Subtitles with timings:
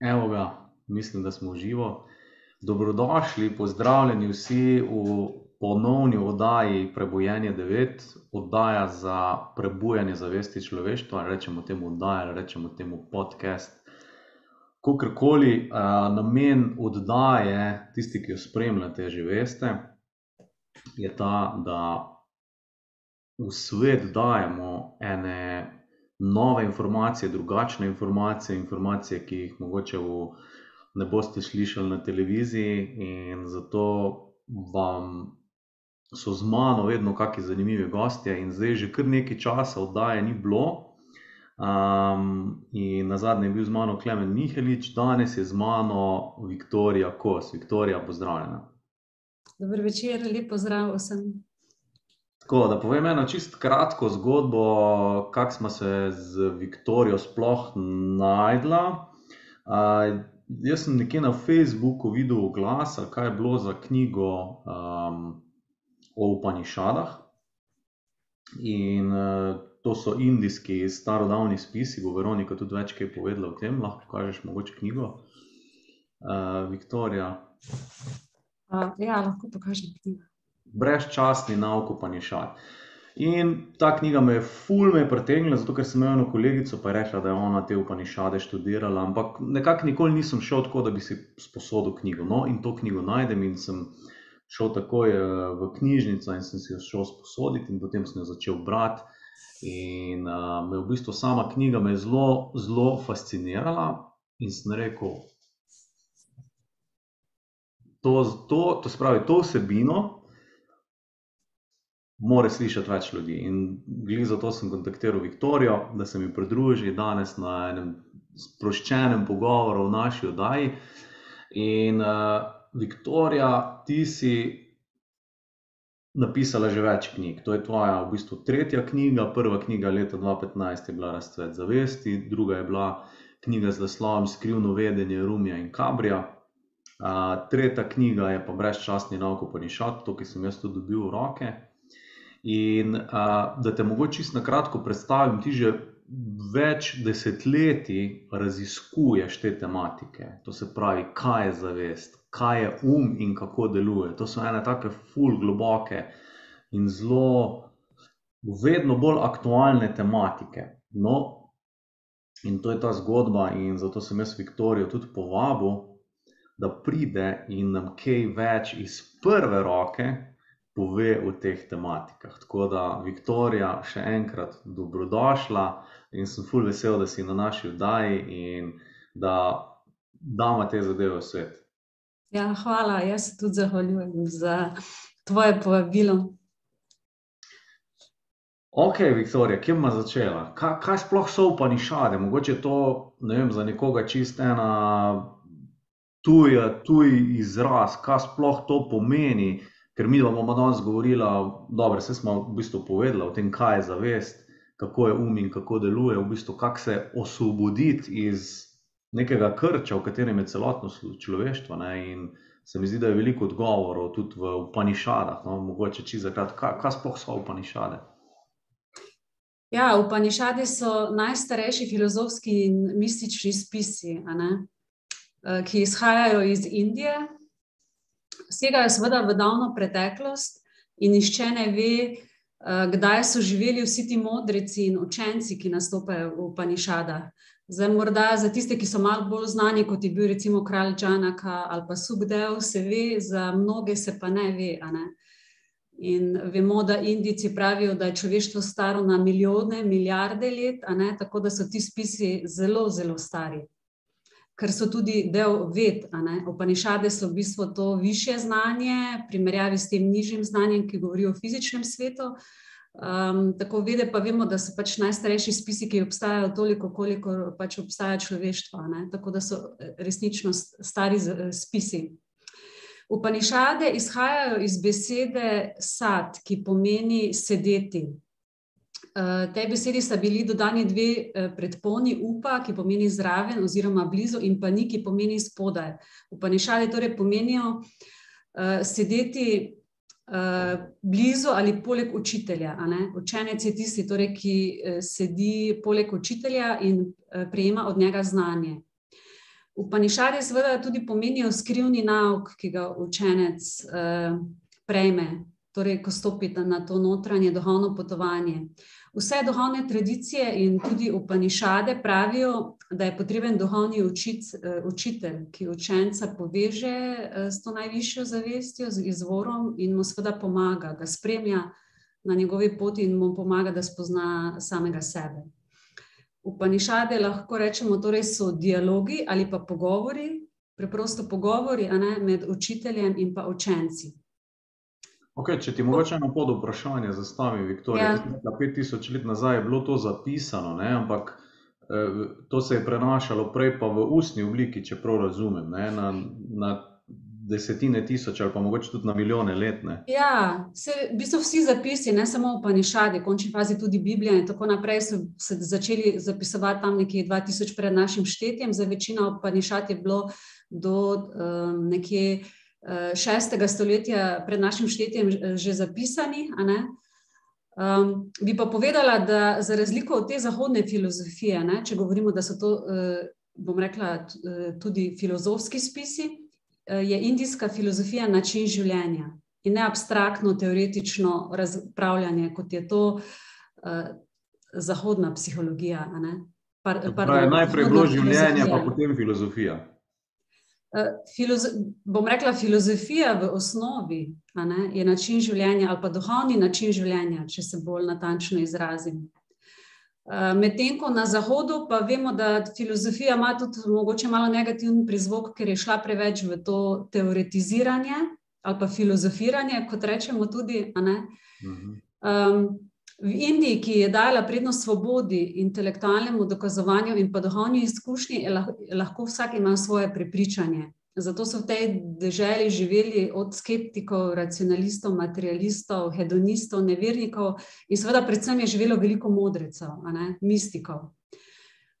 [0.00, 2.08] Evo ga, mislim, da smo v živo.
[2.60, 5.28] Dobrodošli, pozdravljeni vsi v
[5.60, 13.84] ponovni oddaji Prebujenje 9, oddaja za prebujanje zavesti človeštva, rečemo temu oddaja, rečemo temu podcast.
[14.84, 15.68] Kakorkoli,
[16.16, 19.76] namen oddaje, tisti, ki jo spremljate, že veste,
[20.96, 22.13] je ta, da
[23.38, 25.66] v svet dajemo ene
[26.18, 30.28] nove informacije, drugačne informacije, informacije, ki jih mogoče v
[30.94, 33.84] ne boste slišali na televiziji, in zato
[34.74, 35.36] vam
[36.14, 40.34] so z mano vedno kaki zanimivi gostje in zdaj že kar nekaj časa oddaje ni
[40.34, 40.90] bilo.
[42.72, 48.06] in nazadnje je bil z mano Klemen Mihelič, danes je z mano Viktorija Kos, Viktorija,
[48.06, 48.68] pozdravljena.
[49.58, 51.44] Dober večer, lep pozdrav vsem.
[52.44, 54.64] Tako, da povem eno čisto kratko zgodbo,
[55.32, 57.72] kako sva se z Viktorijo sploh
[58.20, 59.06] našla.
[60.48, 64.28] jaz sem nekje na Facebooku videl oglas, kaj je bilo, za knjigo,
[66.16, 67.16] o Upanišadah.
[68.60, 69.08] In,
[69.82, 74.44] to so indijski starodavni spisi, bo Veronika tudi več kaj povedala o tem, lahko pokažeš
[74.44, 75.14] mogoče knjigo.
[76.70, 77.32] Viktorija.
[78.98, 80.33] ja, lahko pokažem knjigo.
[80.74, 82.56] Brezčasni nauk Upanišad.
[83.16, 86.80] In ta knjiga me je ful me je pritegnila, zato ker sem imel eno kolegico,
[86.82, 90.82] pa je rekla, da je ona te Upanišade študirala, ampak nekako nikoli nisem šel tako,
[90.82, 93.84] da bi si sposodil knjigo, no, in to knjigo najdem in sem
[94.50, 95.14] šel takoj,
[95.60, 99.06] v knjižnico in sem si jo šel sposodit in potem sem jo začel brati.
[99.62, 104.10] In, me v bistvu sama knjiga me je zelo, zelo fascinirala
[104.42, 105.14] in sem rekel:
[108.02, 108.18] "To
[108.50, 110.23] to, to se pravi, to vsebino
[112.18, 117.70] mora slišati več ljudi." In zato sem kontaktiral Viktorijo, da se mi pridruži danes na
[117.70, 117.94] enem
[118.34, 120.70] sproščenem pogovoru v naši oddaji.
[121.54, 122.02] In,
[122.74, 124.64] Viktorija, ti si
[126.14, 130.36] napisala že več knjig, to je tvoja v bistvu tretja knjiga, prva knjiga leta dva
[130.40, 132.88] petnajst je bila Razcvet zavesti, druga je bila
[133.46, 136.22] knjiga z naslovom Skrivno vedenje Rumija in Kabrija.
[137.50, 141.52] tretja knjiga je pa Brezčasni nauk Upanišad, to, ki sem jaz tudi dobil v roke.
[142.44, 142.92] In,
[143.64, 145.72] da te mogoče čisto na kratko predstavim, ti že
[146.54, 153.32] več desetletij raziskuješ te tematike, to se pravi, kaj je zavest, kaj je um in
[153.34, 156.02] kako deluje, to so ene take ful globoke
[156.76, 157.70] in zelo
[158.64, 160.66] vedno bolj aktualne tematike.
[160.90, 161.16] No,
[162.44, 165.80] in to je ta zgodba in zato sem jaz Viktorijo tudi povabil,
[166.60, 170.12] da pride in nam kaj več iz prve roke
[170.74, 175.66] pove o teh tematikah, tako da, Viktorija, še enkrat dobrodošla
[176.18, 178.72] in sem ful vesel, da si na naši oddaji in
[179.14, 179.34] da
[180.20, 181.60] dava te zadeve v svet.
[182.34, 184.56] Ja, hvala, jaz se tudi zahvaljujem za
[185.24, 186.34] tvoje povabilo.
[188.74, 190.40] Okej, Viktorija, kje bova začela?
[190.58, 192.78] kaj sploh so Upanišadi, mogoče to,
[193.20, 195.30] ne vem, za nekoga čisto ena
[196.26, 199.60] tuja, tuj izraz, kaj sploh to pomeni,
[199.96, 203.88] ker midva bova danes govorila, dobro, saj sva v bistvu povedala o tem, kaj je
[203.90, 204.40] zavest,
[204.76, 208.64] kako je um in kako deluje, v bistvu, kako se osvoboditi iz
[209.12, 210.90] nekega krča, v katerem je celotno
[211.20, 212.24] človeštvo, ne, in
[212.64, 216.58] se mi zdi, da je veliko odgovorov tudi v Upanišadah, no, mogoče čisto za kratko,
[216.58, 218.00] kaj, kaj sploh so Upanišade?
[219.70, 224.50] Ja, Upanišadi so najstarejši filozofski in mistični spisi, ne,
[225.66, 227.14] ki izhajajo iz Indije.
[228.54, 230.62] Segajo seveda v davno preteklost
[231.02, 231.94] in nihče ne ve,
[232.64, 237.26] kdaj so živeli vsi ti modreci in učenci, ki nastopajo v Upanišadah.
[237.68, 241.64] Zdaj morda za tiste, ki so malo bolj znani, kot je bil recimo kralj Džanaka
[241.72, 245.04] ali pa Sukdev, se ve, za mnoge se pa ne ve, ne.
[245.98, 250.80] In vemo, da Indijci pravijo, da je človeštvo staro na milijone, milijarde let,
[251.18, 253.62] tako da so ti spisi zelo, zelo stari.
[254.54, 256.04] Ker so tudi del ved,
[256.46, 261.26] Upanišadi so v bistvu to višje znanje v primerjavi s tem nižjim znanjem, ki govori
[261.26, 262.34] o fizičnem svetu.
[263.58, 268.18] tako vede pa vemo, da so pač najstarejši spisi, ki obstajajo, toliko, kolikor pač obstaja
[268.22, 271.18] človeštvo, ne, tako da so resnično stari
[271.52, 272.12] spisi.
[273.10, 278.06] Upanišade izhajajo iz besede sad, ki pomeni sedeti.
[279.54, 284.88] Tej besedi sta bili dodani dve predponi, upa, ki pomeni zraven oziroma blizu, in pani,
[284.88, 285.92] ki pomeni spodaj.
[286.34, 287.80] Upanišadi torej pomenijo,
[288.82, 289.74] sedeti
[291.02, 292.78] blizu ali poleg učitelja.
[293.16, 294.56] Učenec je tisti, torej, ki
[295.00, 297.12] sedi poleg učitelja in
[297.50, 298.80] prejema od njega znanje.
[299.74, 303.62] Upanišadi seveda tudi pomenijo skrivni nauk, ki ga učenec
[304.86, 305.44] prejme,
[305.74, 308.68] torej, ko stopi na to notranje duhovno potovanje.
[309.14, 314.02] Vse duhovne tradicije in tudi Upanišade pravijo, da je potreben duhovni
[314.84, 321.06] učitelj, ki učenca poveže s to najvišjo zavestjo, z izvorom, in mu seveda pomaga, ga
[321.06, 321.62] spremlja
[322.24, 325.46] na njegovi poti in mu pomaga, da spozna samega sebe.
[326.42, 333.34] Upanišade lahko rečemo, torej so dialogi ali pa pogovori, preprosto pogovori, ne, med učiteljem in
[333.34, 334.23] pa učenci.
[335.34, 338.04] Okej, če ti mogoče eno podvprašanje zastavim, Viktorija.
[338.04, 338.16] Ja.
[338.16, 341.34] Ti si rekla, pet tisoč let nazaj je bilo to zapisano, ne, ampak
[342.48, 346.12] to se je prenašalo prej pa v ustni obliki, če prav razumem, ne, na,
[346.48, 346.70] na
[347.44, 349.98] desetine tisoč ali pa mogoče tudi na milijone let, ne.
[350.08, 354.46] Ja, saj v bistvu vsi zapisi, ne samo Upanišadi, v končni fazi tudi Biblija in
[354.48, 359.28] tako naprej, so se začeli zapisovati tam nekje dva tisoč pred našim štetjem, zdaj večina
[359.28, 360.30] Upanišad je bilo
[360.70, 360.96] do
[361.90, 362.44] nekje
[363.14, 366.78] šestega stoletja pred našim štetjem že zapisanih, a ne.
[368.40, 372.54] bi pa povedala, da za razliko od te zahodne filozofije, ne, če govorimo, da so
[372.60, 372.70] to,
[373.54, 374.26] bom rekla,
[374.82, 376.28] tudi filozofski spisi,
[376.86, 379.32] je indijska filozofija način življenja
[379.64, 383.20] in ne abstraktno, teoretično razpravljanje, kot je to
[384.74, 386.34] zahodna psihologija, a ne.
[386.84, 389.78] Se pravi, najprej je bilo življenje pa potem filozofija.
[392.04, 397.62] Bom rekla, filozofija v osnovi, ne, je način življenja ali pa duhovni način življenja, če
[397.62, 399.24] se bolj natančno izrazim.
[400.56, 405.68] medtem ko na zahodu pa vemo, da filozofija ima tudi mogoče malo negativen prizvok, ker
[405.68, 408.14] je šla preveč v to teoretiziranje
[408.64, 411.16] ali pa filozofiranje, kot rečemo tudi, a ne.
[413.22, 418.48] V Indiji, ki je dajala prednost svobodi, intelektualnemu dokazovanju in pa duhovni izkušnji,
[418.92, 420.90] lahko vsak imel svoje prepričanje.
[421.16, 421.82] Zato so v tej
[422.18, 429.94] deželi živeli od skeptikov, racionalistov, materialistov, hedonistov, nevernikov in seveda predvsem je živelo veliko modrecev,
[430.10, 431.14] ne, mistikov.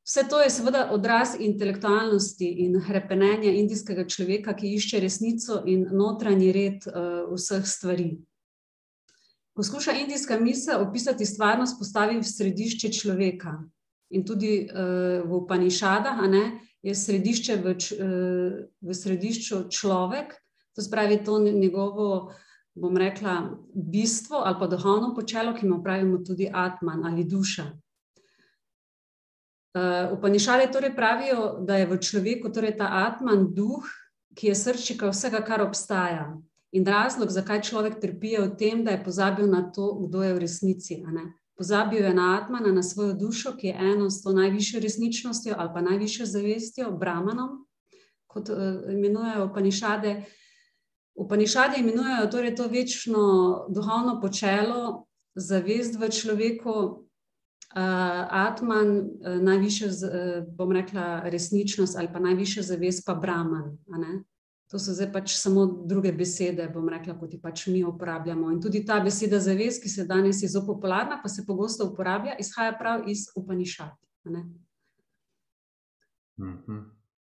[0.04, 6.52] Vse to je seveda odraz intelektualnosti in hrepenenja indijskega človeka, ki išče resnico in notranji
[6.52, 6.84] red
[7.30, 8.16] vseh stvari.
[9.54, 13.58] Poskuša indijska misel opisati stvarnost, postavi v središče človeka.
[14.10, 14.66] In tudi
[15.24, 16.44] v Upanišadah, a ne,
[16.82, 17.76] je središče v
[18.82, 20.34] v središču človek,
[20.74, 22.34] to se pravi to njegovo,
[22.74, 27.70] bom rekla, bistvo ali pa duhovno počelo, ki mu pravimo tudi atman ali duša.
[30.12, 33.86] Upanišadi torej pravijo, da je v človeku torej ta atman, duh,
[34.34, 36.34] ki je srčika vsega, kar obstaja.
[36.74, 40.34] In razlog, zakaj človek trpi, je v tem, da je pozabil na to, kdo je
[40.34, 40.96] v resnici.
[41.54, 45.70] Pozabil je na atmana, na svojo dušo, ki je eno s to najvišjo resničnostjo ali
[45.74, 47.62] pa najvišjo zavestjo, brahmanom,
[48.26, 48.50] kot
[48.90, 50.24] imenujejo Upanišade.
[51.14, 53.22] Upanišadi imenujejo torej to večno
[53.70, 57.06] duhovno počelo, zavest v človeku,
[57.70, 59.88] atman, najvišjo
[60.58, 63.78] bom rekla, resničnost ali pa najvišja zavest pa brahman.
[64.72, 68.60] To so zdaj pač samo druge besede, bom rekla, kot jih pač mi uporabljamo, in
[68.64, 72.72] tudi ta beseda zavest, ki se danes je zelo popularna pa se pogosto uporablja, izhaja
[72.78, 73.92] prav iz Upanišad,
[74.24, 74.44] a ne.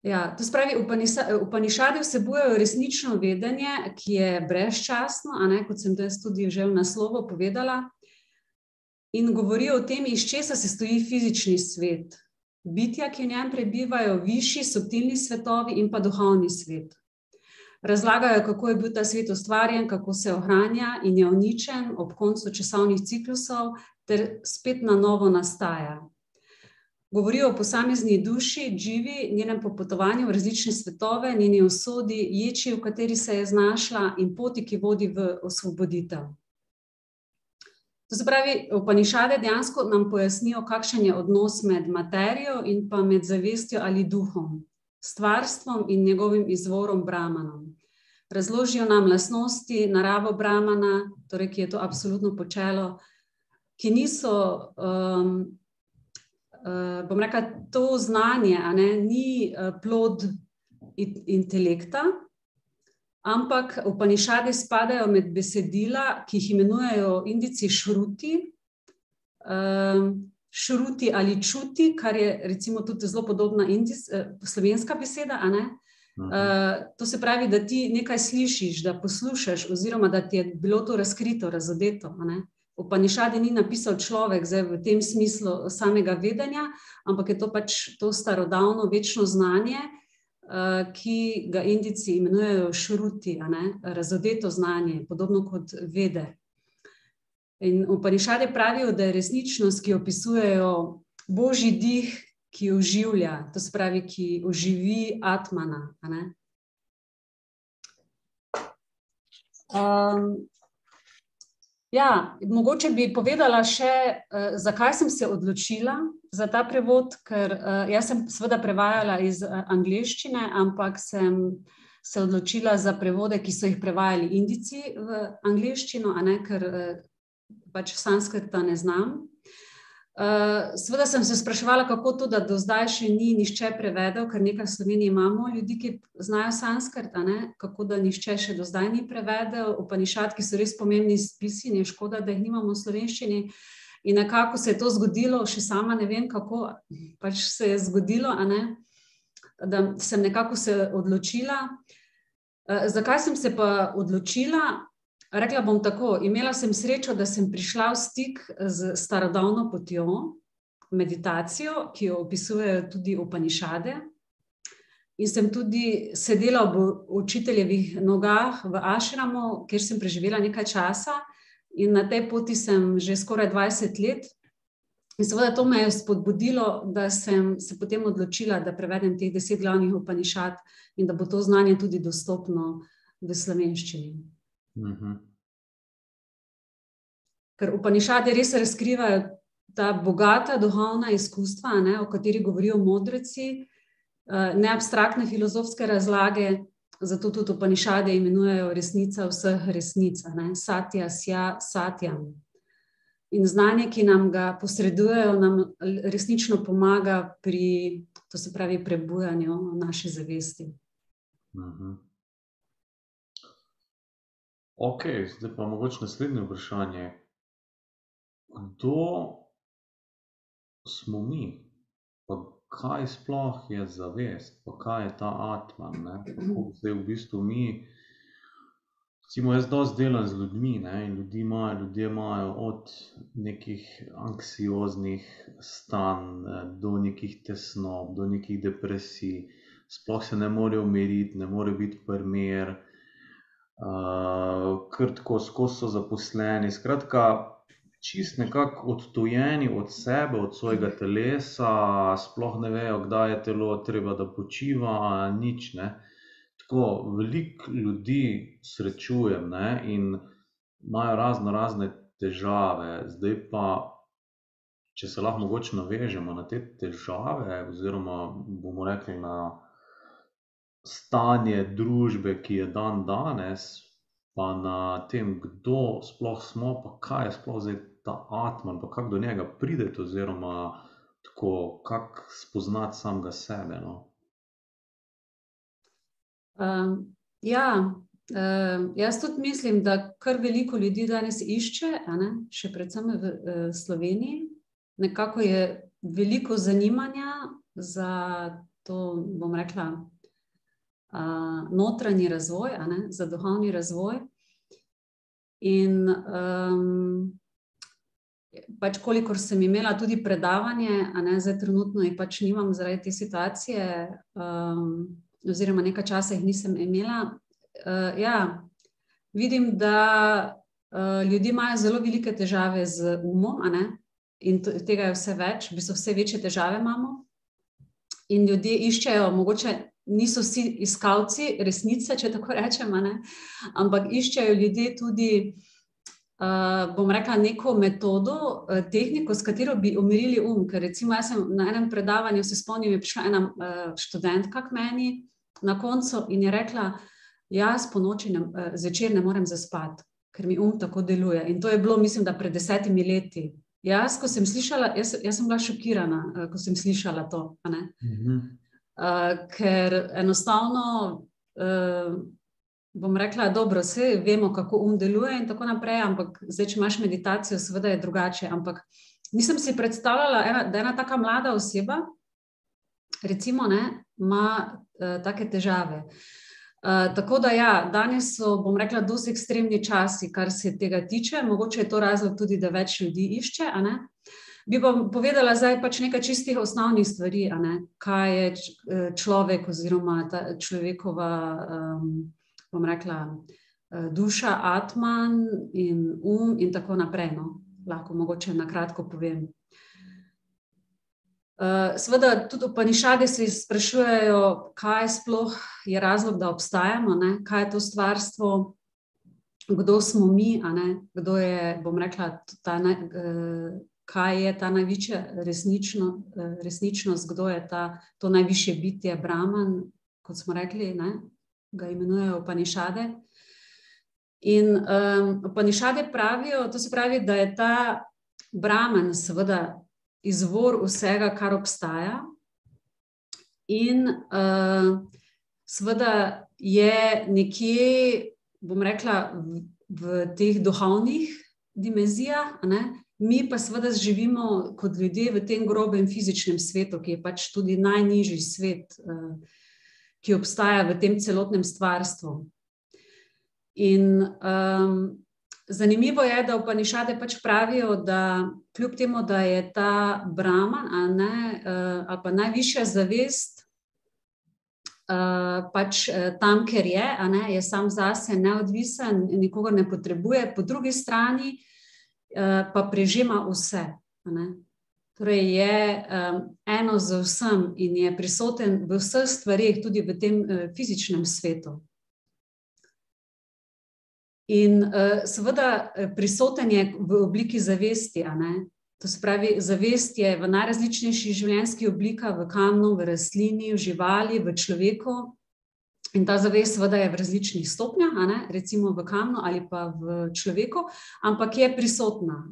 [0.03, 0.75] Ja, to se pravi
[1.41, 6.65] Upanišadi vsebujejo resnično vedenje, ki je brezčasno, a ne, kot sem to jaz tudi že
[6.65, 7.83] v naslovu povedala,
[9.13, 12.17] in govorijo o tem, iz česa sestoji fizični svet.
[12.63, 16.98] Bitja, ki v njem prebivajo, višji, subtilni svetovi in pa duhovni svet.
[17.81, 22.51] Razlagajo, kako je bil ta svet ustvarjen, kako se ohranja in je uničen ob koncu
[22.53, 23.73] časovnih ciklusov
[24.05, 26.09] ter spet na novo nastaja.
[27.11, 33.15] Govorijo o posamezni duši, Dživi, njenem popotovanju v različne svetove, njeni usodi, ječi, v kateri
[33.15, 36.27] se je znašla, in poti, ki vodi v osvoboditev.
[38.09, 43.23] To se pravi, Upanišadi dejansko nam pojasnijo, kakšen je odnos med materijo in pa med
[43.23, 44.65] zavestjo ali duhom.
[45.01, 47.75] Stvarstvom in njegovim izvorom, brahmanom.
[48.29, 52.99] Razložijo nam lastnosti, naravo brahmana, torej ki je to absolutno počelo,
[53.79, 54.73] ki niso,
[57.09, 57.41] bom rekla,
[57.71, 60.27] to znanje, ne, ni plod
[61.25, 62.03] intelekta,
[63.21, 68.33] ampak Upanišadi spadajo med besedila, ki jih imenujejo Indijci šruti,
[70.51, 73.67] šruti ali čuti, kar je recimo tudi zelo podobna
[74.43, 75.69] slovenska beseda, a ne.
[76.19, 80.79] Uh, to se pravi, da ti nekaj slišiš, da poslušaš, oziroma da ti je bilo
[80.79, 82.15] to razkrito, razodeto.
[82.77, 86.67] V Panišadi ni napisal človek zdaj, v tem smislu samega vedenja,
[87.05, 93.39] ampak je to pač to starodavno, večno znanje, uh, ki ga Indici imenujejo šruti,
[93.83, 96.38] razodeto znanje, podobno kot vede.
[97.59, 102.13] In v Panišadi pravijo, da je resničnost, ki opisujejo božji dih,
[102.55, 105.93] ki oživlja, to se pravi, ki oživi Atmana.
[109.69, 110.47] Um,
[111.91, 113.91] ja, mogoče bi povedala še,
[114.31, 115.99] uh, zakaj sem se odločila
[116.31, 121.59] za ta prevod, ker uh, jaz sem seveda prevajala iz uh, angleščine, ampak sem
[122.01, 127.07] se odločila za prevode, ki so jih prevajali Indici v angleščino, ne, ker uh,
[127.73, 129.29] pač sanskrta ne znam.
[130.19, 134.41] Uh, Sveda sem se spraševala, kako to, da do zdaj še ni nišče prevedel, ker
[134.43, 137.15] nekaj v Sloveniji imamo ljudi, ki znajo sanskrt,
[137.57, 139.77] kako da nišče še do zdaj ni prevedel.
[139.79, 143.39] Upanišat, ki so res pomembni spisi, je škoda, da jih nimamo v slovenščini.
[144.11, 146.67] In nekako se je to zgodilo, še sama ne vem, kako
[147.23, 148.75] pač se je zgodilo, ne?
[149.59, 151.63] da sem nekako se odločila.
[152.67, 154.88] Uh, zakaj sem se pa odločila?
[155.31, 160.05] Rekla bom tako, imela sem srečo, da sem prišla v stik z starodavno potjo,
[160.91, 163.93] meditacijo, ki jo opisujejo tudi Upanišade.
[165.19, 166.81] In sem tudi sedela v
[167.21, 171.19] učiteljevih nogah v Ašramu, kjer sem preživela nekaj časa,
[171.77, 174.25] in na tej poti sem že skoraj 20 let.
[175.19, 179.61] In seveda to me je spodbudilo, da sem se potem odločila, da prevedem teh deset
[179.61, 180.57] glavnih Upanišad
[180.97, 182.81] in da bo to znanje tudi dostopno
[183.21, 184.38] v slovenščini.
[184.79, 185.13] Mhm.
[187.59, 189.39] Ker upanišade res razkrivajo
[189.75, 193.49] ta bogata duhovna izkustva, ne, o kateri govorijo modreci,
[194.25, 196.59] eh, ne abstraktne filozofske razlage,
[197.01, 202.33] zato tudi upanišade imenujejo resnica vseh resnic, ne, satya, sja, satyam.
[203.31, 205.63] In znanje, ki nam ga posredujejo, nam
[206.03, 210.73] resnično pomaga pri, to se pravi, prebujanju naše zavesti.
[211.53, 211.63] Uh.
[211.63, 212.08] -huh.
[214.81, 215.03] Ok,
[215.39, 217.11] zdaj pa mogoče naslednje vprašanje.
[218.47, 219.27] Kdo
[220.87, 221.65] smo mi,
[222.27, 226.23] pa kaj sploh je zavest, pa kaj je ta atman?
[226.23, 227.65] Kako zdaj v bistvu mi,
[229.25, 231.05] recimo, jaz dosti delam z ljudmi ne?
[231.05, 232.91] in ljudi imajo, ljudje imajo od
[233.33, 236.45] nekih anksioznih stanj
[236.79, 239.49] do nekih tesnob, do nekih depresij,
[239.87, 242.77] sploh se ne morejo umiriti, ne more biti primer
[243.79, 246.71] uh, kar tako skozi so zaposleni.
[246.71, 247.23] Skratka,
[248.01, 254.13] čist nekako odtujeni od sebe, od svojega telesa, sploh ne vejo, kdaj je telo treba,
[254.13, 255.93] da počiva, nič ne.
[256.61, 260.19] Tako veliko ljudi srečujem ne, in
[260.83, 263.95] imajo razno razne težave, zdaj pa.
[264.99, 269.35] Če se lahko mogoče navežemo na te težave, oziroma bomo rekli na
[270.85, 273.67] stanje družbe, ki je dan danes,
[274.35, 279.09] pa na tem, kdo sploh smo, pa kaj je sploh zdaj ta atman, pa kako
[279.09, 280.85] do njega prideti, oziroma
[281.21, 283.81] tako, kako spoznati samega sebe.
[283.81, 283.95] No?
[286.59, 287.93] Um, ja.
[288.29, 291.87] Uh, jaz tudi mislim, da kar veliko ljudi danes išče,
[292.51, 294.43] še predvsem v uh, Sloveniji.
[295.01, 295.63] Nekako je
[296.01, 298.11] veliko zanimanja za
[298.83, 299.89] to, bom rekla,
[301.71, 302.77] notranji razvoj,
[303.09, 304.19] za duhovni razvoj.
[305.59, 307.39] In um,
[308.79, 313.11] pač, kolikor sem imela tudi predavanje, a ne zdaj, trenutno jih pač nimam zaradi te
[313.11, 313.87] situacije,
[314.39, 317.33] um, oziroma nekaj časa jih nisem imela.
[317.83, 318.63] Uh, ja,
[319.33, 320.55] vidim, da
[320.93, 323.59] uh, ljudje imajo zelo velike težave z umom,
[324.39, 327.17] in tega je vse več, v bistvu vse večje težave imamo.
[328.29, 333.01] In ljudje iščejo, mogoče niso vsi iskalci resnice, če tako rečemo,
[333.77, 335.29] ampak iščejo ljudje tudi,
[336.41, 340.65] uh, bom rekla, neko metodo, uh, tehniko, s katero bi umirili um.
[340.67, 345.09] Ker recimo, jaz sem na enem predavanju se spomnim, prišla ena uh, študentka k meni
[345.61, 346.91] na koncu in je rekla,
[347.49, 350.03] jaz po noči ne, uh, zvečer ne morem zaspati,
[350.35, 351.45] ker mi um tako deluje.
[351.49, 353.51] In to je bilo, mislim, da pred desetimi leti.
[353.83, 357.43] Jaz, ko sem slišala, jaz, jaz sem bila šokirana, uh, ko sem slišala to.
[358.99, 360.83] Uh, ker enostavno
[361.55, 362.15] uh,
[362.93, 366.01] bom rekla, da vse vemo, kako um deluje, in tako naprej.
[366.01, 368.49] Ampak zdaj, če imaš meditacijo, seveda je drugače.
[368.51, 368.81] Ampak
[369.31, 372.01] nisem si predstavljala, ena, da ena tako mlada oseba,
[373.23, 376.03] recimo, ne, ima uh, take težave.
[376.83, 381.43] Uh, tako da, ja, danes so, bom rekla, dosti ekstremni časi, kar se tega tiče.
[381.43, 383.71] Mogoče je to razlog tudi, da več ljudi išče.
[384.69, 387.47] Bi pa povedala zdaj pač nekaj čistih osnovnih stvari,
[387.97, 388.49] kaj je
[389.17, 392.29] človek oziroma ta človekova, um,
[392.69, 393.33] bom rekla,
[394.13, 395.41] duša, atman
[395.73, 397.33] in um in tako naprej.
[397.33, 397.61] No.
[397.87, 399.47] Lahko mogoče na kratko povem.
[401.59, 407.39] Uh, Sveda, tudi upanišade se sprašujejo, kaj sploh je razlog, da obstajamo, ne?
[407.43, 408.75] kaj je to stvarstvo,
[409.67, 410.61] kdo smo mi,
[411.13, 417.67] kdo je, bom rekla, ta, uh, kaj je ta največja resnično, uh, resničnost, kdo je
[417.67, 417.83] ta,
[418.17, 419.83] to najvišje bitje, Brahman,
[420.25, 421.13] kot smo rekli, ne?
[421.71, 423.03] ga imenujejo upanišade.
[424.41, 428.03] In um, upanišade pravijo, to se pravi, da je ta
[428.51, 429.81] Brahman, seveda
[430.23, 432.23] izvor vsega, kar obstaja.
[433.67, 435.05] In uh,
[435.65, 441.29] seveda je nekje, bom rekla, v, v teh duhovnih
[441.75, 442.57] dimenzijah,
[443.19, 447.77] mi pa seveda živimo kot ljudje v tem grobem fizičnem svetu, ki je pač tudi
[447.77, 449.35] najnižji svet, uh,
[450.23, 452.39] ki obstaja v tem celotnem stvarstvu.
[453.79, 455.19] In um,
[455.71, 462.05] Zanimivo je, da upanišade pač pravijo, da kljub temu, da je ta Brahman ne, eh,
[462.07, 469.27] ali pa najvišja zavest eh, pač eh, tam, ker je, ne, je sam zase neodvisen,
[469.31, 471.59] nikogar ne potrebuje, po drugi strani
[472.73, 473.85] pa prežima vse.
[475.17, 476.05] Torej je
[476.65, 480.35] eno za vsem in je prisoten v vseh stvarih, tudi v tem
[480.77, 481.79] fizičnem svetu.
[484.49, 488.25] In uh, seveda eh, prisoten je v obliki zavesti.
[489.01, 494.41] To se pravi, zavest je v najrazličnejših življenjskih oblikah, v kamnu, v rastlini, v živali,
[494.41, 495.37] v človeku.
[496.13, 498.15] In ta zavest, seveda, je v različnih stopnjah,
[498.49, 500.89] recimo v kamnu ali pa v človeku,
[501.21, 502.49] ampak je prisotna.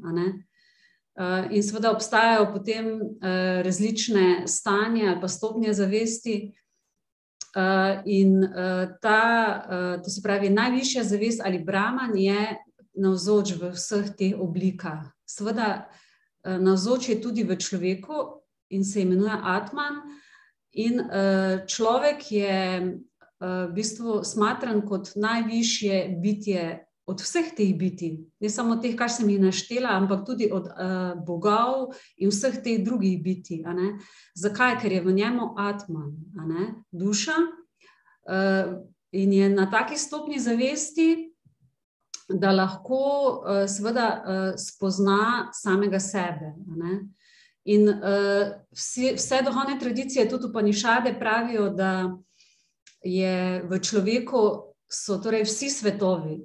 [1.18, 6.54] Uh, in seveda obstajajo potem uh, različne stanje ali pa stopnje zavesti,
[7.58, 8.44] Uh, in
[9.02, 9.64] ta,
[10.04, 12.58] to se pravi, najvišja zavest ali Brahman je
[12.94, 15.08] navzoč v vseh teh oblikah.
[15.26, 20.06] Sveda, uh, navzoč je tudi v človeku in se imenuje Atman.
[20.78, 21.02] In
[21.66, 22.54] človek je
[23.40, 29.30] v bistvu smatran kot najvišje bitje od vseh teh biti, ne samo teh, kar sem
[29.32, 33.62] jih naštela, ampak tudi od uh, bogov in vseh teh drugih biti.
[34.36, 34.76] Zakaj?
[34.82, 36.12] Ker je v njemu Atman,
[36.92, 38.84] duša uh,
[39.16, 41.32] in je na taki stopni zavesti,
[42.28, 46.58] da lahko uh, seveda uh, spozna samega sebe.
[47.72, 52.18] In uh, vsi, vse duhovne tradicije, tudi upanišade, pravijo, da
[53.04, 56.38] je v človeku so torej vsi svetovi,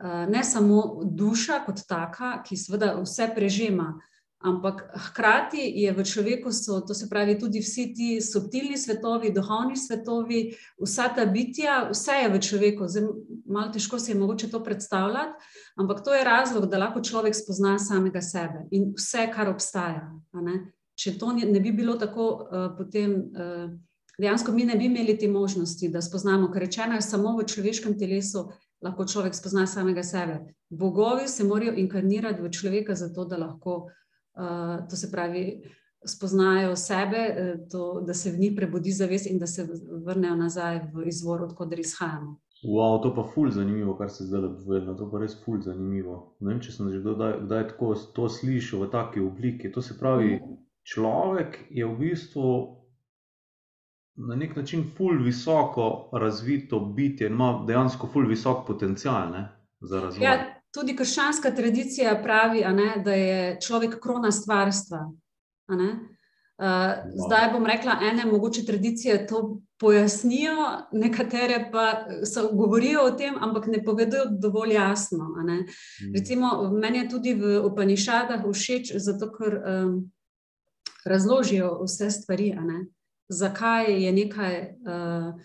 [0.00, 3.96] Eh, ne samo duša kot taka, ki seveda vse prežema,
[4.38, 9.74] ampak hkrati je v človeku, so, to se pravi, tudi vsi ti subtilni svetovi, duhovni
[9.76, 12.86] svetovi, vsa ta bitja, vse je v človeku.
[12.86, 13.08] Zdaj,
[13.46, 15.34] malo težko si je mogoče to predstavljati,
[15.82, 20.06] ampak to je razlog, da lahko človek spozna samega sebe in vse, kar obstaja.
[20.94, 23.18] Če to ne bi bilo tako, uh, potem.
[23.34, 23.74] Uh,
[24.18, 27.98] Dejansko mi ne bi imeli te možnosti, da spoznamo, ker rečeno je samo v človeškem
[27.98, 28.48] telesu,
[28.82, 30.40] lahko človek spozna samega sebe.
[30.70, 35.44] Bogovi se morajo inkarnirati v človeka, zato da lahko, uh, to se pravi,
[36.06, 39.66] spoznajo sebe, eh, to, da se v njih prebudi zavest in da se
[40.04, 42.38] vrnejo nazaj v izvor, odkuder izhajamo.
[42.64, 44.96] Wow, to pa je ful zanimivo, kar se zdaj povedal.
[44.96, 46.36] To pa je res ful zanimivo.
[46.40, 49.70] Ne vem, če sem že kdaj, kdaj tako to slišal v taki obliki.
[49.72, 50.56] To se pravi, mhm.
[50.82, 52.46] človek je v bistvu
[54.18, 59.48] na nek način ful visoko razvito bitje in ima dejansko ful visok potencial ne,
[59.80, 60.24] za razvoj.
[60.24, 65.10] Ja, tudi krščanska tradicija pravi, ne, da je človek krona stvarstva.
[65.68, 65.84] Uh,
[67.26, 70.56] zdaj bom rekla, ene mogoče tradicije to pojasnijo,
[70.92, 75.28] nekatere pa so, govorijo o tem, ampak ne povedo dovolj jasno.
[75.28, 75.64] Mm.
[76.14, 79.98] Recimo, meni je tudi v Upanišadah všeč, zato ker um,
[81.06, 82.56] razložijo vse stvari.
[82.58, 82.97] Uh,
[83.28, 85.40] zakaj je nekaj uh,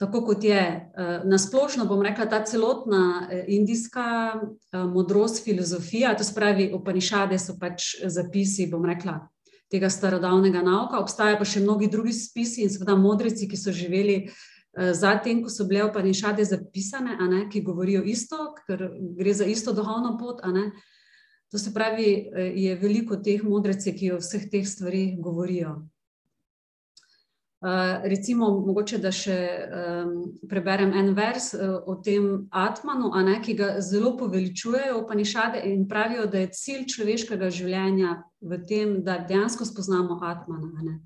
[0.00, 0.90] tako, kot je.
[0.96, 7.58] Uh, Nasplošno bom rekla, ta celotna uh, indijska uh, modrost, filozofija, to spravi, opanišade so
[7.60, 9.18] pač zapisi, bom rekla.
[9.70, 14.16] Tega starodavnega nauka, obstajajo pa še mnogi drugi spisi in seveda modrici, ki so živeli
[14.24, 19.76] uh, zatem, ko so bile opanišade zapisane, ne, ki govorijo isto, ker gre za isto
[19.76, 20.40] duhovno pot.
[21.50, 25.80] To se pravi, je veliko teh modric, ki o vseh teh stvarih govorijo.
[27.60, 30.12] Uh, recimo, mogoče da še um,
[30.48, 36.24] preberem en vers uh, o tem Atmanu, ne, ki ga zelo poveličujejo Upanišade in pravijo,
[36.24, 40.72] da je cilj človeškega življenja v tem, da dejansko spoznamo Atmana.
[40.88, 40.96] Ne.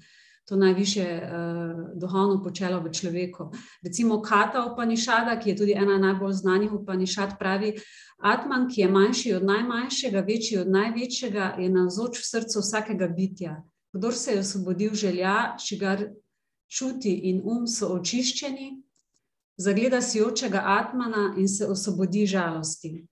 [0.46, 3.50] To najviše uh, duhovno počelo v človeku.
[3.82, 7.74] Recimo Kata Upanišada, ki je tudi ena najbolj znanih Upanišad, pravi:
[8.22, 13.62] Atman, ki je manjši od najmanjšega, večji od največjega, je navzoč v srcu vsakega bitja.
[13.90, 16.12] Kdor se je osvobodil želja, čigar
[16.68, 18.70] čuti in um so očiščeni,
[19.56, 23.06] zagleda si očega Atmana in se osvobodi žalosti.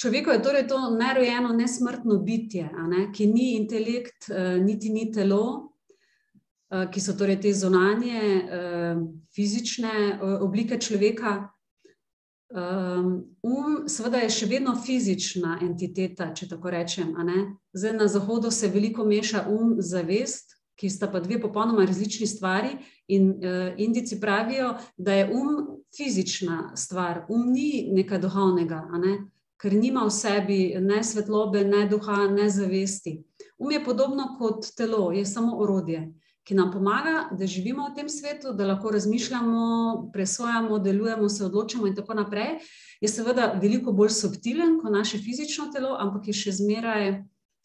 [0.00, 5.70] Človeko je torej to nerojeno, nesmrtno bitje, ne, ki ni intelekt, eh, niti ni telo,
[6.70, 8.96] eh, ki so torej te zunanje, eh,
[9.34, 11.50] fizične oblike človeka.
[12.54, 13.24] Um,
[13.88, 17.10] seveda, je še vedno fizična entiteta, če tako rečem.
[17.72, 22.76] Zdaj na zahodu se veliko meša um, zavest, ki sta pa dve popolnoma različni stvari.
[23.08, 29.18] In uh, Indici pravijo, da je um fizična stvar, um ni nekaj duhovnega, ne?
[29.64, 33.22] ker nima v sebi ne svetlobe, ne duha, ne zavesti.
[33.58, 36.02] Um je podobno kot telo, je samo orodje,
[36.44, 41.86] ki nam pomaga, da živimo v tem svetu, da lahko razmišljamo, presojamo, delujemo, se odločamo
[41.86, 42.58] in tako naprej.
[43.00, 47.22] Je seveda veliko bolj subtilen kot naše fizično telo, ampak je še zmeraj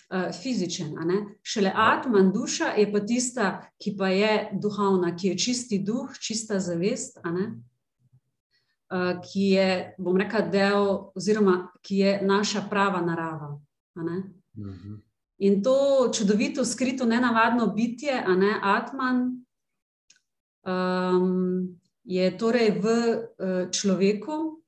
[0.09, 0.95] uh, fizičen.
[1.43, 6.59] Šele atman, duša, je pa tista, ki pa je duhovna, ki je čisti duh, čista
[6.59, 13.59] zavest, uh, ki je, bom rekel, del, oziroma ki je naša prava narava.
[13.95, 14.95] Mhm.
[15.39, 19.45] In to čudovito, skrito, nenavadno bitje, a ne atman,
[20.67, 24.58] um, je torej v uh, človeku,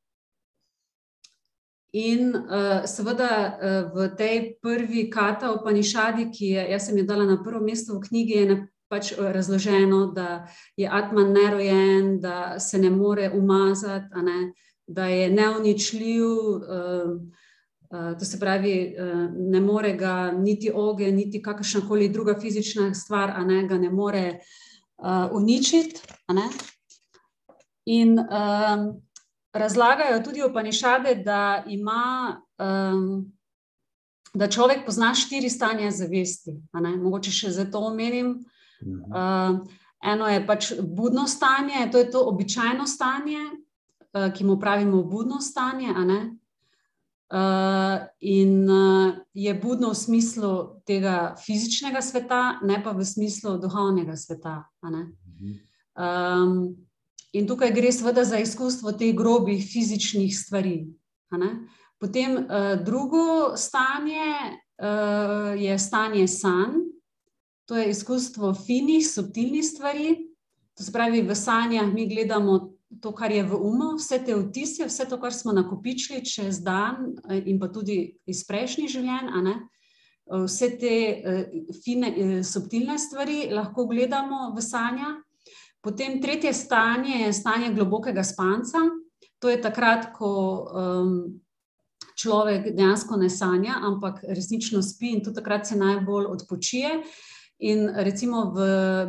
[1.91, 7.25] In uh, seveda uh, v tej prvi kata Upanišadi, ki je, jaz sem jo dala
[7.27, 8.56] na prvo mesto v knjigi, je
[8.91, 14.51] pač eh, razloženo, da je Atman nerojen, da se ne more umazati, ne,
[14.88, 16.25] da je neuničljiv.
[16.27, 17.21] Uh,
[17.91, 22.93] uh, to se pravi, uh, ne more ga niti oge, niti kakršna koli druga fizična
[22.93, 24.39] stvar, a ne ga ne more
[24.97, 26.01] uh, uničiti.
[27.86, 28.91] In uh,
[29.53, 32.41] razlagajo tudi opanišade, da ima.
[32.59, 33.31] Um,
[34.33, 36.53] Da človek pozna štiri stanja zavesti.
[36.71, 38.45] Mogoče še za to omenim.
[38.81, 39.59] Uh,
[40.03, 45.41] eno je pač budno stanje, to je to običajno stanje, uh, ki mu pravimo budno
[45.41, 45.91] stanje.
[45.91, 45.97] Uh,
[48.19, 54.63] in uh, je budno v smislu tega fizičnega sveta, ne pa v smislu duhovnega sveta.
[55.99, 56.87] Um,
[57.31, 60.87] In tukaj gre seveda za izkustvo teh grobih fizičnih stvari.
[61.99, 64.25] Potem uh, drugo stanje
[64.81, 66.81] uh, je stanje sanj,
[67.65, 70.15] to je izkustvo finih, subtilnih stvari.
[70.77, 74.85] To se pravi, v sanjah mi gledamo to, kar je v umu, vse te vtise,
[74.89, 79.31] vse to, kar smo nakopičili čez dan, eh, in pa tudi iz prejšnjih življenj.
[80.31, 81.39] Vse te uh,
[81.83, 85.21] fine, uh, subtilne stvari lahko gledamo v sanjah.
[85.81, 88.77] Potem tretje stanje je stanje globokega spanca.
[89.39, 90.29] To je takrat, ko
[90.69, 91.41] um,
[92.21, 97.01] človek dejansko ne sanja, ampak resnično spi in tudi takrat se najbolj odpočije.
[97.61, 98.59] In recimo v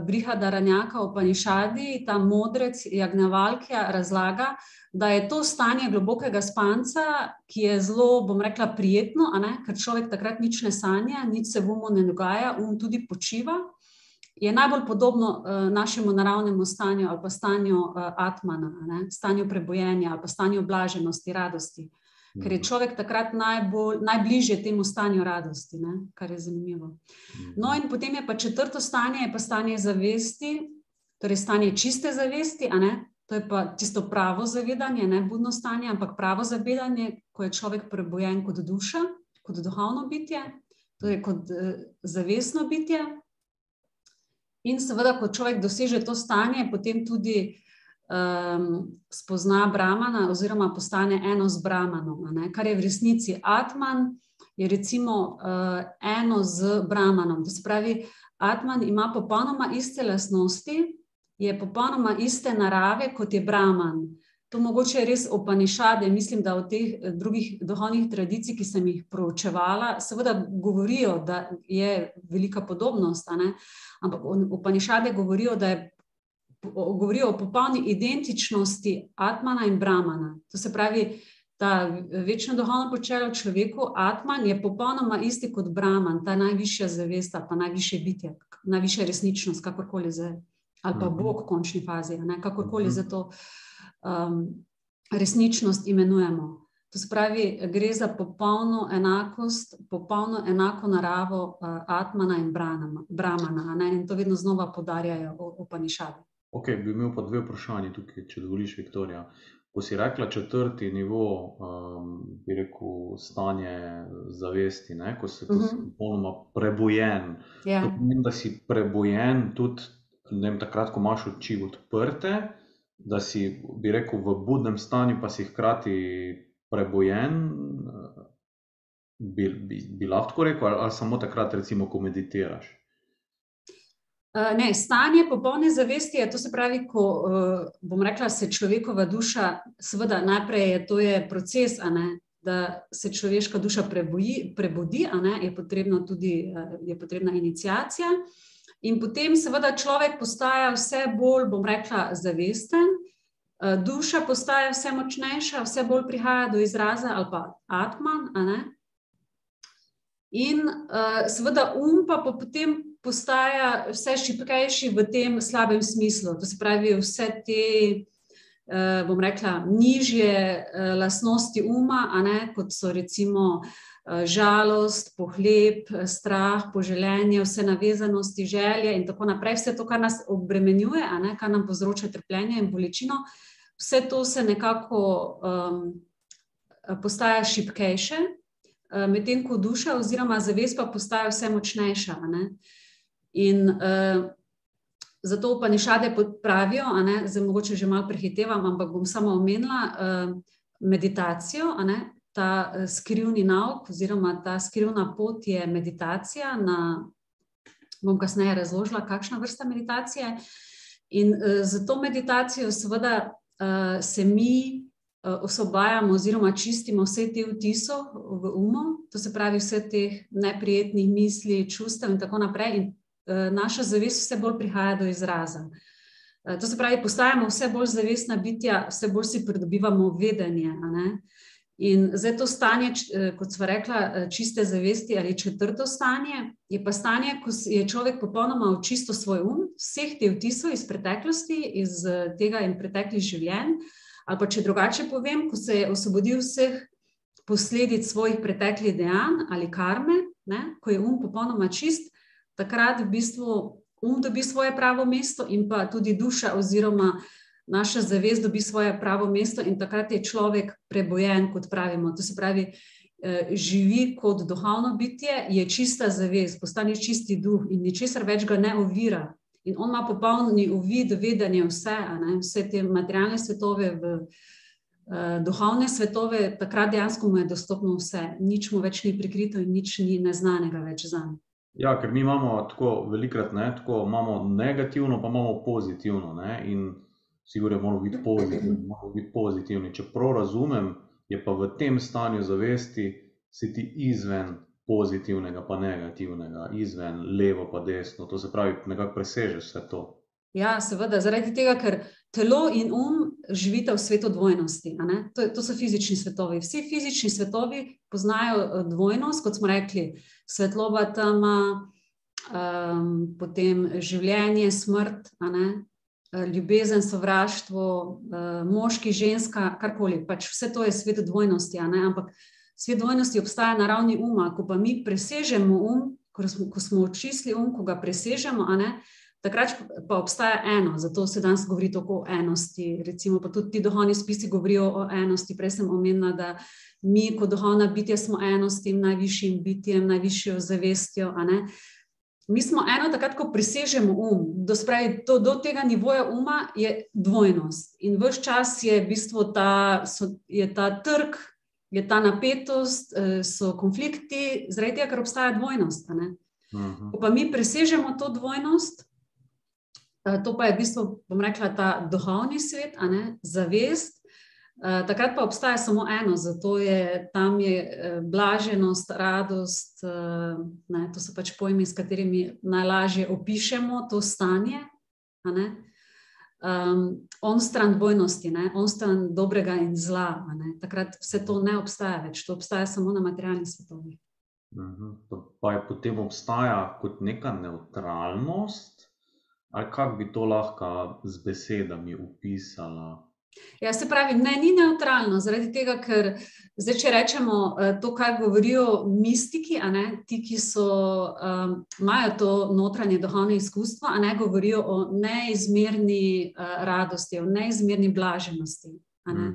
[0.05, 4.57] Brihada Ranjaka v Panišadi, ta modrec Jagnevalkija razlaga,
[4.93, 9.31] da je to stanje globokega spanca, ki je zelo, bom rekla, prijetno,
[9.65, 13.57] ker človek takrat nič ne sanja, nič se v umu ne dogaja, um tudi počiva
[14.43, 19.11] je najbolj podobno uh, našemu naravnemu stanju ali pa stanju uh, Atmana, ne?
[19.11, 21.91] stanju prebojenja ali pa stanju blaženosti, radosti.
[22.43, 22.65] Ker je mhm.
[22.65, 25.93] človek takrat najbolj, najbližje temu stanju radosti, ne?
[26.15, 26.87] kar je zanimivo.
[26.87, 27.53] Mhm.
[27.57, 30.61] No, in potem je pa četrto stanje, je pa stanje zavesti,
[31.21, 32.71] torej stanje čiste zavesti,
[33.27, 37.91] to je pa tisto pravo zavedanje, ne budno stanje, ampak pravo zavedanje, ko je človek
[37.91, 38.99] prebojen kot duša,
[39.43, 40.43] kot duhovno bitje,
[41.01, 43.22] torej kot uh, zavestno bitje.
[44.63, 47.59] In seveda, ko človek doseže to stanje, potem tudi
[48.07, 52.23] um, spozna Brahmana, oziroma postane eno z Brahmanom,
[52.55, 54.15] kar je v resnici Atman,
[54.57, 57.45] je recimo uh, eno z Brahmanom.
[57.45, 58.07] To se pravi,
[58.39, 60.95] Atman ima popolnoma iste lastnosti,
[61.39, 64.15] je popolnoma iste narave kot je Brahman.
[64.53, 68.87] To mogoče je res opanišade, mislim, da v teh eh, drugih duhovnih tradicijah, ki sem
[68.87, 73.29] jih proučevala, seveda govorijo, da je velika podobnost,
[74.01, 74.21] ampak
[74.61, 75.89] opanišade govorijo, da je.
[76.63, 80.37] Govorijo o popolni identičnosti Atmana in Brahmana.
[80.53, 81.19] To se pravi,
[81.63, 81.91] ta
[82.27, 87.55] večna duhovna počela v človeku, Atman, je popolnoma isti kot Brahman, ta najvišja zavesta, pa
[87.55, 90.33] najvišje bitje, najvišja resničnost, kakorkoli zdaj,
[90.83, 93.29] ali pa Bog v končni fazi, ne, kakorkoli za to
[94.03, 94.65] um,
[95.13, 96.63] resničnost imenujemo.
[96.93, 102.53] To se pravi, gre za popolno enakost, popolno enako naravo uh, Atmana in
[103.09, 106.21] Brahmana, ne, in to vedno znova podarjajo v Panišavi.
[106.53, 109.25] Ok, bi imel pa dve vprašanje tukaj, če dovoliš, Viktorija.
[109.73, 111.25] Ko si rekla četrti nivo,
[111.57, 112.11] um,
[112.47, 115.17] bi rekel, stanje zavesti, ne?
[115.21, 115.71] ko si uh -huh.
[115.85, 117.37] popolnoma prebojen.
[117.65, 117.83] Ja.
[117.83, 119.83] To pomeni, da si prebojen tudi
[120.41, 122.33] vem, takrat, ko imaš oči odprte,
[123.05, 125.95] da si, bi rekel, v budnem stanju, pa si hkrati
[126.71, 127.41] prebojen.
[129.19, 132.67] Bi, bi, bi lahko tako rekel, ali, ali samo takrat, recimo, ko meditiraš?
[134.35, 139.05] Eh, ne, stanje popolne zavesti je to, se pravi, ko eh, bom rekla, se človekova
[139.05, 142.07] duša, seveda, najprej je to je proces, ne,
[142.41, 145.55] da se človeška duša preboji, prebudi, ne, je,
[146.07, 148.09] tudi, eh, je potrebna inicijacija.
[148.83, 152.97] In potem, seveda, človek postaja vse bolj, bom rekla, zavesten,
[153.63, 158.33] duša postaja vse močnejša, vse bolj prihaja do izraza, ali pa atman.
[160.35, 160.67] In
[161.31, 166.35] seveda, um pa potem postaja vse šipkejši v tem slabem smislu.
[166.41, 167.63] To se pravi, vse te,
[168.67, 170.65] uh, bom rekla, nižje
[170.99, 173.63] lastnosti uma, ne, kot so recimo
[174.27, 181.07] žalost, pohleb, strah, poželenje, vse navezanosti, želje in tako naprej, vse to, kar nas obremenjuje,
[181.23, 183.21] ne, kar nam povzroča trpljenje in bolečino,
[183.79, 185.03] vse to se nekako
[185.43, 185.83] um,
[187.03, 188.19] postaja šipkejše.
[189.09, 192.19] Medtem ko duša, oziroma zavest, pa postaja vse močnejša.
[192.19, 192.49] Uh,
[193.33, 194.31] In uh,
[195.23, 196.85] zato pa nišade pravijo,
[197.25, 200.41] zdaj mogoče že malo prehitevam, ampak bom samo omenila uh,
[200.81, 201.65] meditacijo.
[202.33, 206.57] Ta uh, skrivni nauk, oziroma ta skrivna pot je meditacija.
[206.57, 207.09] Na,
[208.03, 210.37] bom kasneje razložila, kakšna vrsta meditacije.
[211.11, 214.85] In uh, za to meditacijo, seveda, uh, se mi
[215.23, 221.11] uh, osvobajamo, oziroma čistimo vse te vtise v umu, to se pravi, vse te neprijetnih
[221.11, 222.77] misli, čustev in tako naprej.
[222.77, 222.93] In
[223.27, 225.71] Eh, naša zavest vse bolj prihaja do izraza.
[226.45, 230.73] Eh, to se pravi, postajamo vse bolj zavestna bitja, vse bolj si pridobivamo vedenje.
[231.83, 236.93] In zdaj to stanje, eh, kot smo rekla, čiste zavesti ali četrto stanje, je pa
[236.93, 242.05] stanje, ko je človek popolnoma očistil svoj um, vseh teh vtisov iz preteklosti, iz
[242.39, 243.75] tega in preteklih življenj.
[244.27, 246.79] Ali pa če drugače povem, ko se je osvobodil vseh
[247.47, 252.13] posledic svojih preteklih dejanj ali karme, ne, ko je um popolnoma čist,
[252.59, 257.17] takrat v bistvu um dobi svoje pravo mesto in pa tudi duša oziroma
[257.67, 262.13] naša zavest dobi svoje pravo mesto in takrat je človek prebojen, kot pravimo.
[262.17, 262.73] To se pravi,
[263.23, 268.57] eh, živi kot duhovno bitje, je čista zavest, postane čisti duh in ničesar več ga
[268.57, 269.33] ne ovira.
[269.65, 271.97] In on ima popolni uvid, vedenje vse,
[272.39, 274.15] vse te materialne svetove, v,
[275.07, 279.71] uh, duhovne svetove, takrat dejansko mu je dostopno vse, nič mu več ni prikrito in
[279.71, 281.39] nič ni neznanega več za njim.
[281.79, 286.35] Ja, ker mi imamo tako velikrat, ne, tako imamo negativno, pa imamo pozitivno.
[286.35, 286.91] Ne, in
[287.45, 288.89] sigurno moramo biti pozitivni.
[289.15, 289.95] Biti pozitivni.
[289.95, 290.95] Če prav razumem,
[291.29, 293.09] je pa v tem stanju zavesti,
[293.53, 298.27] si ti izven pozitivnega, pa negativnega, izven levo, pa desno.
[298.27, 300.03] To se pravi, nekako presežeš vse to.
[300.53, 302.03] Ja, seveda, zaradi tega, ker
[302.35, 304.93] telo in um živita v svetu dvojnosti.
[305.35, 306.61] To, to so fizični svetovi.
[306.61, 310.11] Vsi fizični svetovi poznajo eh, dvojnost, kot smo rekli,
[310.47, 311.57] svetloba, tema,
[312.53, 315.33] um, potem življenje, smrt,
[316.33, 320.25] ljubezen, sovraštvo, uh, moški, ženska, karkoli.
[320.27, 321.79] Pač vse to je svet dvojnosti.
[321.79, 322.31] Ampak
[322.77, 324.55] svet dvojnosti obstaja na ravni uma.
[324.57, 328.67] Ko pa mi presežemo um, ko smo, ko smo očistili um, ko ga presežemo,
[329.43, 329.75] takrat
[330.09, 333.03] pa obstaja eno, zato se danes govori o enosti.
[333.07, 335.57] Recimo, pa tudi ti duhovni spisi govorijo o enosti.
[335.57, 336.59] Prej sem omenila, da
[337.03, 341.35] mi, kot duhovna bitja, smo eno s tem najvišjim bitjem, najvišjo zavestjo.
[342.49, 347.05] Mi smo eno, takrat, ko presežemo um, do, spravi, to, do tega nivoja uma, je
[347.15, 347.97] dvojnost.
[348.01, 351.39] In vse čas je v bistvu ta, so, je ta trg,
[351.93, 356.11] je ta napetost, eh, so konflikti, zaradi tega, ker obstaja dvojnost.
[356.11, 356.35] Uh mhm.
[356.73, 357.11] -huh.
[357.13, 359.07] Ko pa mi presežemo to dvojnost,
[360.23, 362.95] Eh, to pa je v bistvu, bom rekla, ta duhovni svet,
[363.43, 364.22] zavest.
[364.83, 370.01] Eh, takrat pa obstaja samo eno, zato je tam je eh, blaženost, radost.
[370.89, 374.81] Ne, to so pač pojmi, s katerimi najlažje opišemo to stanje.
[376.63, 378.71] um, on stran dvojnosti, ne?
[378.75, 380.47] on stran dobrega in zla.
[380.81, 384.19] Takrat vse to ne obstaja več, to obstaja samo na materialnih svetovih.
[384.75, 385.11] Mhm.
[385.61, 389.09] Pa je potem obstaja kot neka neutralnost,
[389.71, 393.32] ali kako bi to lahko z besedami opisala?
[393.81, 396.29] Ja, se pravi, ne, ni neutralno, zaradi tega, ker
[396.79, 400.87] zdaj, če rečemo eh, to, kar govorijo mistiki, ne, ti, ki so,
[401.35, 408.13] um, imajo to notranje duhovno izkustvo, a ne govorijo o neizmerni uh, radosti, o neizmerni
[408.15, 408.95] blaženosti.
[409.27, 409.49] Ne,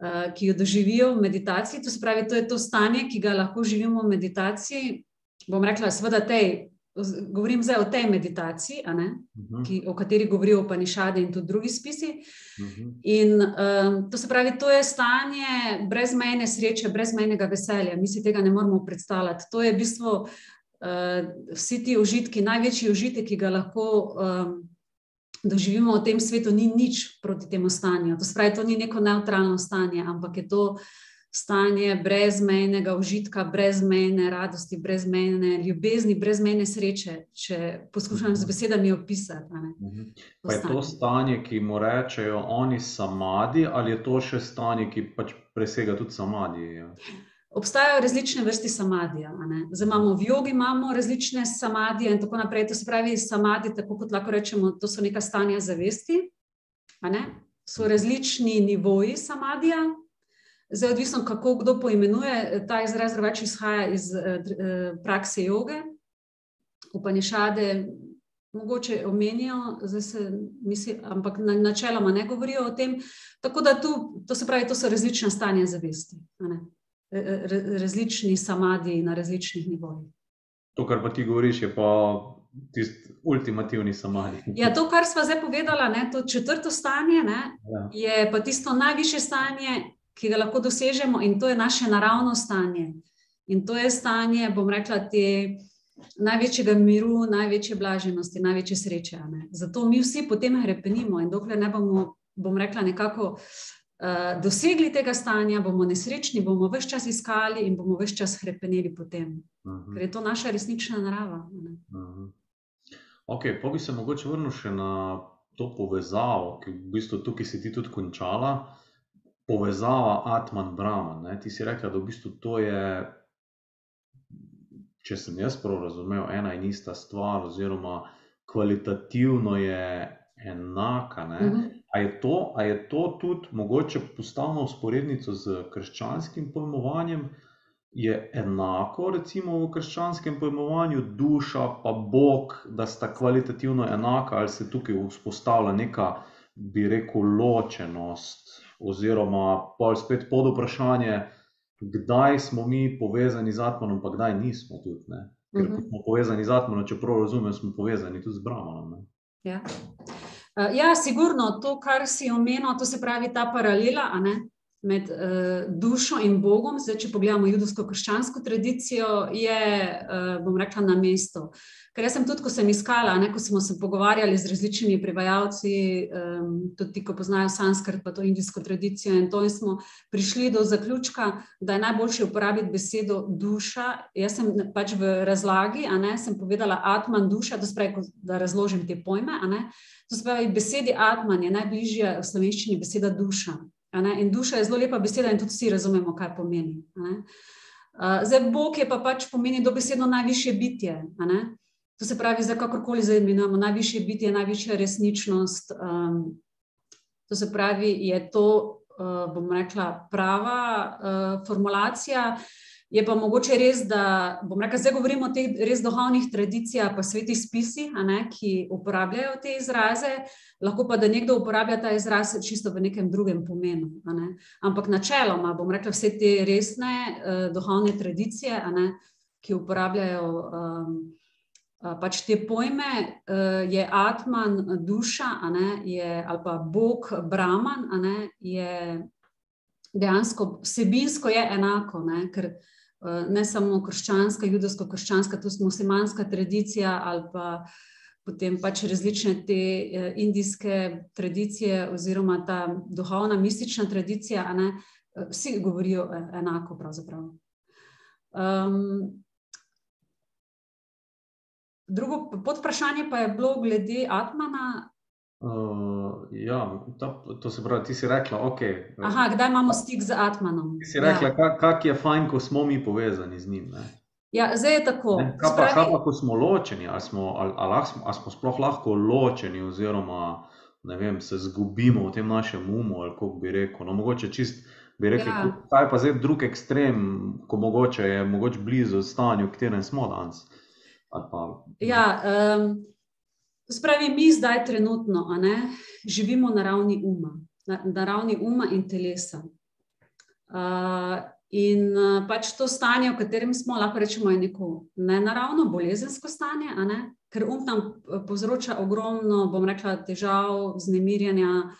[0.00, 1.82] uh, ki jo doživijo v meditaciji.
[1.84, 4.92] To se pravi, to je to stanje, ki ga lahko živimo v meditaciji.
[5.48, 6.69] Bom rekla, seveda, tej
[7.30, 9.06] govorim zdaj o tej meditaciji, uh mhm.
[9.34, 9.66] -huh.
[9.66, 12.06] ki, o kateri govorijo Panišade in tudi drugi spisi.
[12.58, 12.80] Uh mhm.
[12.80, 13.00] -huh.
[13.02, 17.96] In um, to se pravi, to je stanje brezmejne sreče, brezmejnega veselja.
[17.96, 19.44] Mi si tega ne moremo predstavljati.
[19.50, 20.28] To je v bistvu uh,
[21.54, 24.14] vsi ti užitki, največji užitek, ki ga lahko.
[24.16, 24.70] Um,
[25.42, 28.18] Doživimo v tem svetu, ni nič proti temu stanju.
[28.18, 30.80] To, spravi, to ni neko neutralno stanje, ampak je to uh,
[31.30, 38.48] stanje brezmejnega užitka, brezmejne radosti, brezmejne ljubezni, brezmejne sreče, če poskušam z mhm.
[38.48, 39.54] besedami opisati.
[39.54, 40.02] Mhm.
[40.42, 45.10] Pa je to stanje, ki mu rečejo oni samadi, ali je to še stanje, ki
[45.16, 46.66] pač presega tudi samadi?
[46.74, 46.94] Ja?
[47.50, 49.32] Obstajajo različne vrste samadija.
[49.72, 52.66] Zdaj imamo v jogi, imamo različne samadije in tako naprej.
[52.68, 56.30] To se pravi, samadije, tako kot lahko rečemo, to so neka stanja zavesti.
[57.66, 59.76] So različni nivoji samadija,
[60.72, 65.82] Zdaj, odvisno kako kdo poimenuje ta izraz, več izhaja iz eh, eh, prakse joge.
[66.94, 67.86] Upanišade
[68.52, 69.56] mogoče omenijo,
[70.00, 70.30] se,
[70.62, 72.96] misli, ampak na, načeloma ne govorijo o tem.
[73.40, 76.16] Tako da tu, to se pravi, to so različna stanja zavesti,
[77.80, 80.08] različni samadji na različnih nivojih.
[80.74, 81.90] To, kar pa ti govoriš, je pa
[82.72, 84.42] tisti ultimativni samadji.
[84.56, 87.88] Ja, to, kar smo zdaj povedali, to četrto stanje, ne, ja.
[87.92, 89.84] je pa tisto najviše stanje,
[90.20, 92.92] ki ga lahko dosežemo, in to je naše naravno stanje.
[93.46, 95.56] In to je stanje, bom rekla, te
[96.20, 99.18] največjega miru, največje blaženosti, največje sreče.
[99.50, 103.36] Zato mi vsi potem repenimo in dokler ne bomo, bom rekla, nekako.
[104.00, 108.94] Uh, dosegli tega stanja, bomo nesrečni, bomo vse čas iskali in bomo vse čas krepenili
[108.94, 109.82] po tem, uh mhm.
[109.82, 109.94] -huh.
[109.94, 111.48] ker je to naša resnična narava.
[111.52, 111.98] Uh.
[112.00, 112.30] -huh.
[113.26, 115.20] Ok, pa bi se mogoče vrnil še na
[115.54, 118.79] to povezavo, ki v bistvu tukaj si ti tudi končala.
[119.50, 121.40] Povezava Atman-Brahman.
[121.42, 122.82] Ti si rekel, da v bistvu to je,
[125.02, 128.04] če sem jaz prav razumel, ena in ista stvar, oziroma
[128.52, 129.82] kvalitativno je
[130.46, 131.24] enaka.
[131.24, 131.56] Uh mhm.
[131.56, 131.68] -huh.
[131.94, 137.28] A je, to, a je to tudi mogoče postavljeno v sporednico z krščanskim pojmovanjem?
[137.92, 144.70] Je enako, recimo v krščanskem pojmovanju, duša pa Bog, da sta kvalitativno enaka, ali se
[144.70, 146.22] tukaj vzpostavlja neka,
[146.54, 151.20] bi rekel, ločenost oziroma pa spet pod vprašanje,
[151.80, 155.04] kdaj smo mi povezani z Atmanom, pa kdaj nismo tudi.
[155.08, 155.30] Ne?
[155.56, 155.76] Ker uh mhm.
[155.76, 155.88] -huh.
[155.88, 159.06] smo povezani z Atmanom, če prav razumem, smo povezani tudi z Brahmanom.
[159.42, 159.60] Ja.
[160.56, 164.02] Uh, ja, sigurno to, kar si omenil, to se pravi ta paralela
[164.82, 166.78] med uh, dušo in Bogom.
[166.80, 169.60] Zdaj, če pogledamo judovsko-krščansko tradicijo, je,
[170.00, 171.50] uh, bom rekla, na mestu.
[171.96, 175.72] Ker jaz sem tudi, ko sem iskala, ne, ko smo se pogovarjali z različnimi prevajalci,
[176.08, 179.76] um, tudi ti, ki poznajo sanskrt, pa to indijsko tradicijo, in to in smo
[180.14, 183.88] prišli do zaključka, da je najboljše uporabiti besedo duša.
[184.16, 188.86] Jaz sem pač v razlagi, a ne sem povedala atman duša, to spravi, da razložim
[188.88, 189.36] te pojme.
[190.08, 193.58] To se pravi, besedi atman je najbližja v slovenščini beseda duša.
[193.92, 196.84] In duša je zelo lepa beseda, in tudi vsi razumemo, kaj pomeni.
[197.98, 200.94] Zdaj, Bog je pa pač pomeni dobesedno najvišje bitje.
[202.00, 205.72] To se pravi, za kakorkoli zdaj imenujemo, najvišje bitje, najvišja resničnost.
[205.74, 206.40] Um,
[207.28, 208.46] to se pravi, je to,
[208.98, 212.38] uh, bom rekla, prava uh, formulacija.
[212.90, 217.04] Je pa mogoče res, da bom rekla, zdaj govorimo o teh res duhovnih tradicijah, pa
[217.06, 217.92] svetih spisih,
[218.32, 220.10] ki uporabljajo te izraze,
[220.60, 223.92] lahko pa da nekdo uporablja ta izraz čisto v nekem drugem pomenu.
[224.10, 224.32] Ne?
[224.66, 228.88] Ampak načeloma, bom rekla, vse te resne uh, duhovne tradicije, ne,
[229.40, 230.26] ki uporabljajo.
[230.50, 230.98] Um,
[231.80, 238.16] pač te pojme, uh, je Atman, duša, ne, je, ali pa Bog, Brahman, ne,
[240.66, 242.76] vsebinsko je enako, ne, ker uh,
[243.28, 247.46] ne samo krščanska, judovsko-krščanska, tudi muslimanska tradicija ali pa.
[248.20, 250.74] Potem pač različne te uh, indijske
[251.16, 254.66] tradicije, oziroma ta duhovna, mistična tradicija, ne,
[255.30, 256.04] vsi govorijo
[256.36, 256.76] enako.
[258.36, 259.24] Um,
[261.88, 264.89] Drugo podvprašanje pa je bilo glede Atmana.
[265.40, 270.12] Uh, ja, ta, to se pravi, ti si rekla, okay, Aha, kdaj imamo stik z
[270.12, 270.78] Atmanom?
[270.78, 271.56] Ti si rekla, ja.
[271.56, 273.70] kak je fajn, ko smo mi povezani z njim.
[273.72, 273.84] Ne?
[274.32, 275.16] Ja, zdaj je tako.
[275.16, 278.32] Ne, kaj, pa, kaj pa, ko smo ločeni, ali smo, ali, ali smo, ali smo
[278.32, 280.50] sploh lahko ločeni, oziroma
[280.84, 283.86] vem, se zgubimo v tem našem umu, ali kako bi rekel.
[283.86, 284.68] No, mogoče čist
[284.98, 285.56] bi rekli, ja.
[285.70, 290.44] kaj pa zdaj drug ekstrem, ko mogoče je mogoče blizu stanju, v katerem smo danes.
[291.10, 292.04] Pa, ja,
[292.58, 292.84] um,
[293.72, 295.62] Spravi, mi zdaj trenutno ne,
[296.04, 299.42] živimo na ravni uma, na, na ravni uma in telesa.
[300.50, 306.28] Uh, in uh, pač to stanje, v katerem smo, lahko rečemo, je neko nenaravno, bolezensko
[306.28, 307.84] stanje, ne, ker um nam
[308.26, 311.70] povzroča ogromno, bom rekla, težav, znemirjanja,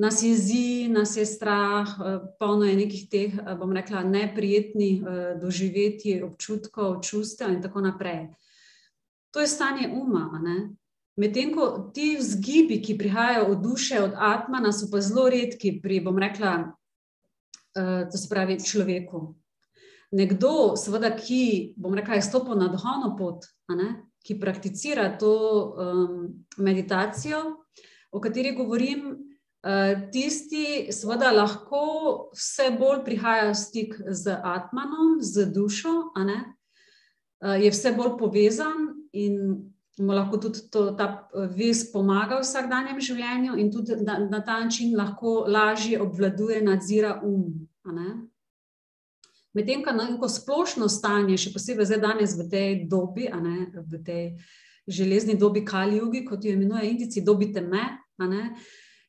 [0.00, 5.20] nas jezi, nas je strah, uh, polno je nekih teh, uh, bom rekla, neprijetnih uh,
[5.42, 8.30] doživetij, občutkov, čustev in tako naprej.
[9.36, 10.30] To je stanje uma.
[11.16, 16.02] Medtem ko ti vzgibi, ki prihajajo od duše, od atmana, so pa zelo redki pri,
[16.04, 19.20] bom rekla, uh, to se pravi, človeku.
[20.12, 23.48] Nekdo, seveda, ki, rekla, je stopil na duhovno pot,
[24.26, 27.40] ki prakticira to um, meditacijo,
[28.12, 29.06] o kateri govorim,
[29.64, 37.72] uh, tisti, seveda, lahko vse bolj prihaja v stik z atmanom, z dušo, uh, je
[37.72, 43.56] vse bolj povezan in mu lahko tudi to, ta eh, vest pomaga v vsakdanjem življenju,
[43.60, 47.68] in tudi na, na ta način lahko lažje obvladuje, nadzira um.
[49.56, 54.24] Medtem, ko neko splošno stanje, še posebej zdaj danes v tej dobi, ne, v tej
[54.86, 57.84] železni dobi Kalijugi, kot jo imenuje Indici, dobi teme,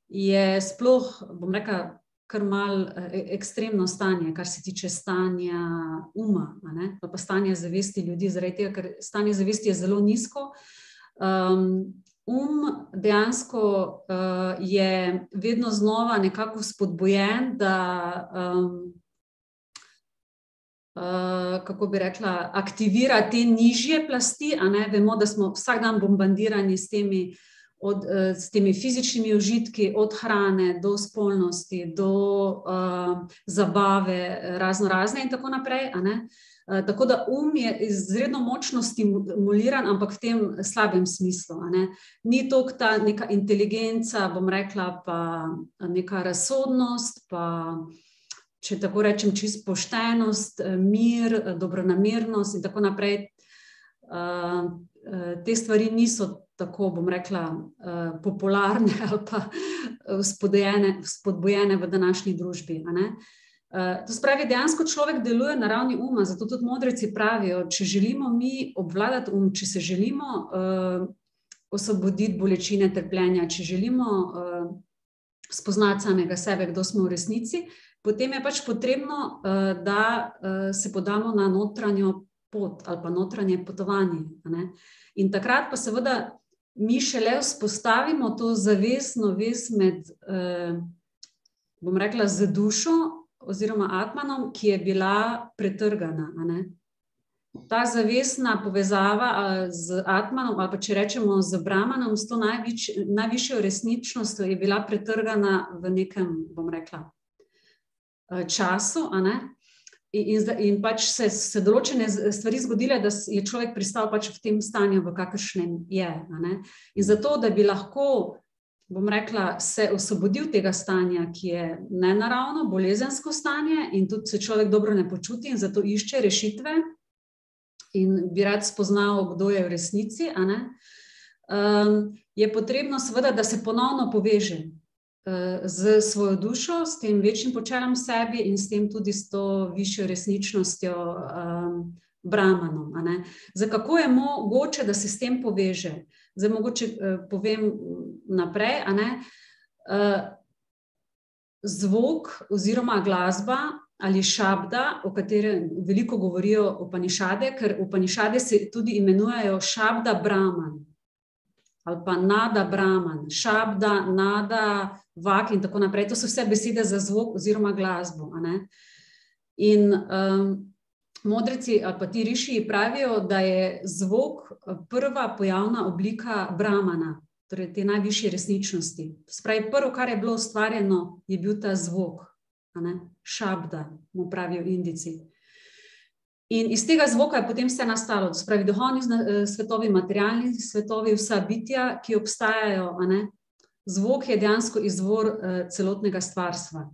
[0.08, 1.90] je sploh, bom rekel,
[2.28, 5.62] kar mal eh, ekstremno stanje, kar se tiče stanja
[6.16, 6.56] uma,
[7.02, 10.52] pa, stanja zavesti ljudi, zaradi tega, ker stanje zavesti je zelo nizko.
[11.16, 13.62] Um, um dejansko
[14.10, 18.30] uh, je vedno znova nekako spodbujen, da.
[18.36, 18.94] Um,
[20.98, 21.04] Uh,
[21.66, 24.56] kako bi rekla, aktivira te nižje plasti.
[24.92, 27.38] Vemo, da smo vsak dan bombardirani s temi uh,
[27.80, 32.14] od, uh, s temi fizičnimi užitki, od hrane do spolnosti, do
[32.50, 35.92] uh, zabave, razno razne in tako naprej.
[35.96, 41.56] Uh, tako da um je izredno močno stimuliran, ampak v tem slabem smislu.
[42.24, 45.48] Ni to ta neka inteligenca, bom rekla, pa
[45.88, 47.78] neka razsodnost, pa
[48.60, 53.28] če tako rečem, čist poštenost, mir, dobronamernost in tako naprej.
[54.08, 54.72] Uh,
[55.46, 59.44] te stvari niso tako, bom rekla, uh, popularne ali pa
[60.24, 62.84] spodbujene, spodbujene v današnji družbi.
[64.08, 68.74] To spravi, dejansko človek deluje na ravni uma, zato tudi modreci pravijo, če želimo mi
[68.76, 71.08] obvladati um, če se želimo uh,
[71.72, 74.70] osvoboditi bolečine, trpljenja, če želimo uh,
[75.52, 77.66] spoznati samega sebe, kdo smo v resnici,
[78.02, 83.66] potem je pač potrebno, uh, da uh, se podamo na notranjo pot ali pa notranje
[83.66, 84.24] potovanje.
[85.16, 86.38] In takrat pa seveda
[86.78, 90.80] mi šele vzpostavimo to zavestno vez med, eh,
[91.82, 92.92] bom rekla, z dušo
[93.40, 96.34] oziroma atmanom, ki je bila pretrgana.
[97.70, 103.62] Ta zavestna povezava z atmanom, ali pa če rečemo z brahmanom, s to najvič, najvišjo
[103.62, 107.12] resničnostjo, je bila pretrgana v nekem, bom rekla,
[108.32, 109.10] eh, času.
[110.18, 114.60] In, in pač se, se določene stvari zgodile, da je človek pristal pač v tem
[114.64, 116.10] stanju, v kakršnem je.
[116.96, 118.38] In zato, da bi lahko,
[118.90, 124.72] bom rekla, se osvobodil tega stanja, ki je nenaravno, bolezensko stanje, in tudi se človek
[124.74, 126.78] dobro ne počuti, in zato išče rešitve,
[128.00, 132.02] in bi rad spoznal, kdo je v resnici, um,
[132.36, 134.64] je potrebno, seveda, da se ponovno poveže
[135.64, 140.08] z svojo dušo, s tem večjim počelom sebi in s tem tudi s to višjo
[140.08, 142.94] resničnostjo, um, brahmanom.
[143.54, 146.06] Za kako je mogoče, da se s tem poveže?
[146.36, 147.72] Zdaj, mogoče uh, povem
[148.28, 148.82] naprej.
[148.88, 150.22] Uh,
[151.64, 153.58] zvok oziroma glasba
[153.98, 160.86] ali šabda, o kateri veliko govorijo upanišade, ker upanišade se tudi imenujejo šabda brahman
[161.88, 166.08] ali pa nada brahman, šabda, nada, vak in tako naprej.
[166.08, 168.32] To so vse besede za zvok oziroma glasbo.
[169.58, 170.74] In um,
[171.24, 174.52] modreci ali pa ti riši pravijo, da je zvok
[174.90, 179.16] prva pojavna oblika brahmana, torej te najvišje resničnosti.
[179.30, 182.22] Spravi, prvo, kar je bilo ustvarjeno, je bil ta zvok,
[183.24, 185.20] šabda, mu pravijo indici.
[186.50, 191.42] In iz tega zvoka je potem vse nastalo, spravi duhovni eh, svetovi, materialni svetovi, vsa
[191.48, 192.94] bitja, ki obstajajo.
[193.88, 196.90] Zvok je dejansko izvor uh, celotnega stvarstva.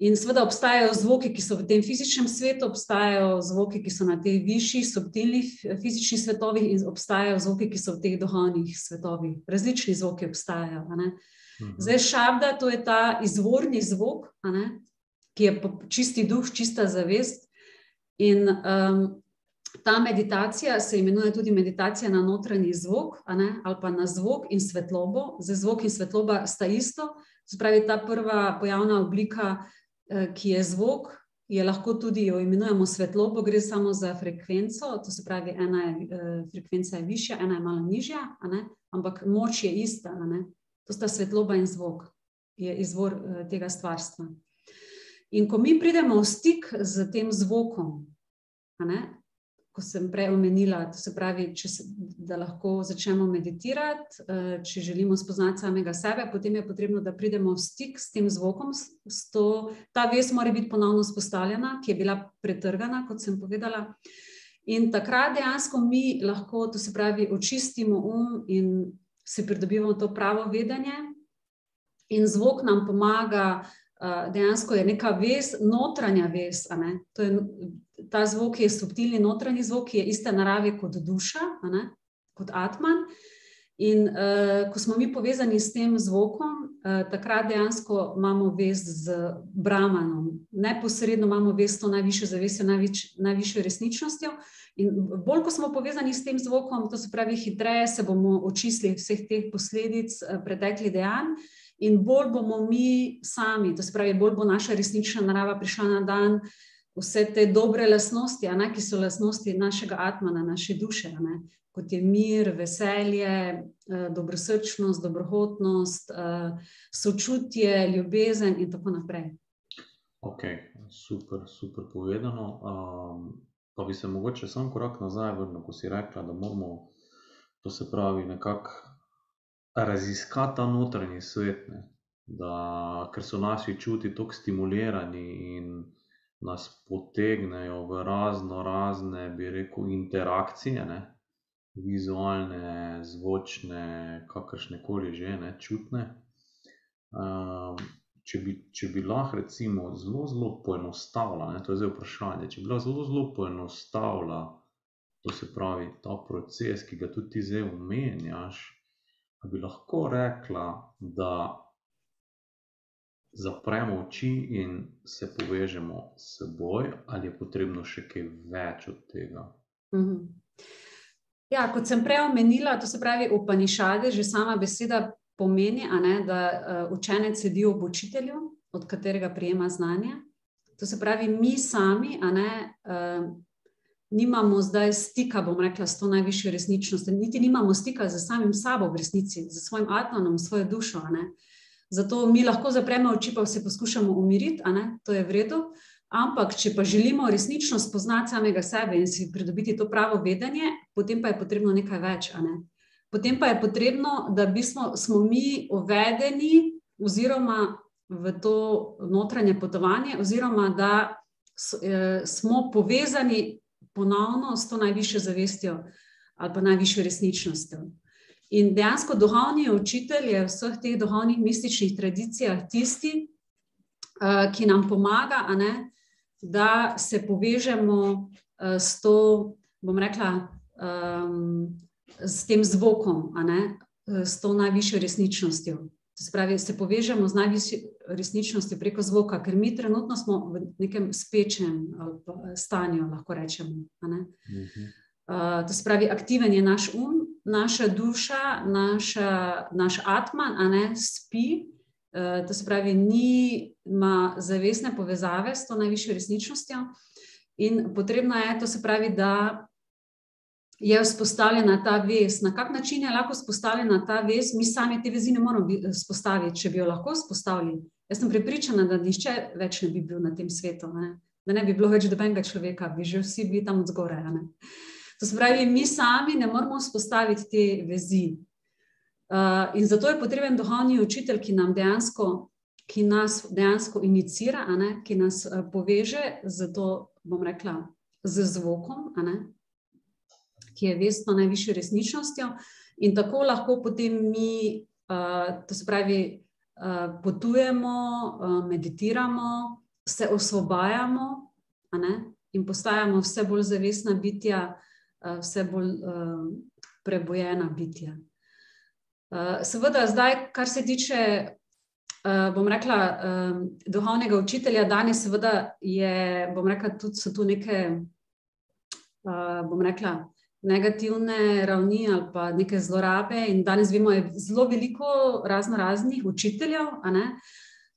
[0.00, 4.14] In seveda obstajajo zvoki, ki so v tem fizičnem svetu, obstajajo zvoki, ki so na
[4.16, 5.50] teh višjih, subtilnih
[5.82, 9.34] fizičnih svetovih, in obstajajo zvoki, ki so v teh duhovnih svetovih.
[9.44, 10.86] Različni zvoki obstajajo.
[10.88, 11.74] Mhm.
[11.76, 14.30] Zdaj, šabda, to je ta izvorni zvok,
[15.36, 15.60] ki je
[15.92, 17.44] čisti duh, čista zavest.
[18.16, 19.20] In um,
[19.84, 23.16] ta meditacija se imenuje tudi meditacija na notranji zvok,
[23.64, 25.36] ali pa na zvok in svetlobo.
[25.40, 27.14] Zdaj, zvok in svetloba sta isto.
[27.46, 29.64] Spravi ta prva pojavna oblika,
[30.10, 31.06] eh, ki je zvok,
[31.48, 34.98] je lahko tudi jo imenujemo svetlobo, gre samo za frekvenco.
[35.04, 38.18] To se pravi, ena je, eh, frekvenca je višja, ena je malo nižja,
[38.90, 40.10] ampak moč je ista.
[40.86, 42.04] To sta svetloba in zvok,
[42.56, 44.28] je izvor eh, tega stvarstva.
[45.30, 48.06] In ko mi pridemo v stik z tem zvokom,
[48.78, 49.19] ne,
[49.80, 51.84] ko sem prej omenila, se pravi, se,
[52.18, 57.54] da lahko začnemo meditirati, eh, če želimo spoznati samega sebe, potem je potrebno, da pridemo
[57.54, 58.74] v stik s tem zvokom.
[59.08, 63.86] S to, ta vest mora biti ponovno spostavljena, ki je bila pretrgana, kot sem povedala.
[64.68, 68.92] In takrat dejansko mi lahko, to se pravi, očistimo um in
[69.24, 70.98] si pridobivamo to pravo vedenje.
[72.10, 73.62] In zvok nam pomaga,
[74.32, 76.66] dejansko je neka vez, notranja vez.
[78.10, 81.44] Ta zvok je subtilni notranji zvok, ki je iste narave kot duša,
[82.34, 83.04] kot Atman.
[83.80, 89.14] In uh, ko smo mi povezani s tem zvokom, uh, takrat dejansko imamo vez z
[89.56, 94.34] Brahmanom, neposredno imamo vez s to najvišjo zavestjo, najviš, najvišjo resničnostjo.
[94.76, 94.90] In
[95.24, 99.24] bolj, ko smo povezani s tem zvokom, to se pravi, hitreje se bomo očistili vseh
[99.28, 101.32] teh posledic uh, preteklih dejanj,
[101.80, 106.00] in bolj bomo mi sami, to se pravi, bolj bo naša resnična narava prišla na
[106.04, 106.40] dan,
[106.96, 111.12] vse te dobre lasnosti, ne, ki so lasnosti našega atmana, naše duše.
[111.20, 111.40] Ne
[111.72, 116.58] kot je mir, veselje, eh, dobrosrčnost, dobrohotnost, eh,
[116.94, 119.36] sočutje, ljubezen in tako naprej.
[120.20, 120.42] Ok,
[120.90, 122.60] super, super povedano.
[122.62, 126.88] Um, pa bi se mogoče samo korak nazaj vrnil, ko si rekla, da moramo,
[127.62, 128.70] to se pravi, nekako
[129.74, 131.88] raziskati ta notranji svet, ne?
[132.26, 135.84] da ker so naši čuti tako stimulirani in
[136.40, 140.84] nas potegnejo v razno razne, bi rekel, interakcije.
[140.84, 141.00] Ne?
[141.74, 146.02] vizualne, zvočne, kakršne koli že, ne, čutne.
[147.10, 147.78] Um,
[148.26, 152.62] če, bi, če bi lahko, recimo, zelo, zelo poenostavila, ne, to je zdaj vprašanje, če
[152.62, 154.40] bi lahko zelo, zelo poenostavila,
[155.24, 158.60] to se pravi, ta proces, ki ga tudi ti zdaj omenjaš,
[159.50, 160.66] bi lahko rekla,
[161.00, 161.32] da
[163.32, 169.52] zapremo oči in se povežemo s seboj, ali je potrebno še kaj več od tega.
[169.92, 170.28] -hmm.
[171.50, 176.38] Ja, kot sem prej omenila, to se pravi, upanišade, že sama beseda pomeni, ne, da
[176.90, 178.34] uh, učenec sedi ob učitelju,
[178.72, 180.14] od katerega prijema znanje.
[180.78, 182.74] To se pravi, mi sami, ne.
[182.84, 183.36] Uh,
[184.12, 188.88] Nimamo zdaj stika, bom rekla, s to najvišjo resničnostjo, niti nimamo stika z samim sabo
[188.90, 191.02] v resnici, z svojim atmanom, svojo dušo.
[191.90, 194.62] Zato mi lahko zapremo oči, pa se poskušamo umiriti,
[195.04, 195.64] to je v redu.
[196.10, 201.22] Ampak, če pa želimo resnično spoznati samega sebe in si pridobiti to pravo vedenje, potem
[201.22, 202.32] pa je potrebno nekaj več.
[202.34, 202.62] Ne?
[203.10, 207.78] Potem pa je potrebno, da bismo, smo mi uvedeni oziroma
[208.08, 210.92] v to notranje potovanje, oziroma da
[211.82, 213.60] eh, smo povezani
[213.94, 215.84] ponovno s to najvišjo zavestjo
[216.36, 217.78] ali pa najvišjo resničnostjo.
[218.50, 224.88] In dejansko duhovni učitelj je v vseh teh duhovnih mističnih tradicijah tisti, uh, ki nam
[224.88, 225.90] pomaga, ne,
[226.42, 230.48] da se povežemo uh, s to, bom rekla,
[232.24, 233.78] s tem zvokom, ne,
[234.24, 235.88] s to najvišjo resničnostjo.
[236.20, 237.78] Spravi, se povežemo z najvišjo
[238.08, 241.88] resničnostjo preko zvoka, ker mi trenutno smo v nekem spečnem
[242.56, 243.84] stanju, lahko rečemo.
[244.00, 249.30] Uh, to se pravi, aktiven je naš um, naša duša, naša,
[249.72, 251.46] naš atman, a ne spi,
[252.14, 256.84] uh, to se pravi, ni ima zavestne povezave s to najvišjo resničnostjo.
[257.60, 259.66] In potrebno je, to se pravi, da
[260.80, 262.42] je vzpostavljena ta vez.
[262.42, 266.60] Na kak način je lahko vzpostavljena ta vez, mi sami te vezi ne moramo vzpostaviti,
[266.60, 267.82] če bi jo lahko vzpostavili.
[268.08, 271.18] Jaz sem prepričana, da nišče več ne bi bil na tem svetu, ne?
[271.46, 274.24] da ne bi bilo več dobenega človeka, bi že vsi bili tam zgoraj.
[275.20, 278.38] To se pravi, mi sami ne moramo vzpostaviti te vezi.
[279.30, 282.50] Uh, in zato je potreben duhovni učitelj, ki dejansko
[282.90, 287.76] ki nas dejansko inicira, ne, ki nas uh, poveže z to, bom rekla,
[288.26, 289.36] z zvokom, ne,
[290.74, 292.50] ki je vestno najvišjo resničnostjo,
[293.06, 296.20] in tako lahko potem mi uh, to se pravi,
[296.80, 301.28] uh, potujemo, uh, meditiramo, se osvobajamo
[302.52, 304.80] in postajamo vse bolj zavestna bitja,
[305.24, 306.44] vse bolj uh,
[307.04, 308.16] prebojena bitja.
[309.30, 311.48] Uh, seveda, zdaj, kar se tiče,
[312.54, 318.00] bom rekla, uh, duhovnega učitelja, danes, seveda, je, bom rekla, tudi so tu neke,
[319.24, 320.18] bom rekla,
[320.62, 323.46] negativne ravni ali pa neke zlorabe.
[323.48, 326.86] In danes vemo, je zelo veliko razno raznih učiteljev.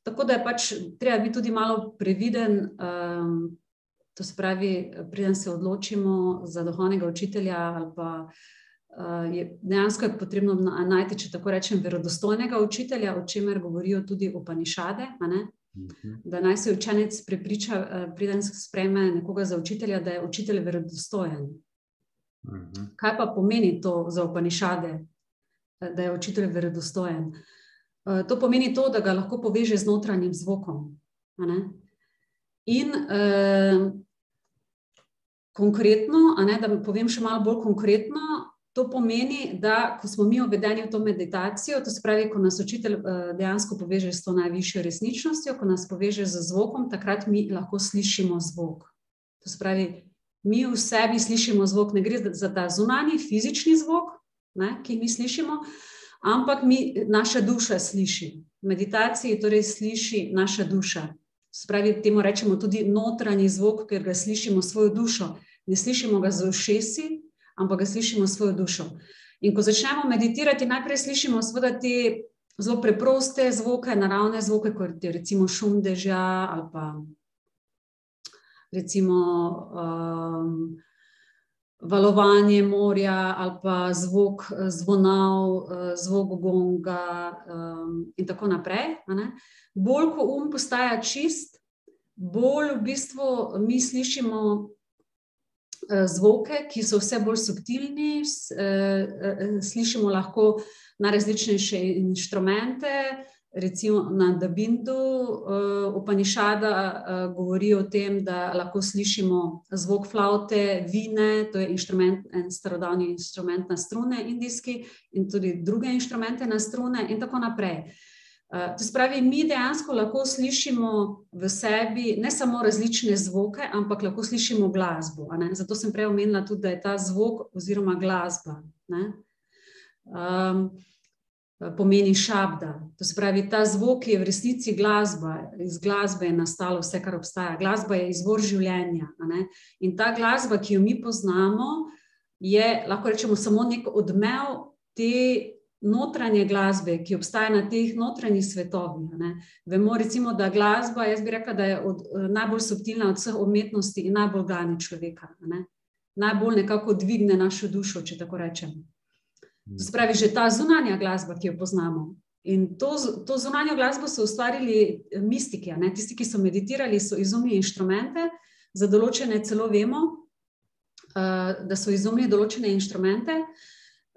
[0.04, 2.70] Tako da je pač treba biti tudi malo previden.
[2.80, 3.58] Um,
[4.14, 8.30] to se pravi, preden se odločimo za duhovnega učitelja, ali pa
[8.98, 10.54] uh, je dejansko je potrebno
[10.88, 15.08] najti, če tako rečem, verodostojnega učitelja, o čemer govorijo tudi opanišade.
[15.76, 16.14] Mhm.
[16.24, 20.60] Da naj se učenec prepriča, uh, preden se sprejme nekoga za učitelja, da je učitelj
[20.60, 21.50] verodostojen.
[22.46, 22.86] Mhm.
[22.96, 25.06] Kaj pa pomeni to za opanišade,
[25.96, 27.34] da je učitelj verodostojen?
[28.06, 31.00] Eh, to pomeni to, da ga lahko poveže z notranjim zvokom.
[32.66, 33.92] In eh,
[35.52, 40.82] konkretno, ne, da povem še malo bolj konkretno, to pomeni, da ko smo mi uvedeni
[40.84, 44.82] v to meditacijo, to se pravi, ko nas učitelj eh, dejansko poveže s to najvišjo
[44.82, 48.88] resničnostjo, ko nas poveže z zvokom, takrat mi lahko slišimo zvok.
[49.44, 49.88] To se pravi,
[50.44, 54.16] mi v sebi slišimo zvok, ne gre za ta zunanji fizični zvok,
[54.56, 55.60] ne, ki mi slišimo,
[56.24, 58.32] ampak mi, naša duša sliši.
[58.64, 61.08] V meditaciji torej sliši naša duša.
[61.56, 65.36] Spravi, temu rečemo tudi notranji zvok, ker ga slišimo svojo dušo.
[65.70, 67.10] Ne slišimo ga z ušesi,
[67.56, 68.88] ampak ga slišimo svojo dušo.
[69.42, 72.24] In ko začnemo meditirati, najprej slišimo seveda te
[72.58, 76.94] zelo preproste zvoke, naravne zvoke, kot je recimo šum dežja ali pa
[78.72, 79.20] recimo
[79.70, 80.78] um,
[81.84, 88.96] valovanje morja ali pa zvok zvonov, zvok gonga um, in tako naprej.
[89.76, 91.60] Bolj, ko um postaja čist,
[92.16, 93.28] bolj v bistvu
[93.68, 100.62] mi slišimo uh, zvoke, ki so vse bolj subtilni, uh, uh, slišimo lahko
[101.00, 102.94] na različnejše inštrumente,
[103.54, 106.72] recimo na Dabindu, uh, Upanišada
[107.30, 113.12] uh, govori o tem, da lahko slišimo zvok flaute, vine, to je inštrument, en starodavni
[113.12, 117.84] inštrument na strune, indijski, in tudi druge inštrumente na strune, in tako naprej.
[118.50, 120.92] Uh, to spravi, mi dejansko lahko slišimo
[121.32, 125.30] v sebi ne samo različne zvoke, ampak lahko slišimo glasbo.
[125.54, 128.64] Zato sem prej omenila tudi, da je ta zvok oziroma glasba.
[130.06, 130.72] Um,
[131.78, 132.74] pomeni šabda.
[132.98, 137.16] To se pravi, ta zvok je v resnici glasba, iz glasbe je nastalo vse, kar
[137.16, 137.58] obstaja.
[137.60, 139.08] Glasba je izvor življenja.
[139.80, 141.90] In ta glasba, ki jo mi poznamo,
[142.44, 145.12] je lahko rečemo samo nek odmev te
[145.84, 149.36] notranje glasbe, ki obstaja na teh notranjih svetovih.
[149.66, 154.06] Vemo, recimo, da glasba, jaz bi rekla, da je od, najbolj subtilna od vseh umetnosti
[154.08, 155.28] in najbolj gani človeka.
[155.48, 155.66] Ne?
[156.16, 158.76] Najbolj nekako dvigne našo dušo, če tako rečem.
[159.64, 162.16] To pravi, že ta zunanja glasba, ki jo poznamo.
[162.44, 165.94] In to, to zunanjo glasbo so ustvarili eh, mistiki, ne?
[165.96, 168.28] tisti, ki so meditirali, so izumili inštrumente,
[168.76, 170.02] za določene celo vemo,
[171.14, 173.38] uh, da so izumili določene inštrumente.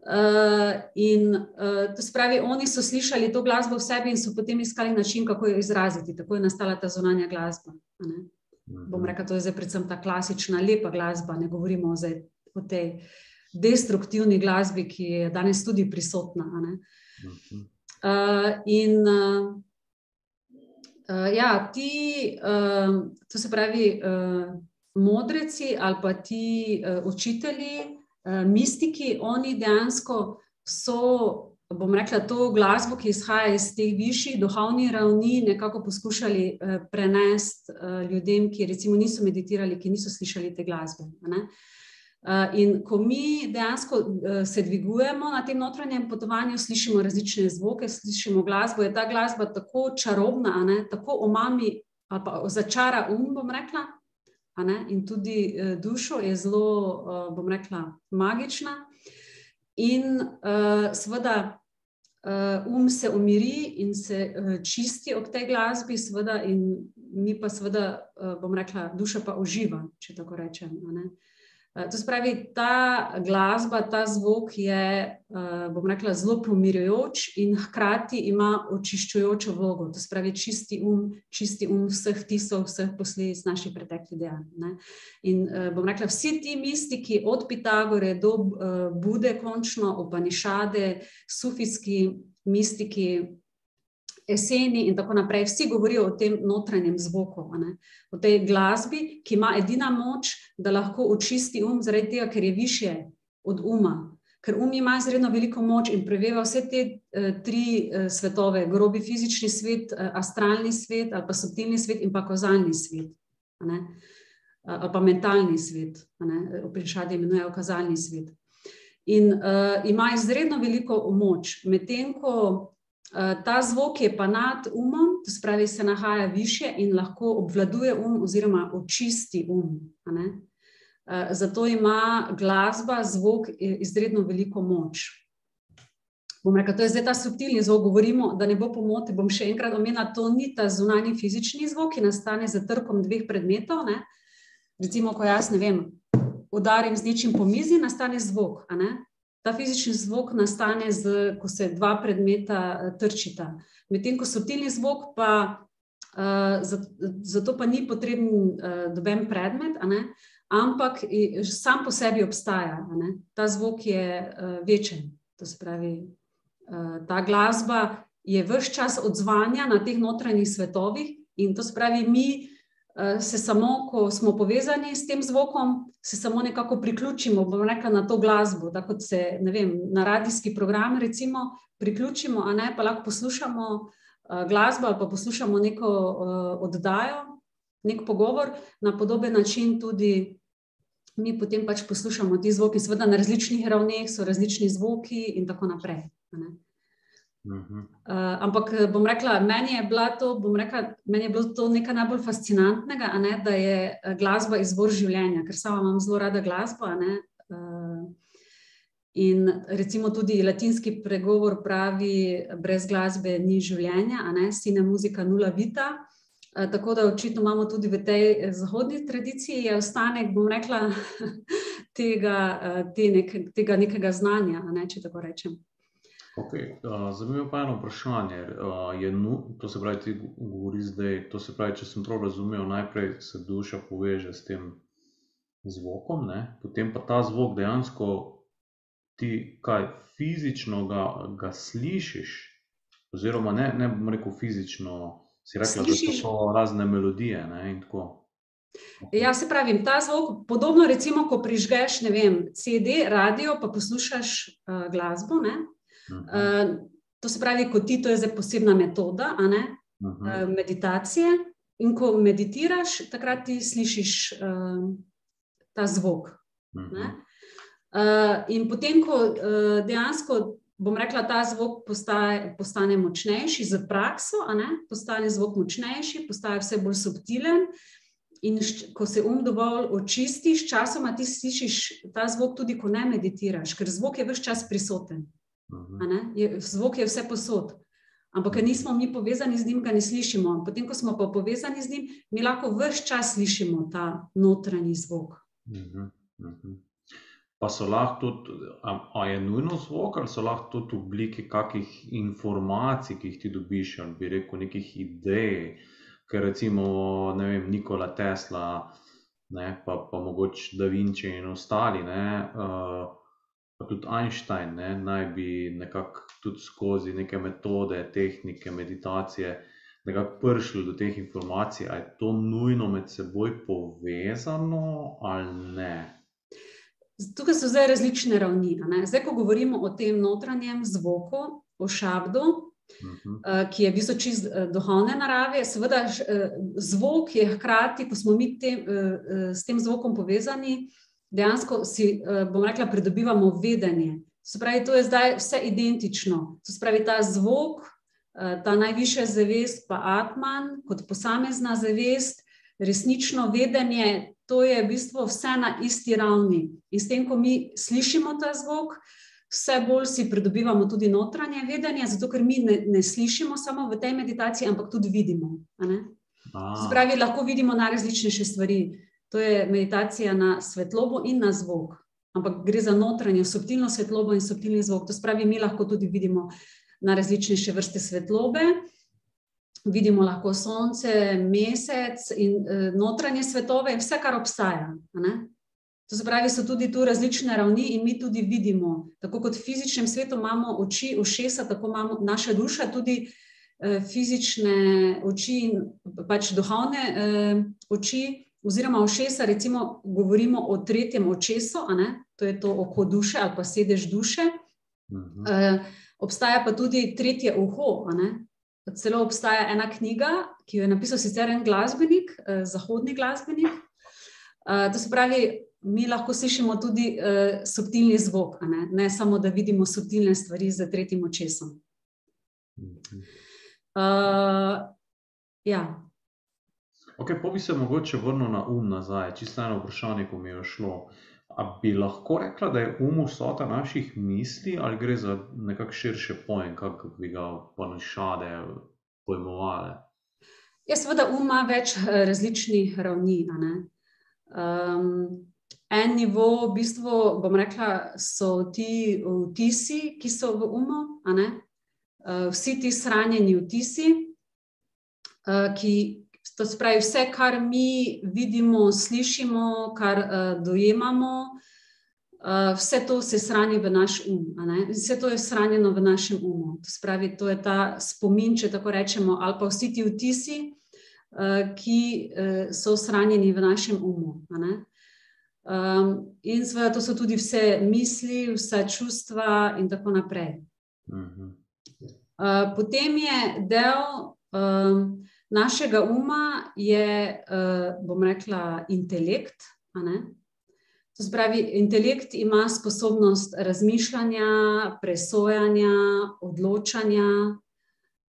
[0.06, 4.62] Uh, in uh, to spravi, oni so slišali to glasbo v sebi in so potem
[4.62, 6.16] iskali način, kako jo izraziti.
[6.16, 7.74] Tako je nastala ta zunanja glasba.
[8.00, 9.06] Bom mhm.
[9.06, 12.20] rekel, to je zdaj predvsem ta klasična, lepa glasba, ne govorimo zdaj
[12.56, 13.14] o tej uh,
[13.52, 16.44] destruktivni glasbi, ki je danes tudi prisotna.
[18.04, 19.54] Uh, in uh,
[21.08, 24.52] uh, ja, ti, uh, to se pravi, uh,
[24.94, 27.80] modreci ali pa ti uh, učitelji,
[28.24, 31.52] uh, mistiki, oni dejansko so.
[31.66, 37.74] Bom rekla, to glasbo, ki izhaja iz teh višjih duhovnih ravni, nekako poskušali uh, prenesti
[37.74, 41.08] uh, ljudem, ki recimo niso meditirali, ki niso slišali te glasbe.
[41.26, 41.42] Eh,
[42.54, 48.42] in ko mi dejansko eh, se dvigujemo na tem notranjem potovanju, slišimo različne zvoke, slišimo
[48.42, 53.80] glasbo, je ta glasba tako čarobna, ne, tako omami ali pa začara um, bom rekla,
[54.56, 58.86] ne, in tudi eh, dušo je zelo, bom rekla, magična.
[59.76, 61.60] In uh, seveda
[62.26, 67.48] uh, um se umiri in se uh, čisti ob tej glasbi, seveda, in mi pa
[67.48, 70.72] seveda, uh, bom rekla, duša pa uživa, če tako rečem.
[71.76, 78.18] Eh, to spravi, ta glasba, ta zvok je, eh, bom rekla, zelo pomirjujoč in hkrati
[78.18, 79.90] ima očiščujočo vlogo.
[79.92, 84.46] To spravi, čisti um, čisti um vseh tisov, vseh posledic naših preteklih dejanj.
[85.22, 88.36] In eh, bom rekla, vsi ti mistiki, od Pitagore do
[89.02, 93.36] Bude, končno, Opanišade, sufijski mistiki,
[94.26, 97.50] eseni in tako naprej, vsi govorijo o tem notranjem zvoku,
[98.10, 102.52] o tej glasbi, ki ima edina moč, da lahko očisti um, zaradi tega, ker je
[102.52, 102.94] više
[103.44, 104.12] od uma.
[104.40, 109.00] Ker um ima izredno veliko moč in preveva vse te uh, tri uh, svetove: grobi
[109.00, 113.12] fizični svet, uh, astralni svet, ali pa subtilni svet in pa kozalni svet.
[114.66, 118.32] Ali pa mentalni svet, v prišadi imenujejo kazalni svet.
[119.06, 122.32] In uh, ima izredno veliko moč, medtem ko
[122.66, 122.75] Eh,
[123.44, 128.22] ta zvok je pa nad umom, to pravi, se nahaja više in lahko obvladuje um,
[128.22, 129.80] oziroma očisti um.
[131.06, 134.98] Eh, zato ima glasba, zvok, izredno veliko moč.
[136.44, 137.82] Bom rekel, to je zdaj ta subtilni zvok.
[137.82, 139.12] Govorimo, da ne bo pomote.
[139.12, 143.22] Bom še enkrat omenila, to ni ta zunanji fizični zvok, ki nastane z trkom dveh
[143.28, 143.84] predmetov.
[143.86, 144.00] Ne?
[144.82, 145.80] Recimo, ko jaz ne vem,
[146.50, 148.66] udarim z nečim po mizi, nastane zvok.
[149.46, 153.52] Ta fizični zvok nastane, z, ko se dva predmeta eh, trčita.
[153.94, 155.30] Medtem ko subtilni zvok, pa
[156.18, 156.58] uh,
[157.22, 159.78] zato pa ni potreben uh, doben predmet,
[160.50, 161.04] ampak
[161.46, 162.82] sam po sebi obstaja.
[163.38, 165.14] Ta zvok je uh, večen.
[165.38, 166.10] To se pravi,
[166.66, 172.08] uh, ta glasba je vse čas odzvanja na teh notranjih svetovih, in to se pravi,
[172.10, 172.55] mi.
[172.98, 177.90] Eh, se samo, ko smo povezani s tem zvokom, se samo nekako priključimo, bom rekla,
[177.90, 178.70] na to glasbo.
[178.70, 181.38] Tako kot se vem, na radijski program, recimo,
[181.78, 187.40] priključimo, a ne pa lahko poslušamo uh, glasbo ali pa poslušamo neko uh, oddajo,
[187.82, 190.40] nek pogovor, na podoben način tudi
[191.16, 195.66] mi potem pač poslušamo ti zvoki, seveda na različnih ravneh so različni zvoki in tako
[195.66, 196.08] naprej.
[197.46, 199.82] Uh, ampak eh, bom rekla, meni je,
[200.18, 204.58] to, bom rekla, meni je bilo to nekaj najbolj fascinantnega, ne, da je eh, glasba
[204.58, 206.90] izvor življenja, ker sama imam zelo rada glasbo.
[207.46, 208.02] Uh,
[209.14, 215.92] in recimo tudi latinski pregovor pravi, brez glasbe ni življenja, ne sine muzika nula vita.
[216.56, 220.90] Uh, tako da očitno imamo tudi v tej zahodni tradiciji ostanek, bom rekla,
[221.96, 222.42] tega,
[222.96, 225.56] te nek, tega nekega znanja, ne, če tako rečem.
[226.36, 226.76] Okay.
[226.84, 228.40] Uh, Zanimivo pa je eno vprašanje.
[228.42, 231.28] Uh, je nu, to se pravi, ti govori zdaj.
[231.30, 234.74] To se pravi, če sem prav razumel, najprej se duša poveže s tem
[235.64, 236.58] zvokom, ne?
[236.62, 238.08] potem pa ta zvok dejansko
[239.16, 241.06] ti kaj fizično ga,
[241.40, 242.34] ga slišiš,
[243.12, 244.98] oziroma ne, ne bom rekel fizično,
[245.44, 246.06] si rekla, slišiš?
[246.06, 247.46] da so to razne melodije.
[247.46, 247.80] Ne?
[247.90, 249.22] Okay.
[249.22, 254.92] Ja, se pravi, ta zvok, podobno recimo, ko prižgeš vem, CD, radio, pa poslušaš uh,
[254.92, 255.40] glasbo.
[255.40, 255.56] Ne?
[256.10, 256.76] Uh,
[257.20, 260.44] to se pravi, kot ti, to je zdaj posebna metoda, uh -huh.
[260.44, 261.26] uh, meditacije.
[261.78, 264.94] In ko meditiraš, takrat ti slišiš uh,
[265.72, 266.28] ta zvok.
[266.72, 267.10] Uh -huh.
[267.92, 274.36] uh, in potem, ko uh, dejansko, bom rekla, ta zvok postaje, postane močnejši z prakso,
[274.88, 277.66] postane zvok močnejši, postaje vse bolj subtilen.
[278.42, 278.58] In
[278.94, 281.76] ko se um dovolj očisti, sčasoma ti slišiš
[282.14, 285.24] ta zvok, tudi ko ne meditiraš, ker zvok je vse čas prisoten.
[286.34, 287.74] Je, zvok je vse posod.
[288.36, 290.62] Ampak, ker nismo mi povezani z njim, ga ne slišimo.
[290.64, 295.40] Potem, ko smo pa povezani z njim, mi lahko vse čas slišimo ta notranji zvok.
[295.66, 296.76] Uh -huh.
[297.58, 298.66] Pa so lahko tudi,
[299.12, 303.50] ali je nujno zvok, ali so lahko tudi v obliki kakih informacij, ki jih ti
[303.50, 305.78] dobiš, ali bi rekel, nekih idej.
[306.30, 306.82] Ker recimo,
[307.36, 308.92] ne vem, Nikola Tesla,
[309.48, 312.02] ne, pa, pa mogoče Da Vinci in ostali.
[312.02, 313.25] Ne, uh,
[313.78, 319.56] pa tudi Einstein ne, naj bi nekako tudi skozi neke metode, tehnike, meditacije,
[320.04, 326.22] nekako prišli do teh informacij, ali je to nujno med seboj povezano ali ne.
[327.36, 328.76] Tukaj so zdaj različne ravni.
[329.06, 332.40] Zdaj, ko govorimo o tem notranjem zvoku, o šabdu,
[333.02, 333.34] uh mhm.
[333.34, 333.60] -huh.
[333.60, 338.14] Eh, ki je v bistvu čist eh, duhovne narave, seveda eh, zvok je hkrati, ko
[338.14, 338.84] smo mi te,
[339.54, 340.88] s tem zvokom povezani,
[341.36, 344.20] dejansko si, eh, bom rekla, pridobivamo vedenje.
[344.42, 346.60] Spravi, to je zdaj vse identično.
[346.66, 352.42] To spravi ta zvok, eh, ta najvišja zavest, pa Atman, kot posamezna zavest,
[352.78, 356.70] resnično vedenje, to je v bistvu vse na isti ravni.
[356.90, 358.94] In s tem, ko mi slišimo ta zvok,
[359.50, 363.98] vse bolj si pridobivamo tudi notranje vedenje, zato ker mi ne, ne slišimo samo v
[364.00, 365.58] tej meditaciji, ampak tudi vidimo.
[366.86, 369.05] Spravi, lahko vidimo najrazličnejše stvari.
[369.36, 371.94] To je meditacija na svetlobo in na zvok.
[372.32, 375.02] Ampak gre za notranjo, subtilno svetlobo in subtilni zvok.
[375.06, 376.48] To spravi, mi lahko tudi vidimo
[377.00, 378.60] na različne vrste svetlobe.
[379.84, 384.88] Vidimo lahko sonce, mesec in uh, notranje svetove, vse, kar obstaja.
[386.08, 389.66] To se pravi, so tudi tu različne ravni in mi tudi vidimo, tako kot v
[389.68, 393.28] fizičnem svetu imamo oči, ušesa, tako imamo naša duša tudi
[393.78, 395.86] eh, fizične oči in
[396.28, 401.78] pač duhovne eh, oči, oziroma ušesa, recimo, govorimo o tretjem očesu,
[402.36, 404.42] to je to oko duše ali pa sedež duše.
[405.08, 405.74] Uh -huh.
[405.74, 405.86] uh,
[406.18, 408.06] obstaja pa tudi tretje uho.
[408.96, 410.28] Celo obstaja ena knjiga,
[410.66, 413.72] ki jo je napisal sicer en glasbenik, uh, zahodni glasbenik.
[414.70, 418.88] Uh, to se pravi, mi lahko slišimo tudi uh, subtilni zvok, ne?
[418.92, 421.80] ne samo da vidimo subtilne stvari z tretjim očesom.
[423.94, 424.78] Uh,
[425.64, 426.05] ja.
[427.18, 430.64] Ok, pa bi se mogoče vrnil na um nazaj, čisto eno vprašanje, ko mi je
[430.64, 431.08] šlo.
[431.48, 436.34] A bi lahko rekla, da je um vsota naših misli, ali gre za nekako širše
[436.46, 438.64] pojem, kako bi ga ponišade
[439.26, 439.94] pojmovali?
[440.86, 443.46] Ja, seveda, um ima več eh, različnih ravni.
[443.48, 445.46] Um,
[445.90, 452.76] en nivo, v bistvu, bom rekla, so ti vtisi, ki so v umu, uh, vsi
[452.80, 454.12] ti shranjeni vtisi,
[455.48, 461.42] uh, ki To se pravi, vse, kar mi vidimo, slišimo, kar uh, dojemamo,
[462.44, 464.54] uh, vse to se shrani v naš um.
[464.88, 466.78] Vse to je shranjeno v našem umu.
[466.84, 470.58] To se pravi, to je ta spomin, če tako rečemo, ali pa vsi ti vtisi,
[470.70, 474.46] uh, ki uh, so shranjeni v našem umu.
[475.66, 480.62] Um, in seveda, to so tudi vse misli, vse čustva, in tako naprej.
[481.10, 484.30] Uh, potem je del.
[484.54, 489.62] Um, našega uma je, uh, bom rekla, intelekt.
[491.16, 494.48] To se pravi, intelekt ima sposobnost razmišljanja,
[495.02, 495.94] presojanja,
[496.40, 497.56] odločanja.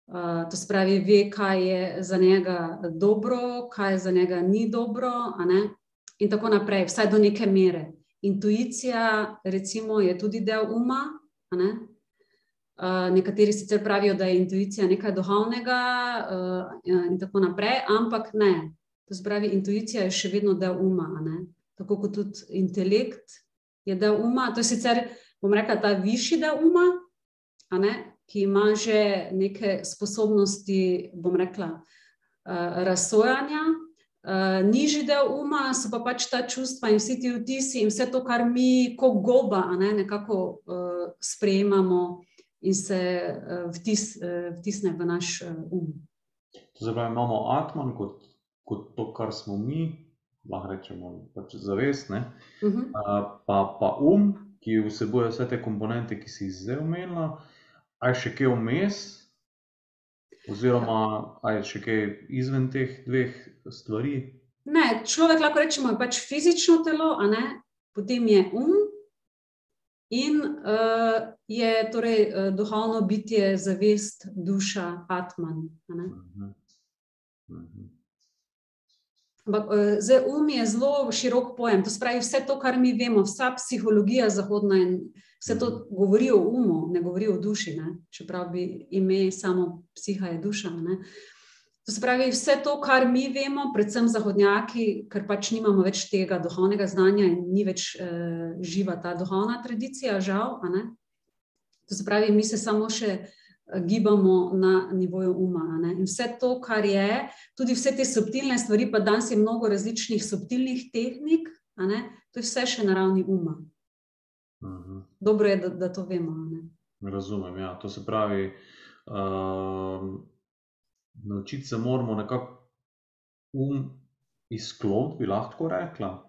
[0.06, 5.10] Uh, to se pravi, ve, kaj je za njega dobro, kaj za njega ni dobro,
[6.18, 7.92] in tako naprej, vsaj do neke mere.
[8.22, 11.18] Intuicija, recimo, je tudi del uma.
[12.76, 15.76] Uh, nekateri sicer pravijo, da je intuicija nekaj duhovnega,
[16.28, 18.76] uh, in tako naprej, ampak ne.
[19.08, 21.06] To se pravi, intuicija je še vedno del uma,
[21.78, 23.38] tako kot tudi intelekt
[23.88, 24.50] je del uma.
[24.52, 25.06] To je sicer,
[25.40, 26.84] bom rekla, ta višji del uma,
[28.28, 33.64] ki ima že neke sposobnosti, bom rekla, uh, razsojanja.
[34.26, 38.10] Uh, nižji del uma so pa pač ta čustva in vsi ti vtisi in vse
[38.12, 42.25] to, kar mi, kot goba, ne, nekako uh, sprejemamo
[42.66, 45.92] in se uh, vtis, uh, vtisne v naš uh, um.
[46.80, 48.24] Zdaj imamo Atman kot,
[48.64, 49.88] kot to, kar smo mi,
[50.50, 52.16] lahko rečemo, pač zavest, uh
[52.62, 52.84] -huh.
[52.90, 57.26] uh, pa, pa um, ki vsebuje vse te komponente, ki si jih zdaj omenila.
[57.98, 58.96] Ali še kaj vmes,
[60.50, 60.98] oziroma
[61.42, 63.32] ali še kaj izven teh dveh
[63.70, 64.16] stvari?
[64.64, 67.16] Ne, človek lahko rečemo, je pač fizično telo,
[67.94, 68.85] potem je um,
[70.10, 75.68] in uh, je torej uh, duhovno bitje, zavest, duša, atman.
[75.88, 76.44] Mhm.
[77.48, 77.90] Mhm.
[79.46, 81.84] Ampak uh, zdaj um je zelo širok pojem.
[81.84, 84.98] To spravi vse to, kar mi vemo, vsa psihologija zahodna in
[85.40, 87.96] vse to govori o umu, ne govori o duši, ne?
[88.10, 90.70] čeprav bi ime samo psiha je duša.
[90.70, 90.98] Ne?
[91.86, 96.40] To se pravi, vse to, kar mi vemo, predvsem zahodnjaki, ker pač nimamo več tega
[96.42, 100.58] duhovnega znanja in ni več uh, živa ta duhovna tradicija, žal.
[101.86, 103.30] To se pravi, mi se samo še eh,
[103.86, 105.62] gibamo na nivoju uma.
[105.92, 107.22] In vse to, kar je,
[107.54, 111.46] tudi vse te subtilne stvari, pa danes je mnogo različnih subtilnih tehnik,
[111.78, 113.60] to je vse še na ravni uma.
[114.58, 114.82] Uh mhm.
[114.90, 115.02] -huh.
[115.20, 116.34] Dobro je, da, da to vemo.
[117.00, 117.58] Razumem.
[117.58, 117.78] Ja.
[117.78, 118.54] To se pravi.
[119.06, 120.34] Uh
[121.24, 122.68] naučiti se moramo nekako
[123.52, 124.00] um
[124.50, 126.22] izklopiti, bi lahko rekla.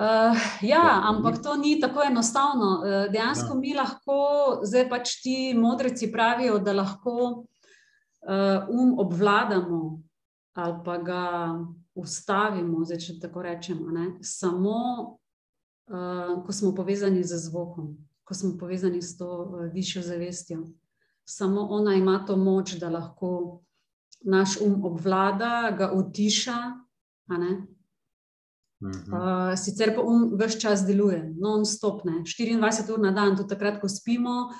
[0.00, 2.80] Uh, ja, ampak to ni tako enostavno.
[2.80, 3.60] Uh, dejansko ja.
[3.60, 4.16] mi lahko,
[4.62, 10.02] zdaj pač ti modreci pravijo, da lahko uh, um obvladamo
[10.52, 11.24] ali pa ga
[11.94, 14.06] ustavimo, zdaj, če tako rečemo, ne?
[14.22, 14.76] samo
[15.90, 17.94] uh, ko smo povezani z zvokom,
[18.24, 20.64] ko smo povezani s to uh, višjo zavestjo
[21.24, 23.62] samo ona ima to moč, da lahko
[24.20, 26.58] naš um obvlada, ga utiša.
[28.80, 33.88] Uh, sicer pa um vse čas deluje, non-stop, 24 ur na dan, tudi takrat, ko
[33.88, 34.50] spimo,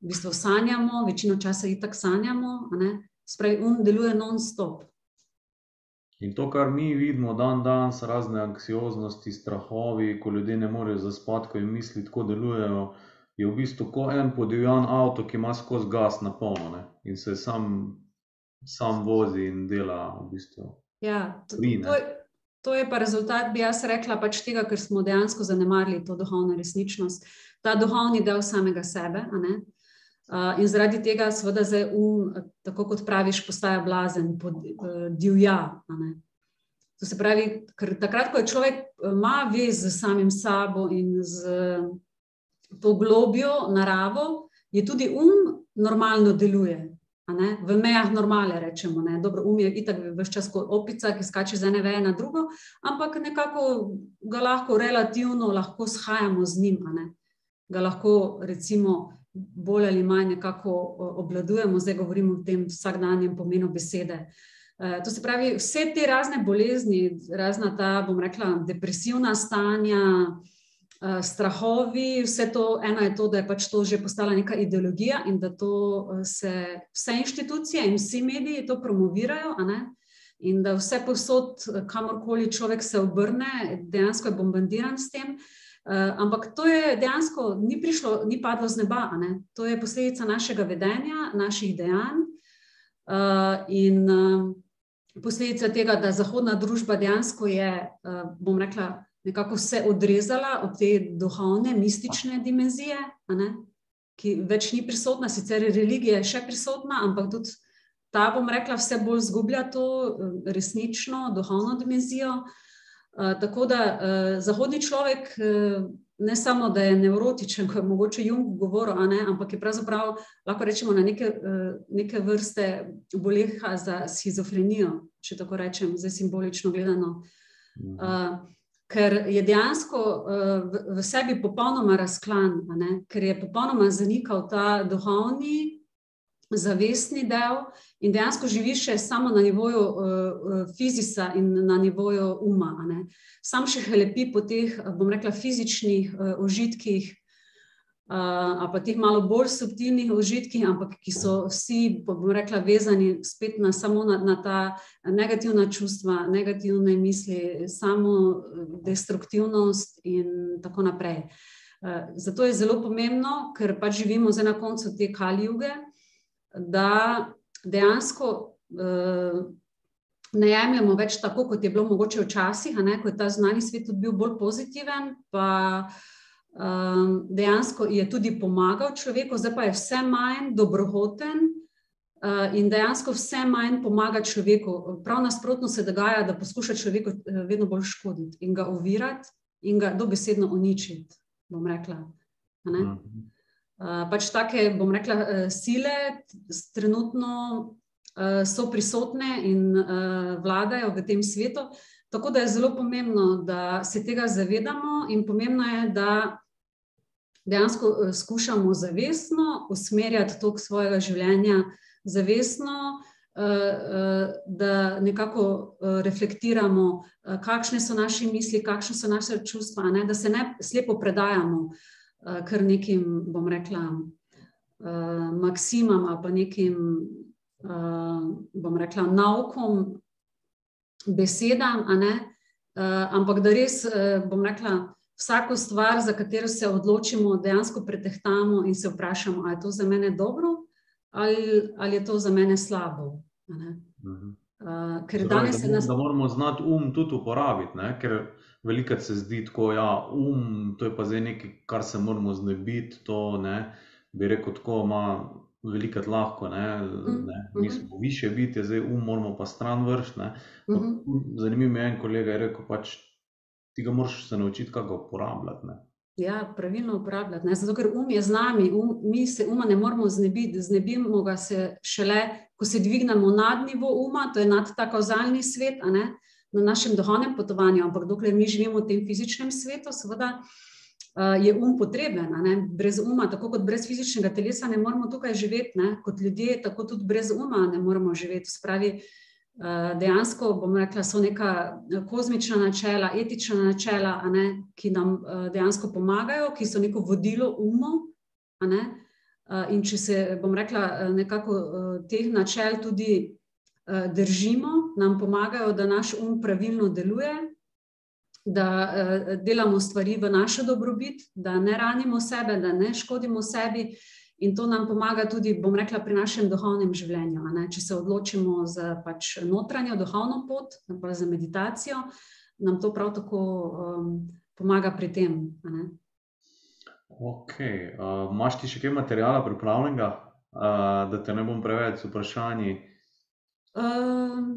[0.00, 2.70] v bistvu sanjamo, večino časa jih tako sanjamo,
[3.26, 4.82] spravi um deluje non-stop.
[6.20, 11.48] In to, kar mi vidimo dan danes, razne anksioznosti, strahovi, ko ljudje ne morejo zaspati,
[11.52, 13.07] ko jim misli tako delujejo, uh,
[13.38, 16.84] je v bistvu kot en podivjan avto, ki ima skozi gas na polno ne?
[17.06, 17.96] in se sam,
[18.66, 20.72] sam vozi in dela v bistvu.
[21.00, 22.18] Ja, to, to, je,
[22.66, 26.56] To je pa rezultat, bi jaz rekla, pač tega, ker smo dejansko zanemarili to duhovno
[26.58, 27.26] resničnost,
[27.62, 29.22] ta duhovni del samega sebe.
[29.30, 32.34] Uh, in zaradi tega, seveda, zdaj um,
[32.66, 35.78] tako kot praviš, postaja blazen, pod, uh, divja.
[36.98, 37.46] To se pravi,
[37.78, 41.46] ker takrat, ko je človek ima vez z samim sabo in z
[41.86, 42.07] to
[42.70, 46.94] globjo naravo, je tudi um normalno deluje.
[47.62, 51.56] V mejah normale rečemo, da Dobro, um je itak vse čas kot opica, ki skače
[51.56, 52.48] z ene veje na drugo,
[52.82, 56.78] ampak nekako ga lahko relativno lahko shajamo z njim.
[57.68, 64.26] Ga lahko recimo bolj ali manj nekako obvladujemo, zdaj govorimo o tem vsakdanjem pomenu besede.
[64.78, 70.57] E, to se pravi, vse te razne bolezni, razna ta, bom rekla, depresivna stanja, uh,
[71.22, 75.38] strahovi, vse to, eno je to, da je pač to že postala neka ideologija in
[75.38, 79.54] da to uh, se vse inštitucije in vsi mediji to promovirajo.
[80.38, 85.34] In da vse posod, eh, kamorkoli človek se obrne, dejansko je bombardiran s tem.
[85.88, 89.10] Uh, ampak to je dejansko ni prišlo, ni padlo z neba.
[89.54, 92.22] To je posledica našega vedenja, naših dejanj
[93.08, 94.54] uh, in uh,
[95.22, 100.92] posledica tega, da zahodna družba dejansko je, uh, bom rekla, nekako se odrezala od te
[101.20, 102.96] duhovne, mistične dimenzije,
[104.18, 107.54] ki več ni prisotna, sicer je religija še prisotna, ampak tudi
[108.10, 112.42] ta, bom rekla, vse bolj zgublja to eh, resnično, duhovno dimenzijo.
[113.18, 115.88] Uh, tako da uh, zahodni človek, uh,
[116.22, 118.94] ne samo da je nevrotičen, kot je mogoče Jung govoril,
[119.26, 120.12] ampak je pravzaprav
[120.46, 121.32] lahko rečemo na neke,
[121.88, 122.66] neke vrste
[123.14, 127.22] boleha za schizofrenijo, če tako rečem, zdaj simbolično gledano.
[127.78, 128.38] Uh,
[128.88, 132.62] ker je dejansko uh, v, v sebi popolnoma razklan,
[133.08, 135.78] ker je popolnoma zanikal ta duhovni,
[136.48, 137.66] zavestni del
[138.00, 142.72] in dejansko živi še samo na nivoju uh, fizisa in na nivoju uma.
[143.44, 147.12] Sam še lepi po teh, bom rekla, fizičnih uh, užitkih,
[148.08, 153.58] uh, pa teh malo bolj subtilnih užitkih, ampak ki so vsi, bom rekla, vezani spet
[153.60, 154.58] na samo na, na ta
[155.04, 158.42] negativna čustva, negativne misli, samo
[158.84, 161.28] destruktivnost in tako naprej.
[161.80, 165.70] Uh, zato je zelo pomembno, ker pač živimo zdaj na koncu te kaljuge,
[166.54, 167.28] da
[167.64, 168.28] dejansko
[168.74, 169.40] uh,
[170.32, 174.12] ne jemljemo več tako, kot je bilo mogoče včasih, ko je ta znani svet bil
[174.12, 175.14] bolj pozitiven.
[175.30, 175.48] Pa,
[175.86, 176.17] uh,
[176.58, 183.14] um, dejansko je tudi pomagal človeku, zdaj pa je vse manj dobrohoten uh, in dejansko
[183.14, 185.00] vse manj pomaga človeku.
[185.04, 189.30] Prav nasprotno se dogaja, da poskuša človeku uh, vedno bolj škoditi in ga ovirati
[189.62, 191.16] in ga dobesedno uničiti.
[191.48, 192.02] Bom rekla.
[192.68, 196.24] Uh, pač take, bom rekla, sile
[196.74, 197.34] trenutno
[198.18, 201.70] uh, so prisotne in uh, vladajo v tem svetu.
[202.10, 206.38] Tako da je zelo pomembno, da se tega zavedamo, in pomembno je, da
[207.48, 211.62] dejansko eh, skušamo zavestno usmerjati tok svojega življenja,
[212.04, 212.78] zavestno,
[213.34, 215.44] eh, eh, da nekako
[216.04, 217.04] reflektiramo,
[217.44, 220.04] kakšne so naše misli, kakšne so naše čustva, ne?
[220.04, 221.68] da se ne slepo predajamo
[222.48, 223.78] kar nekim, bom rekla,
[225.38, 226.74] maksimam ali pa nekim,
[228.52, 230.00] bom rekla, naukom
[231.06, 231.84] besedam,
[232.74, 233.84] ampak da res,
[234.26, 239.60] bom rekla, vsako stvar, za katero se odločimo, dejansko pretehtamo in se vprašamo, ali je
[239.60, 240.48] to za mene dobro
[241.10, 243.22] ali, ali je to za mene slabo.
[243.48, 245.86] Uh, ker Zdaj, danes se nas.
[245.86, 247.98] Da moramo znati um tudi uporabiti, ne?
[248.00, 248.26] ker
[248.62, 252.34] veliko se zdi tako, da ja, um, to je pa zdaj nekaj, kar se moramo
[252.34, 253.04] znebiti.
[253.04, 253.74] To ne,
[254.12, 255.30] bi rekel, tako ima
[255.62, 257.76] veliko lahko, ne, mm, ne, mi mhm.
[257.76, 260.20] smo više biti, zdaj um, moramo pa stran vršiti.
[260.20, 261.38] Mm -hmm.
[261.38, 262.96] Zanimivo je, en kolega je rekel, pač
[263.78, 265.66] ti ga moraš se naučiti, kako ga uporabljati.
[265.66, 265.74] Ne.
[266.16, 267.46] Ja, pravilno uporabljati.
[267.46, 267.54] Ne?
[267.54, 271.36] Zato, ker um je z nami, um, mi se uma ne moramo znebiti, znebimo ga
[271.36, 272.24] se šele,
[272.56, 275.78] ko se dvignemo nad nivo uma, to je nad ta kauzalni svet,
[276.52, 277.84] na našem duhovnem potovanju.
[277.84, 282.34] Ampak dokler mi živimo v tem fizičnem svetu, seveda uh, je um potreben.
[282.74, 286.00] Brez uma, tako kot brez fizičnega telesa, ne moremo tukaj živeti, ne?
[286.02, 288.50] kot ljudje, tako tudi brez uma ne moremo živeti.
[288.50, 289.27] Spravi, uh,
[290.00, 294.62] dejansko, bom rekla, so neka kozmična načela, etična načela, ne?
[294.74, 297.94] ki nam uh, dejansko pomagajo, ki so neko vodilo umu.
[298.62, 301.58] Uh, in če se, bom rekla, nekako
[302.10, 303.34] teh načel tudi
[304.14, 307.32] držimo, nam pomagajo, da naš um pravilno deluje
[308.48, 308.92] da
[309.42, 313.96] delamo stvari v našo dobrobit, da ne ranimo sebe, da ne škodimo sebi.
[314.38, 317.42] In to nam pomaga tudi, bom rekla, pri našem duhovnem življenju.
[317.74, 322.04] Če se odločimo za pač notranjo duhovno pot, pa za meditacijo,
[322.62, 324.12] nam to prav tako um,
[324.54, 325.34] pomaga pri tem.
[327.08, 330.12] Ok, uh, imaš ti še kaj materijala pripravljenega,
[330.54, 332.76] uh, da te ne bom preveč vprašanji?
[333.74, 334.54] Uh,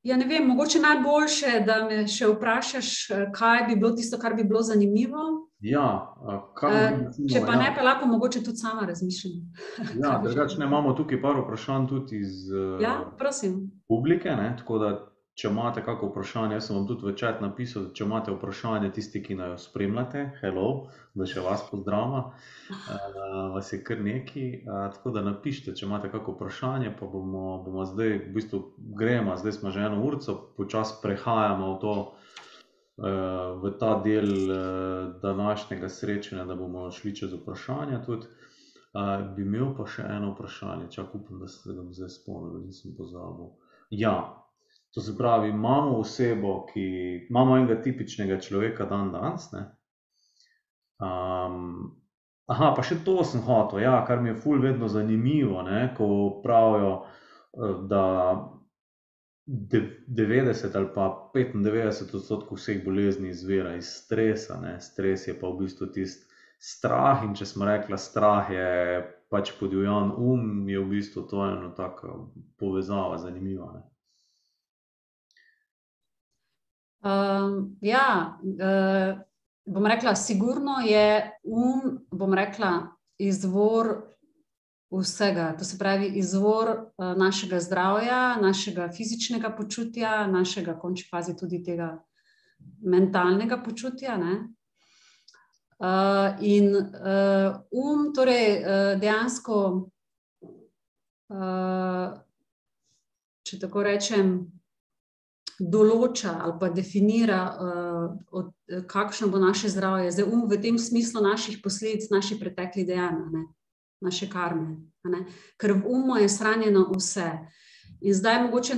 [0.00, 2.94] ja, ne vem, mogoče najboljše, da me še vprašaš,
[3.36, 5.49] kaj bi bilo tisto, kar bi bilo zanimivo.
[5.60, 6.38] Ja, uh,
[7.28, 7.58] če pa ja.
[7.60, 9.34] ne, pa lahko mogoče tudi sama razmišljam.
[10.02, 12.48] Ja, drugače imamo tukaj par vprašanj tudi iz
[12.80, 12.96] ja,
[13.88, 14.90] publike, ne, tako da
[15.40, 19.38] Če imate kakšno vprašanje, jaz sem vam tudi večer napisal, če imate vprašanje, tisti, ki
[19.38, 20.66] jo spremljate, hello,
[21.16, 22.26] da še vas pozdravljam,
[22.74, 24.44] uh, vas je kar neki.
[24.66, 28.60] Uh, tako da napišite, če imate kakšno vprašanje, pa bomo, bomo zdaj, v bistvu,
[29.00, 30.20] gremo, zdaj smo že eno uro,
[30.60, 31.94] počasi prehajamo v, to,
[33.00, 34.58] v ta del uh,
[35.22, 38.02] današnjega srečanja, da bomo šli čez vprašanja.
[38.06, 38.28] Tudi.
[38.90, 42.66] Uh, bi imel pa še eno vprašanje, če upam, da se ga zdaj spomnim, da
[42.66, 43.52] nisem pozabil.
[43.94, 44.16] Ja,
[44.94, 46.82] To se pravi, imamo osebo, ki
[47.30, 49.46] imamo enega tipičnega človeka, dan danes.
[50.98, 51.92] Um,
[52.50, 56.08] aha, pa še to sem hotel, ja, kar mi je ful vedno zanimivo, ne, ko
[56.42, 58.02] pravijo, eh, da
[59.50, 64.60] 90 ali pa 95 odstotkov vseh bolezni izvira iz stresa.
[64.62, 64.80] Ne.
[64.80, 66.30] Stres je pa v bistvu tisti
[66.60, 67.24] strah.
[67.24, 68.68] In če smo rekli, strah je
[69.30, 72.14] pač podivjan um, je v bistvu to ena taka
[72.60, 73.72] povezava, zanimiva.
[73.74, 73.82] Ne.
[77.00, 79.18] Um, ja, uh,
[79.64, 83.94] bom rekla, sigurno je um, bom rekla, izvor
[84.90, 85.54] vsega.
[85.58, 91.94] To se pravi, izvor uh, našega zdravja, našega fizičnega počutja, našega, končni fazi, tudi tega
[92.82, 94.18] mentalnega počutja.
[95.80, 95.86] Uh,
[96.40, 99.58] in uh, um, torej uh, dejansko,
[101.28, 102.08] uh,
[103.46, 104.34] če tako rečem,
[105.60, 108.52] določa ali pa definira, uh, od,
[108.88, 113.46] kakšno bo naše zdravje, zdaj um v tem smislu naših posledic, naših preteklih dejanj, ne?
[114.00, 114.76] Naše karme.
[115.56, 117.30] Ker v umu je shranjeno vse.
[118.00, 118.74] In zdaj mogoče.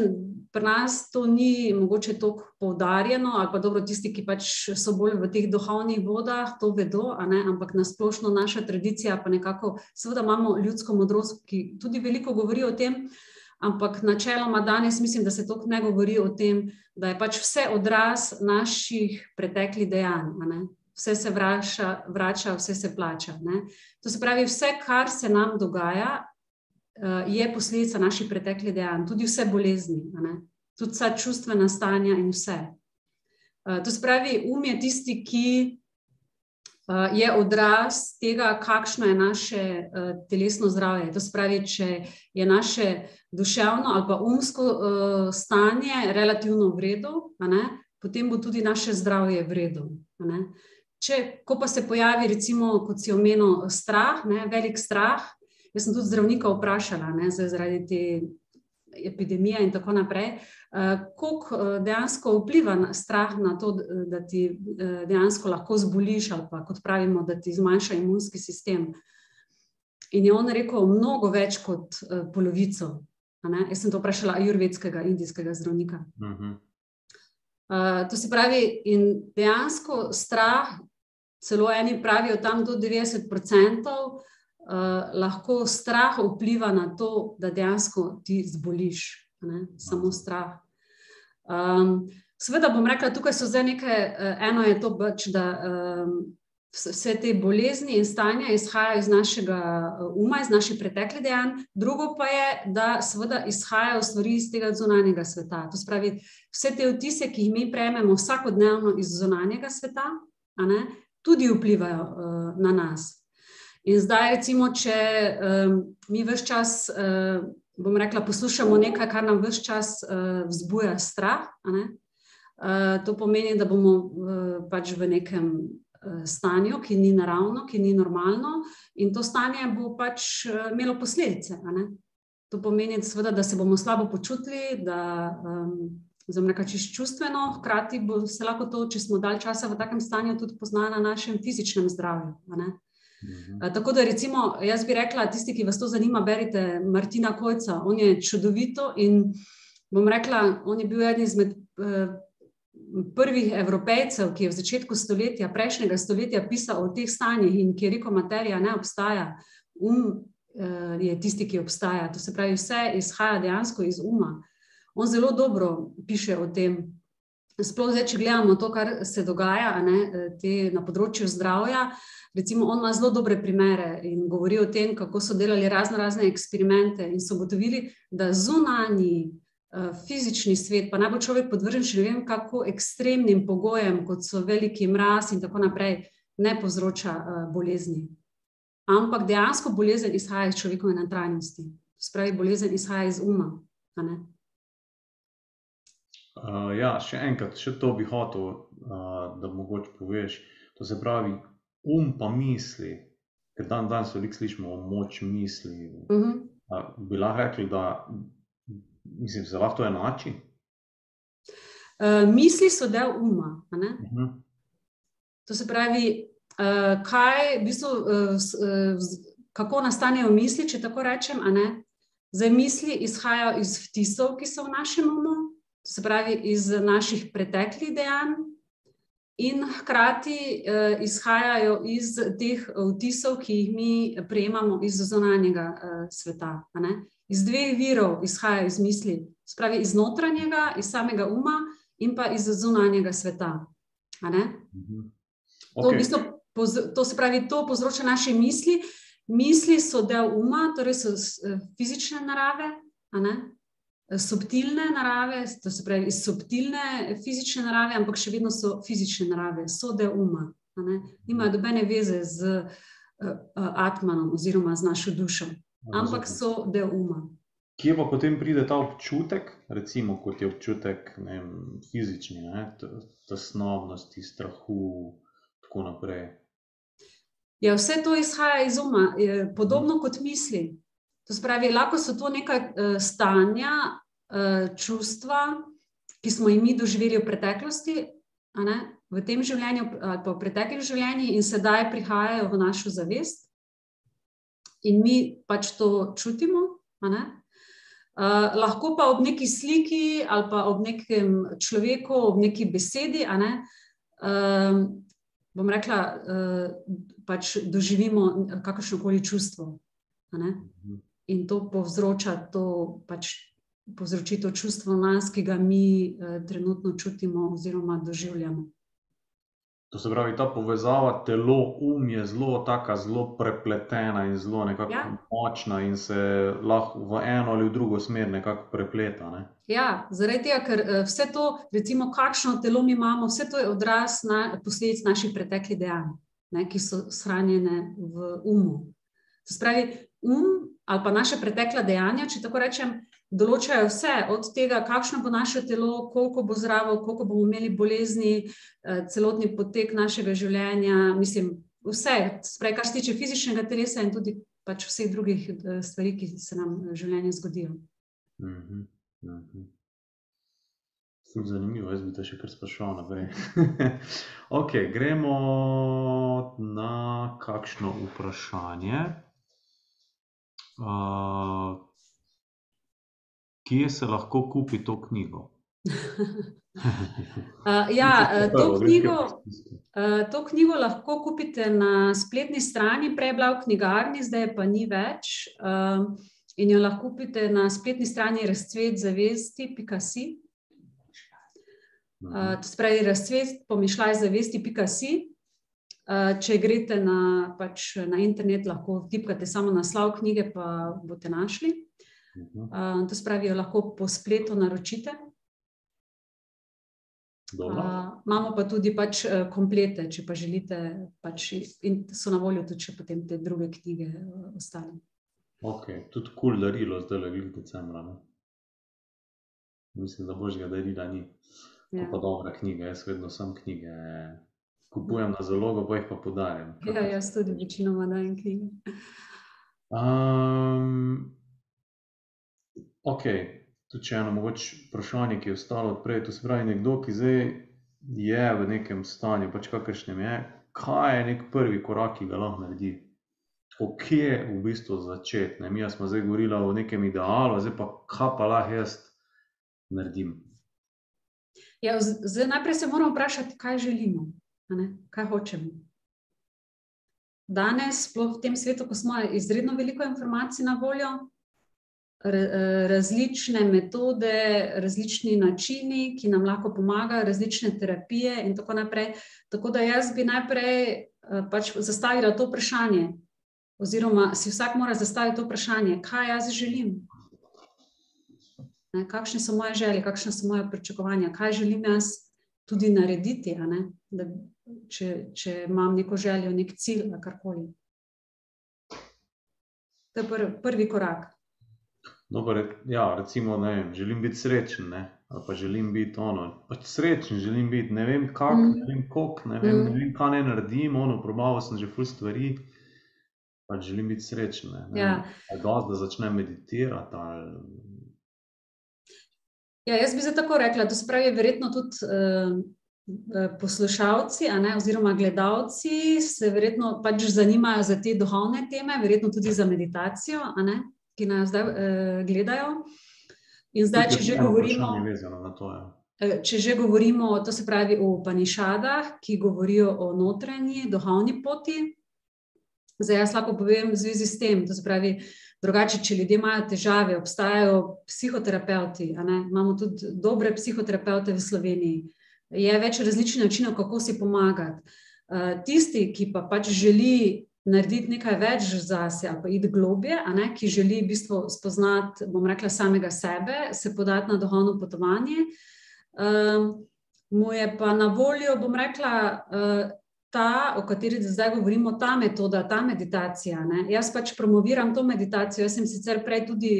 [0.52, 4.44] Pri nas to ni mogoče tako poudarjeno, ali pa dobro, tisti, ki pač
[4.76, 9.78] so bolj v teh duhovnih vodah, to vedo, ampak na splošno naša tradicija, pa nekako,
[9.96, 13.08] seveda imamo ljudsko modrost, ki tudi veliko govori o tem,
[13.62, 17.68] Ampak načeloma danes mislim, da se to ne govori o tem, da je pač vse
[17.70, 20.32] odraz naših preteklih dejanj.
[21.02, 23.32] Vse se vrača, vrača, vse se plača.
[23.42, 23.64] Ne?
[24.02, 26.22] To se pravi, vse, kar se nam dogaja,
[26.94, 29.98] eh, je posledica naših preteklih dejanj, tudi vse bolezni,
[30.78, 32.58] tudi vsa čustvena stanja in vse.
[33.66, 35.78] Eh, to se pravi, um je tisti, ki
[36.88, 39.90] uh, je odraz tega, kakšno je naše
[40.30, 41.12] telesno zdravje.
[41.12, 44.62] To spravi, če je naše duševno ali pa umsko
[45.32, 47.34] stanje relativno v redu,
[48.02, 49.90] potem bo tudi naše zdravje v redu.
[51.02, 55.24] Če, ko pa se pojavi, recimo, kot si omenil, strah, ne, velik strah,
[55.74, 58.02] jaz sem tudi zdravnika vprašala, ne, zaradi te
[59.08, 63.72] epidemije in tako naprej, uh, koliko uh, dejansko vpliva na strah na to,
[64.06, 68.92] da ti uh, dejansko lahko zboliš, ali pa kot pravimo, da ti zmanjša imunski sistem.
[70.12, 71.96] In je on rekel, mnogo več kot
[72.34, 73.00] polovico.
[73.42, 76.04] Jaz sem to vprašala ajurvedskega, indijskega zdravnika.
[76.20, 76.52] Uh -huh.
[77.72, 80.68] uh, to se pravi, in dejansko strah,
[81.42, 84.22] celo eni pravijo, tam do 90 odstotkov.
[84.62, 89.00] Uh, lahko strah vpliva na to, da dejansko ti zboliš,
[89.42, 89.66] ne?
[89.78, 90.60] samo strah.
[91.50, 92.06] Um,
[92.42, 96.14] Sveda bom rekla, tukaj so zdaj nekaj, uh, eno je to, pač, da um,
[96.74, 102.14] vse te bolezni in stanja izhajajo iz našega uh, uma, iz naših preteklih dejanj, drugo
[102.18, 105.68] pa je, da seveda izhajajo stvari iz tega zunanjega sveta.
[105.70, 106.16] To spravi,
[106.54, 110.06] vse te vtise, ki jih mi prejmemo vsakodnevno iz zunanjega sveta,
[110.70, 110.84] ne,
[111.22, 113.22] tudi vplivajo uh, na nas.
[113.84, 115.78] In zdaj, recimo, če um,
[116.08, 117.42] mi vse čas, uh,
[117.76, 123.66] bom rekla, poslušamo nekaj, kar nam vse čas uh, vzbuja strah, uh, to pomeni, da
[123.66, 128.60] bomo uh, pač v nekem uh, stanju, ki ni naravno, ki ni normalno,
[128.94, 131.58] in to stanje bo pač uh, imelo posledice.
[132.52, 135.90] To pomeni, seveda, da se bomo slabo počutili, da um,
[136.28, 136.46] zelo
[136.94, 140.90] čustveno, hkrati bo se lahko to, če smo dalj časa v takem stanju, tudi poznalo
[140.90, 142.34] na našem fizičnem zdravju.
[143.22, 143.74] -hmm.
[143.74, 147.82] Tako da, recimo, jaz bi rekla, tisti, ki vas to zanima, berite Martina Kojca.
[147.84, 149.32] On je čudovito in
[149.90, 152.14] bom rekla, on je bil eden izmed uh,
[153.16, 157.84] prvih evropejcev, ki je v začetku stoletja, prejšnjega stoletja, pisal o teh stanjih in ki
[157.84, 159.32] je rekel, materija ne obstaja.
[159.74, 160.24] Um
[160.54, 162.10] uh, je tisti, ki obstaja.
[162.12, 164.40] To se pravi, vse izhaja dejansko iz uma.
[164.94, 166.98] On zelo dobro piše o tem.
[167.62, 169.98] sploh zdaj, če gledamo to, kar se dogaja ne,
[170.40, 171.90] te, na področju zdravja.
[172.34, 176.24] Recimo, on ima zelo dobre primere in govori o tem, kako so delali razno razne
[176.26, 182.00] eksperimente in so ugotovili, da zunanji uh, fizični svet, pa naj bo človek podvržen še
[182.00, 186.00] ne vem kako ekstremnim pogojem, kot so veliki mraz in tako naprej,
[186.40, 188.08] ne povzroča uh, bolezni.
[188.90, 191.68] Ampak dejansko bolezen izhaja iz človekove notranjosti,
[192.00, 193.52] spravi bolezen izhaja iz uma.
[196.42, 198.48] Uh, ja, še enkrat, še to bi hotel,
[198.82, 200.40] uh, da mogoče poveš.
[200.78, 201.36] To se pravi,
[201.94, 202.96] um pa misli,
[203.54, 205.86] ker dan danes veliko slišimo o moči misli.
[205.86, 206.40] Uh -huh.
[206.66, 208.08] uh, bi lahko rekli, da
[209.04, 210.32] mislim, se lahko to enači?
[212.02, 213.62] Uh, misli so del uma.
[213.70, 214.42] Uh -huh.
[215.46, 216.26] To se pravi,
[216.58, 218.98] uh, kaj, v bistvu, uh, uh,
[219.52, 221.38] kako nastanejo misli, če tako rečem.
[222.32, 225.51] Zdaj, misli izhajajo iz vtisov, ki so v našem umu,
[225.82, 228.34] se pravi iz naših preteklih dejanj,
[229.36, 236.62] in hkrati uh, izhajajo iz teh vtisov, ki jih mi prejemamo iz zunanjega uh, sveta.
[237.28, 239.16] Iz dveh virov izhajajo iz misli,
[239.48, 241.58] spravi iz notranjega, iz samega uma
[241.98, 243.66] in pa iz zunanjega sveta.
[244.22, 245.00] Mhm.
[245.74, 245.82] Okay.
[245.82, 246.18] To, v bistvu,
[246.94, 248.82] to se pravi, to povzroča naše misli.
[249.26, 252.68] Misli so del uma, torej so eh, fizične narave,
[254.18, 259.68] subtilne narave, to se pravi iz subtilne fizične narave, ampak še vedno so fizične narave,
[259.68, 260.48] so del uma.
[261.28, 265.46] Nimajo dobene veze z uh, Atmanom oziroma z našo dušo,
[265.92, 267.22] ampak so del uma.
[267.80, 272.44] Kje pa potem pride ta občutek, recimo kot je občutek vem, fizični,
[273.28, 274.82] tesnobnosti, strahu
[275.16, 276.28] in tako naprej?
[277.62, 279.14] Ja, vse to izhaja iz uma,
[279.56, 280.76] podobno kot misli.
[281.26, 284.01] To spravi, lahko so to neka uh, stanja,
[284.76, 285.62] čustva,
[286.22, 287.96] ki smo jih mi doživeli v preteklosti,
[289.12, 293.48] v tem življenju ali pa v preteklih življenjih, in sedaj prihajajo v našo zavest,
[294.84, 296.78] in mi pač to čutimo.
[297.02, 303.64] Uh, lahko pa ob neki sliki ali pa ob nekem človeku, ob neki besedi, ne,
[304.20, 304.84] uh,
[305.56, 306.66] bom rekla, uh,
[307.26, 309.80] pač doživimo kakršno koli čustvo.
[310.32, 313.51] Mhm in to povzroča to, pač
[313.98, 318.66] povzroči to čustvo nas, ki ga mi eh, trenutno čutimo oziroma doživljamo.
[319.92, 325.18] To se pravi, ta povezava telo-um je zelo, tako zelo prepletena in zelo ja.
[325.30, 326.14] močna, in se
[326.62, 329.30] lahko v eno ali v drugo smer nekako prepleta.
[329.30, 329.48] Ne?
[329.66, 333.68] Ja, zaradi tega, ker eh, vse to, recimo, kakšno telo mi imamo, vse to je
[333.68, 336.08] odraz na, posledic naših preteklih dejanj,
[336.50, 338.78] ne, ki so shranjene v umu.
[339.44, 339.88] To se pravi,
[340.22, 342.90] um ali pa naše pretekla dejanja, če tako rečem,
[343.32, 348.34] določajo vse, od tega, kakšno bo naše telo, koliko bo zdravo, koliko bomo imeli bolezni,
[348.44, 351.14] eh, celotni potek našega življenja.
[351.16, 351.54] Mislim,
[351.88, 354.36] vse, sprej, kar se tiče fizičnega telesa in tudi
[354.68, 357.78] pač vseh drugih eh, stvari, ki se nam v življenju zgodijo.
[358.42, 358.84] Mhm,
[359.24, 359.70] mhm.
[361.32, 363.30] Zanimivo, jaz bi te še kar sprašval naprej.
[364.60, 365.36] ok, gremo
[366.60, 369.06] na kakšno vprašanje.
[370.80, 371.76] Uh,
[373.68, 375.50] kje se lahko kupi to knjigo?
[377.66, 378.12] uh, ja,
[378.56, 379.16] to, knjigo,
[379.96, 384.66] uh, to knjigo lahko kupite na spletni strani, prej je bila v knjigarni, zdaj pa
[384.66, 385.48] ni več.
[385.60, 386.08] Uh,
[386.56, 390.26] in jo lahko kupite na spletni strani razcvetzavesti.si.
[392.22, 395.31] Uh, to spravi razcvet, pomišljaj zavesti.si.
[396.12, 397.16] Eh, če greste na,
[397.58, 400.66] pač na internet, lahko tipkate samo naslov knjige, pa
[401.06, 401.72] boste našli.
[402.32, 405.12] Uh, to spravijo, lahko po spletu naročite.
[407.52, 410.78] Uh, imamo pa tudi pač komplete, če pa želite,
[411.20, 411.50] pač
[411.84, 414.96] in so na voljo tudi še potem te druge knjige uh, ostale.
[415.60, 418.00] Ok, tudi kul cool darilo zdaj le v decembra.
[418.08, 418.16] Ne?
[420.00, 421.26] Mislim, da božjega darila ni.
[421.92, 422.08] Ja.
[422.08, 423.92] Pa dobra knjiga, jaz vedno sem knjige
[424.92, 426.74] kupujem na zalogo, pa jih pa podarim.
[426.86, 428.66] Ja, jaz tudi večinoma dajem knjige.
[429.92, 431.34] Um,
[433.04, 433.22] ok,
[433.92, 436.24] tudi če eno mogoče vprašanje, ki je ostalo odprej.
[436.26, 437.40] To se pravi, nekdo, ki zdaj
[438.18, 440.36] je v nekem stanju, pač kakršnem je,
[440.76, 442.98] kaj je nek prvi korak, ki ga lahko naredi.
[443.98, 445.64] Kje je v bistvu začeti?
[445.72, 448.98] Mi smo zdaj govorili o nekem idealu, zdaj pa kaj pa lahko jaz
[449.90, 450.36] naredim.
[451.82, 454.28] Ja, zdaj, najprej se moramo vprašati, kaj želimo
[455.10, 455.70] kaj hočemo.
[457.48, 461.10] Danes, sploh v tem svetu, ko smo izredno veliko informacij na voljo,
[462.88, 469.12] različne metode, različni načini, ki nam lahko pomagajo, različne terapije, in tako naprej.
[469.50, 471.08] Tako da jaz bi najprej
[471.50, 473.08] pač zastavila to vprašanje,
[473.78, 477.08] oziroma si vsak mora zastaviti to vprašanje, kaj jaz želim.
[478.92, 482.31] Ne, kakšne so moje želje, kakšna so moja pričakovanja, kaj želim jaz
[482.68, 483.54] tudi narediti,
[484.10, 484.26] da
[484.88, 487.68] če, če imam neko željo, neki cilj ali karkoli.
[490.12, 491.30] To je prvi, prvi korak.
[492.32, 496.86] Dober, ja, recimo, ne vem, želim biti srečen, ne, ali pa želim biti ono, pač
[496.88, 500.44] srečen želim biti, ne vem kako, ne vem koliko, ne vem, ne vem, kaj naj
[500.48, 502.54] naredim, ono, probal sem že ful stvari.
[503.68, 505.12] Pač želim biti srečen, ne, ne Ja.
[505.62, 507.52] dosti, da začnem meditirati ali...
[509.86, 511.96] Ja, jaz bi zdaj tako rekla, to se pravi, verjetno tudi,
[513.60, 519.52] poslušalci, a ne, oziroma gledalci se verjetno pač zanimajo za te duhovne teme, verjetno tudi
[519.52, 520.76] za meditacijo, ne,
[521.18, 521.72] ki nas zdaj,
[522.28, 522.84] gledajo.
[523.72, 524.92] In zdaj, če že govorimo,
[525.58, 526.38] to, ja.
[526.44, 531.80] če že govorimo, to se pravi o Upanišadah, ki govorijo o notranji duhovni poti,
[533.02, 535.16] zdaj jaz lahko povem v zvezi s tem, to se pravi,
[535.62, 537.78] drugače, če ljudje imajo težave, obstajajo
[539.22, 542.02] ne, imamo tudi dobre psihoterapevte v Sloveniji.
[542.50, 544.82] Je več različnih načinov, kako si pomagati.
[545.64, 550.50] tisti, ki pa pač želi narediti nekaj več zase ali pa iti globlje, a ne,
[550.54, 555.46] ki želi v bistvu spoznati, bom rekla, samega sebe, se podati na duhovno potovanje,
[557.30, 559.12] mu je pa na voljo, bom rekla,
[560.32, 565.66] ta, o kateri zdaj govorimo, ta metoda, ta meditacija, ne, jaz pač promoviram to meditacijo,
[565.66, 566.72] jaz sem sicer prej tudi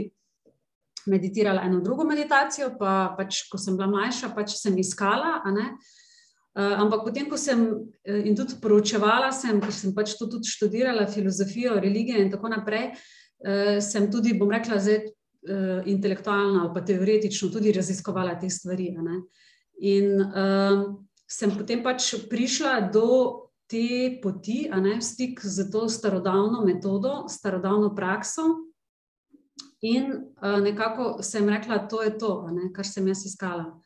[1.06, 5.72] meditirala eno drugo meditacijo, pa pač, ko sem bila mlajša, pač sem iskala, ne.
[6.54, 7.64] ampak potem ko sem,
[8.04, 12.92] in tudi proučevala sem, ker sem pač to tudi študirala, filozofijo, religije in tako naprej,
[13.82, 15.10] sem tudi, bom rekla zdaj,
[15.90, 19.16] intelektualno ali pa teoretično tudi raziskovala te stvari, a ne.
[21.32, 27.24] Sem potem pač prišla do te poti, a ne, v stik s to starodavno metodo,
[27.28, 28.68] starodavno prakso.
[29.82, 33.80] In, nekako sem rekla: "To je to, a ne, kar sem jaz iskala."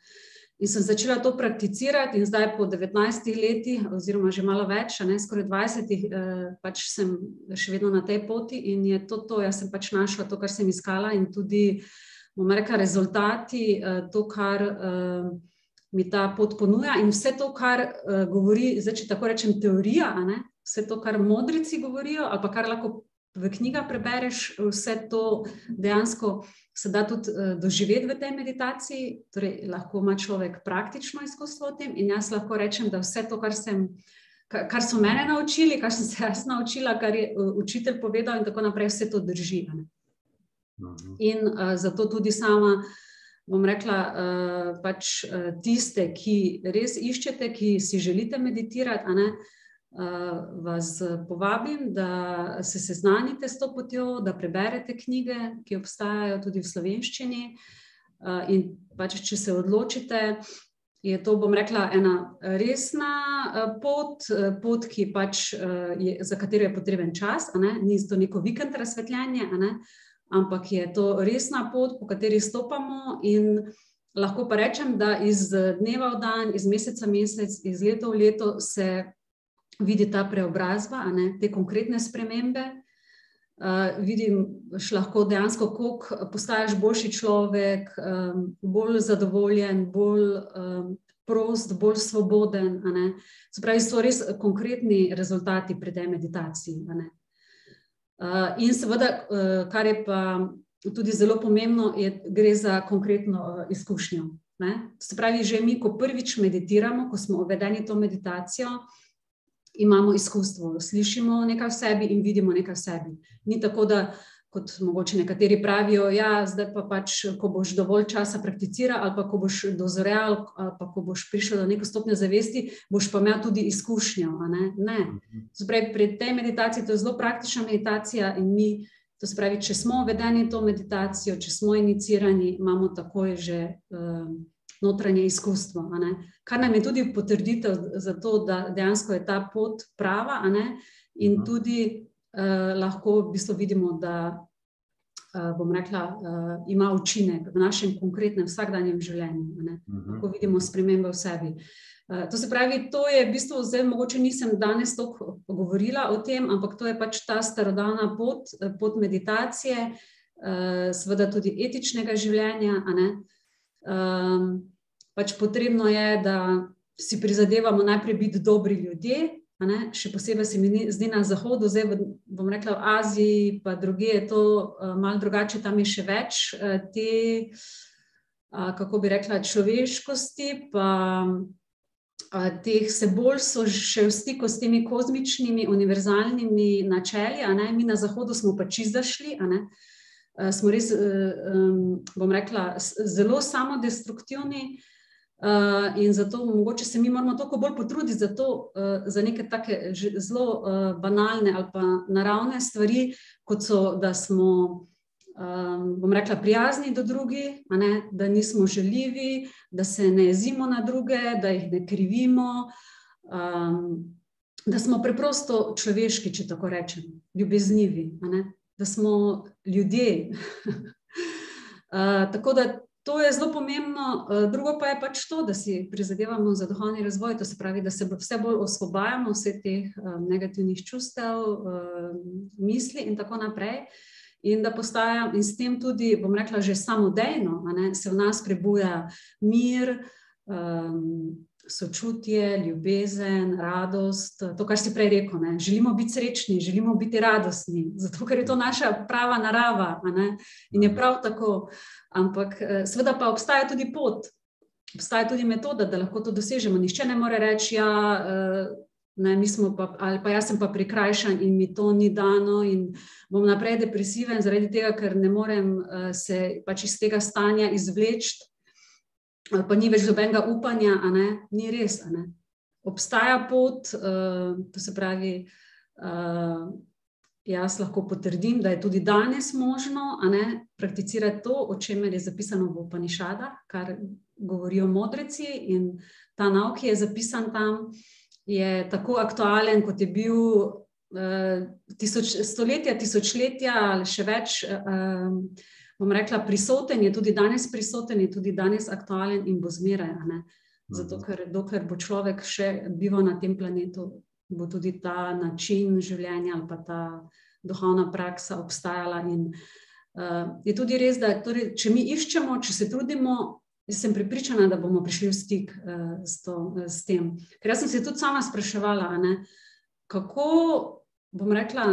[0.59, 5.05] In sem začela to prakticirati in zdaj po devetnajstih letih oziroma že malo več, a
[5.05, 6.07] ne, skoraj dvajsetih,
[6.65, 7.13] pač sem
[7.53, 10.49] še vedno na tej poti in je to to, jaz sem pač našla to, kar
[10.49, 11.85] sem iskala, in tudi,
[12.33, 14.65] bom rekla, rezultati, to, kar,
[15.97, 17.87] mi ta pot ponuja, in vse to, kar,
[18.31, 22.69] govori, zdaj če tako rečem, teorija, ne, vse to, kar modreci govorijo ali pa kar
[22.69, 22.93] lahko
[23.37, 26.45] v knjigah prebereš, vse to dejansko
[26.77, 31.97] se da tudi, doživeti v tej meditaciji, torej lahko ima človek praktično izkustvo v tem
[31.97, 33.89] in jaz lahko rečem, da vse to, kar sem,
[34.49, 38.65] kar so mene naučili, kar sem se jaz naučila, kar je učitelj povedal in tako
[38.69, 39.87] naprej, vse to drži, ne.
[41.19, 41.49] In,
[41.81, 42.83] zato tudi sama,
[43.47, 43.99] bom rekla,
[44.83, 45.21] pač,
[45.63, 49.29] tiste, ki res iščete, ki si želite meditirati, ne,
[50.67, 50.91] vas
[51.29, 57.43] povabim, da se seznanite s to potjo, da preberete knjige, ki obstajajo tudi v slovenščini.
[58.49, 58.63] in
[58.97, 60.41] pač, če se odločite,
[61.03, 64.25] je to, bom rekla, ena resna, pot,
[64.63, 65.53] pot, pač,
[66.01, 69.71] je, za katero je potreben čas, ne, ni to neko vikend razsvetljenje, a ne,
[70.33, 73.21] ampak je to resna pot, po kateri stopamo,
[74.17, 78.19] lahko pa rečem, da iz dneva v dan, iz meseca v mesec, iz leta v
[78.25, 79.05] leto se
[79.79, 82.83] vidi ta preobrazba, ne, te konkretne spremembe.
[83.99, 87.89] vidiš lahko dejansko, koliko postaješ boljši človek,
[88.63, 90.43] bolj zadovoljen, bolj,
[91.27, 92.83] prost, bolj svoboden.
[93.51, 96.85] Se pravi, so res konkretni rezultati pri tej meditaciji.
[98.59, 99.27] In seveda,
[99.73, 100.21] kar je pa
[100.95, 104.25] tudi zelo pomembno, je, gre za konkretno izkušnjo,
[104.59, 104.73] ne.
[105.01, 108.69] Se pravi, že mi, ko prvič meditiramo, ko smo uvedeni v to meditacijo,
[109.79, 113.17] imamo izkustvo, slišimo nekaj o sebi in vidimo nekaj o sebi.
[113.45, 114.15] Ni tako, da
[114.57, 119.27] kot mogoče nekateri pravijo: "Ja, zdaj pa pač, ko boš dovolj časa prakticiral ali pa
[119.29, 123.43] ko boš dozorel ali pa ko boš prišel do neke stopnje zavesti, boš pa imel
[123.43, 124.99] tudi izkušnjo, ne." Ne.
[125.53, 128.89] Se pravi, pri tej meditaciji, to je zelo praktična meditacija in mi,
[129.21, 133.61] to se pravi, če smo uvedeni v to meditacijo, če smo iniciirani, imamo takoj že,
[134.83, 135.91] notranje izkustvo.
[136.45, 140.43] Kar nam je tudi potrditev za to, da dejansko je ta pot prava,
[141.15, 142.07] in tudi,
[142.77, 144.46] lahko v bistvu vidimo, da,
[145.59, 146.03] bom rekla,
[146.69, 149.79] ima učinek v našem konkretnem vsakdanjem življenju, ne.
[149.87, 151.55] Lahko vidimo spremembe v sebi.
[152.31, 156.51] to se pravi, to je v bistvu, zdaj mogoče nisem danes toliko govorila o tem,
[156.51, 158.47] ampak to je pač ta starodavna pot,
[158.81, 159.91] pot meditacije,
[160.93, 162.83] seveda tudi etičnega življenja.
[163.87, 164.71] Um,
[165.17, 166.37] pač potrebno je, da
[167.01, 169.46] si prizadevamo najprej biti dobri ljudje,
[169.97, 171.97] še posebej se mi zdi na zahodu, zdaj
[172.29, 174.41] bom rekla v Aziji, pa druge je to
[174.77, 177.13] uh, malo drugače, tam je še več uh, te,
[178.53, 180.69] uh, kako bi rekla, človeškosti.
[180.73, 180.91] Pa,
[182.65, 187.45] teh se bolj so še v stiku s temi kozmičnimi, univerzalnimi načeli,
[187.77, 189.61] mi na Zahodu smo pač izašli, a ne
[190.53, 190.91] smo res,
[192.17, 194.81] bom rekla, zelo samodestruktivni.
[195.37, 199.49] Uh, in zato mogoče se mi moramo toliko bolj potruditi za, to, uh, za neke
[199.49, 203.13] take zelo uh, banalne ali pa naravne stvari,
[203.45, 204.47] kot so, da smo
[205.37, 207.63] um, bom rekla, prijazni do drugih,
[208.13, 212.71] da nismo želivi, da se ne jezimo na druge, da jih ne krivimo,
[213.23, 214.15] um,
[214.67, 217.03] da smo preprosto človeški, če tako rečem,
[217.35, 218.11] ljubeznivi,
[218.79, 220.31] da smo ljudje.
[221.93, 224.27] uh, tako da to je zelo pomembno.
[224.27, 227.83] Uh, drugo pa je pač to, da si prizadevamo za duhovni razvoj, to se pravi,
[227.83, 233.87] da se vse bolj osvobajamo vseh teh um, negativnih čustev, um, misli in tako naprej.
[234.43, 238.43] In da postaja, in s tem tudi, bom rekla, že samodejno, ne, se v nas
[238.45, 239.09] prebuja
[239.41, 239.97] mir,
[240.47, 244.43] um, sočutje, ljubezen, radost.
[244.59, 245.59] To, kar si prej rekel, ne.
[245.59, 250.01] želimo biti srečni, želimo biti radostni, zato ker je to naša prava narava
[250.71, 251.69] in je prav tako.
[252.11, 254.27] Ampak, eh, seveda, pa obstaja tudi pot.
[254.95, 256.79] Obstaja tudi metoda, da lahko to dosežemo.
[256.79, 257.91] Nihče ne more reči, ja,
[258.25, 258.87] uh,
[259.17, 259.43] Ne,
[259.77, 262.93] pa, ali pa jaz sem pa prikrajšan in mi to ni dano, in
[263.33, 268.37] bom naprej depresiven, zaradi tega, ker ne morem uh, se pač iz tega stanja izvleči,
[269.53, 270.97] ali pa ni več dobenega upanja,
[271.51, 272.01] ni res.
[272.87, 275.33] Obstaja pot, uh, to se pravi,
[276.03, 276.67] uh,
[277.47, 282.71] jaz lahko potrdim, da je tudi danes možno ne, prakticirati to, o čemer je zapisano
[282.75, 283.95] v Panišadah, kar
[284.37, 285.97] govorijo modreci in
[286.37, 287.91] ta nauk je zapisan tam
[288.47, 291.67] je tako aktualen, kot je bil uh,
[291.99, 294.61] tisoč, stoletja, tisočletja ali še več.
[294.67, 295.43] Uh,
[295.99, 300.15] bom rekla, prisoten je tudi danes, prisoten je tudi danes aktualen in bo zmeraj.
[300.89, 301.25] Zato, mhm.
[301.25, 306.67] ker dokler bo človek še bival na tem planetu, bo tudi ta način življenja ali
[306.69, 307.01] pa ta
[307.67, 309.25] duhovna praksa obstajala.
[309.27, 309.49] In,
[310.15, 314.65] uh, je tudi res, da torej, če mi iščemo, če se trudimo, Jaz sem pripričana,
[314.67, 317.37] da bomo prišli v stik uh, s, to, uh, s tem.
[317.63, 319.37] Ker jaz sem se tudi sama spraševala, ne,
[320.11, 320.47] kako
[321.31, 321.85] bom rekla,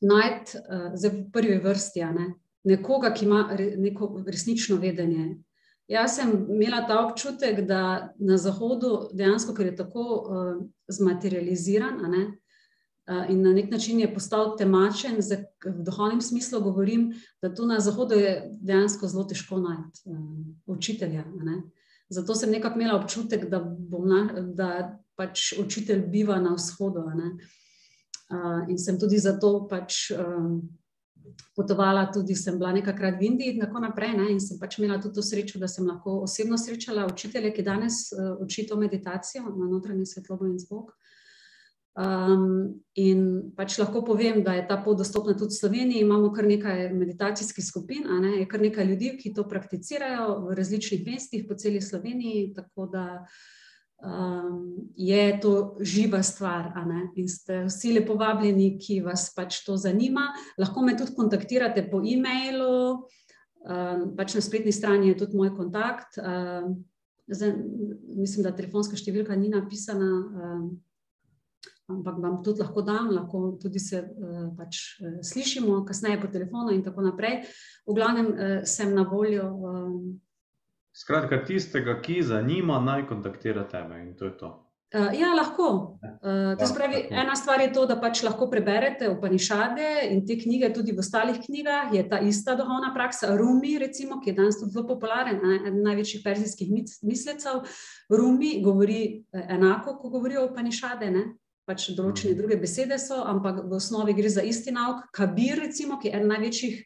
[0.00, 2.30] najti uh, v prvi vrsti ne,
[2.68, 5.36] nekoga, ki ima re, neko resnično vedenje.
[5.88, 10.50] Jaz sem imela ta občutek, da na Zahodu dejansko, ker je tako uh,
[10.92, 12.24] zmaterializiran, ne,
[13.08, 15.16] uh, in na nek način je postal temačen,
[15.64, 17.08] v duhovnem smislu govorim,
[17.42, 20.18] da tu na Zahodu je dejansko zelo težko najti
[20.66, 21.24] učitelja.
[21.40, 21.62] Ne?
[22.08, 23.64] Zato sem nekako imela občutek, da,
[24.04, 24.68] na, da
[25.16, 27.06] pač učitelj biva na vzhodu.
[28.28, 30.60] Uh, in sem tudi zato pač, um,
[31.56, 34.14] potovala, tudi sem bila nekajkrat v Indiji in tako naprej.
[34.16, 34.30] Ne?
[34.32, 38.08] In sem pač imela tudi to srečo, da sem lahko osebno srečala učitelje, ki danes
[38.12, 40.90] uh, učijo meditacijo na notranji svetlobo in zvok.
[40.90, 41.08] Uh,
[41.98, 46.02] Um, in pač lahko povem, da je ta pot dostopna tudi v Sloveniji.
[46.06, 51.02] Imamo kar nekaj meditacijskih skupin, ne, je kar nekaj ljudi, ki to prakticirajo v različnih
[51.02, 52.52] mestih po celi Sloveniji.
[52.54, 53.06] Tako da
[54.02, 56.72] um, je to živa stvar.
[57.16, 60.32] In ste vsi lepo vabljeni, ki vas pač to zanima.
[60.58, 63.04] Lahko me tudi kontaktirate po e-mailu,
[63.66, 66.18] um, pač na spletni strani je tudi moj kontakt.
[66.18, 66.84] Um,
[67.28, 67.54] zdaj,
[68.16, 70.12] mislim, da telefonska številka ni napisana.
[70.28, 70.68] Um,
[71.88, 76.74] ampak vam tudi lahko dam, lahko tudi se uh, pač, uh, slišimo, kasneje po telefonu
[76.76, 77.46] in tako naprej.
[77.88, 79.48] V glavnem uh, sem na voljo.
[79.56, 80.18] Um,
[80.98, 84.48] Skratka, tistega, ki zanima, naj kontaktira tebe in to je to.
[84.88, 85.66] Uh, ja, lahko.
[86.02, 90.72] Uh, to spravi, ena stvar je to, da pač lahko preberete Upanišade in te knjige,
[90.74, 93.34] tudi v ostalih knjigah, je ta ista duhovna praksa.
[93.36, 96.72] Rumi, recimo, ki je danes tudi zelo popularen, eden največjih perzijskih
[97.06, 97.68] mislecev.
[98.08, 99.02] Rumi govori
[99.32, 101.12] enako, ko govorijo o Upanišade
[101.68, 102.40] pač določene mhm.
[102.40, 105.04] druge besede so, ampak v osnovi gre za isti nauk.
[105.12, 106.80] Kabir, recimo, ki je eden največjih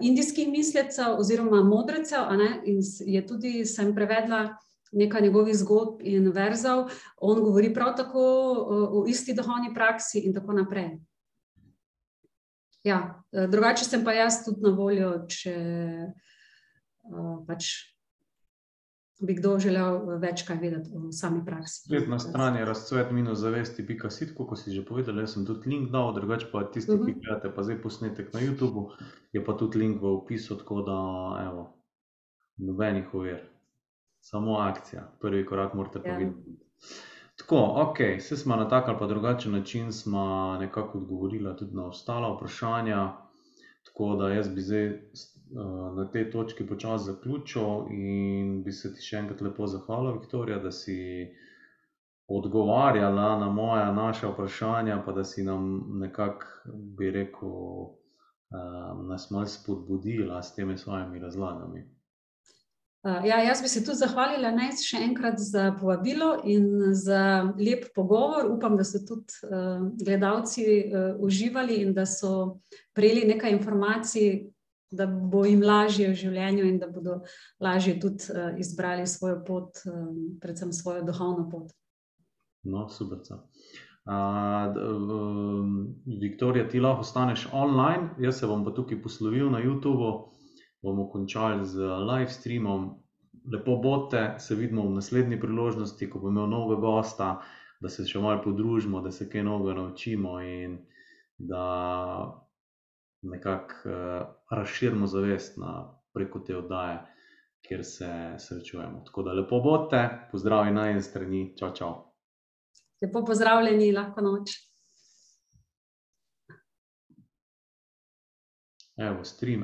[0.00, 2.30] indijskih mislecev oziroma modrecev,
[2.64, 4.56] in je tudi sem prevedla
[4.92, 8.22] nekaj njegovih zgodb in verzov, on govori prav tako
[8.52, 10.90] uh, o isti duhovni praksi in tako naprej.
[12.84, 15.56] Ja, uh, drugače sem pa jaz tudi na voljo, če
[17.46, 17.70] pač
[19.20, 21.82] bi kdo želel več kaj vedeti o sami praksi.
[21.84, 26.64] Spletna stran je razcvet-zavesti.si, kot si že povedal, jaz sem tudi link dal, drugače pa
[26.64, 27.20] tisti, ki Mhm.
[27.20, 28.90] gledate pa zdaj posnetek na YouTubu,
[29.32, 30.98] je pa tudi link v opisu, tako da
[31.42, 31.72] evo,
[32.58, 33.40] nobenih ovir.
[34.20, 36.18] Samo akcija, prvi korak morate pa Ja.
[36.18, 36.58] videti.
[37.36, 41.86] Tako, ok, saj smo na tak ali pa drugačen način sva nekako odgovorila tudi na
[41.86, 43.12] ostala vprašanja,
[43.96, 45.36] tako da jaz bi zdaj s-
[45.96, 50.70] na tej točki počasi zaključil in bi se ti še enkrat lepo zahvalil, Viktorija, da
[50.70, 50.96] si
[52.28, 56.46] odgovarjala na moja, naša vprašanja, pa da si nam nekako,
[56.98, 57.88] bi rekel,
[59.08, 61.95] nas malo spodbudila s temi svojimi razlagami.
[63.06, 67.84] Uh, ja, jaz bi se tudi zahvalila Nejc še enkrat za povabilo in za lep
[67.94, 68.48] pogovor.
[68.50, 72.58] Upam, da so tudi uh, gledalci uh, uživali in da so
[72.98, 74.50] prejeli nekaj informacij,
[74.90, 77.20] da bo jim lažje v življenju in da bodo
[77.62, 81.70] lažje tudi uh, izbrali svojo pot, um, predvsem svojo duhovno pot.
[82.66, 83.22] No, super.
[84.02, 84.74] Uh,
[86.26, 90.10] Viktorija, ti lahko ostaneš online, jaz se bom pa tukaj poslovil na YouTubu,
[90.86, 92.94] bomo končali z live streamom.
[93.52, 97.28] Lepo bodite, se vidimo v naslednji priložnosti, ko bomo imeli novega gosta,
[97.80, 100.78] da se še malo podružimo, da se kaj novega naučimo in
[101.38, 101.66] da
[103.22, 106.98] nekako uh, razširimo zavest na, preko te oddaje,
[107.66, 109.02] kjer se srečujemo.
[109.06, 111.94] Tako da lepo bodite, pozdravi na en strani, čau, čau.
[113.02, 114.56] Lepo pozdravljeni, lahko noč.
[118.96, 119.54] Evo, stream.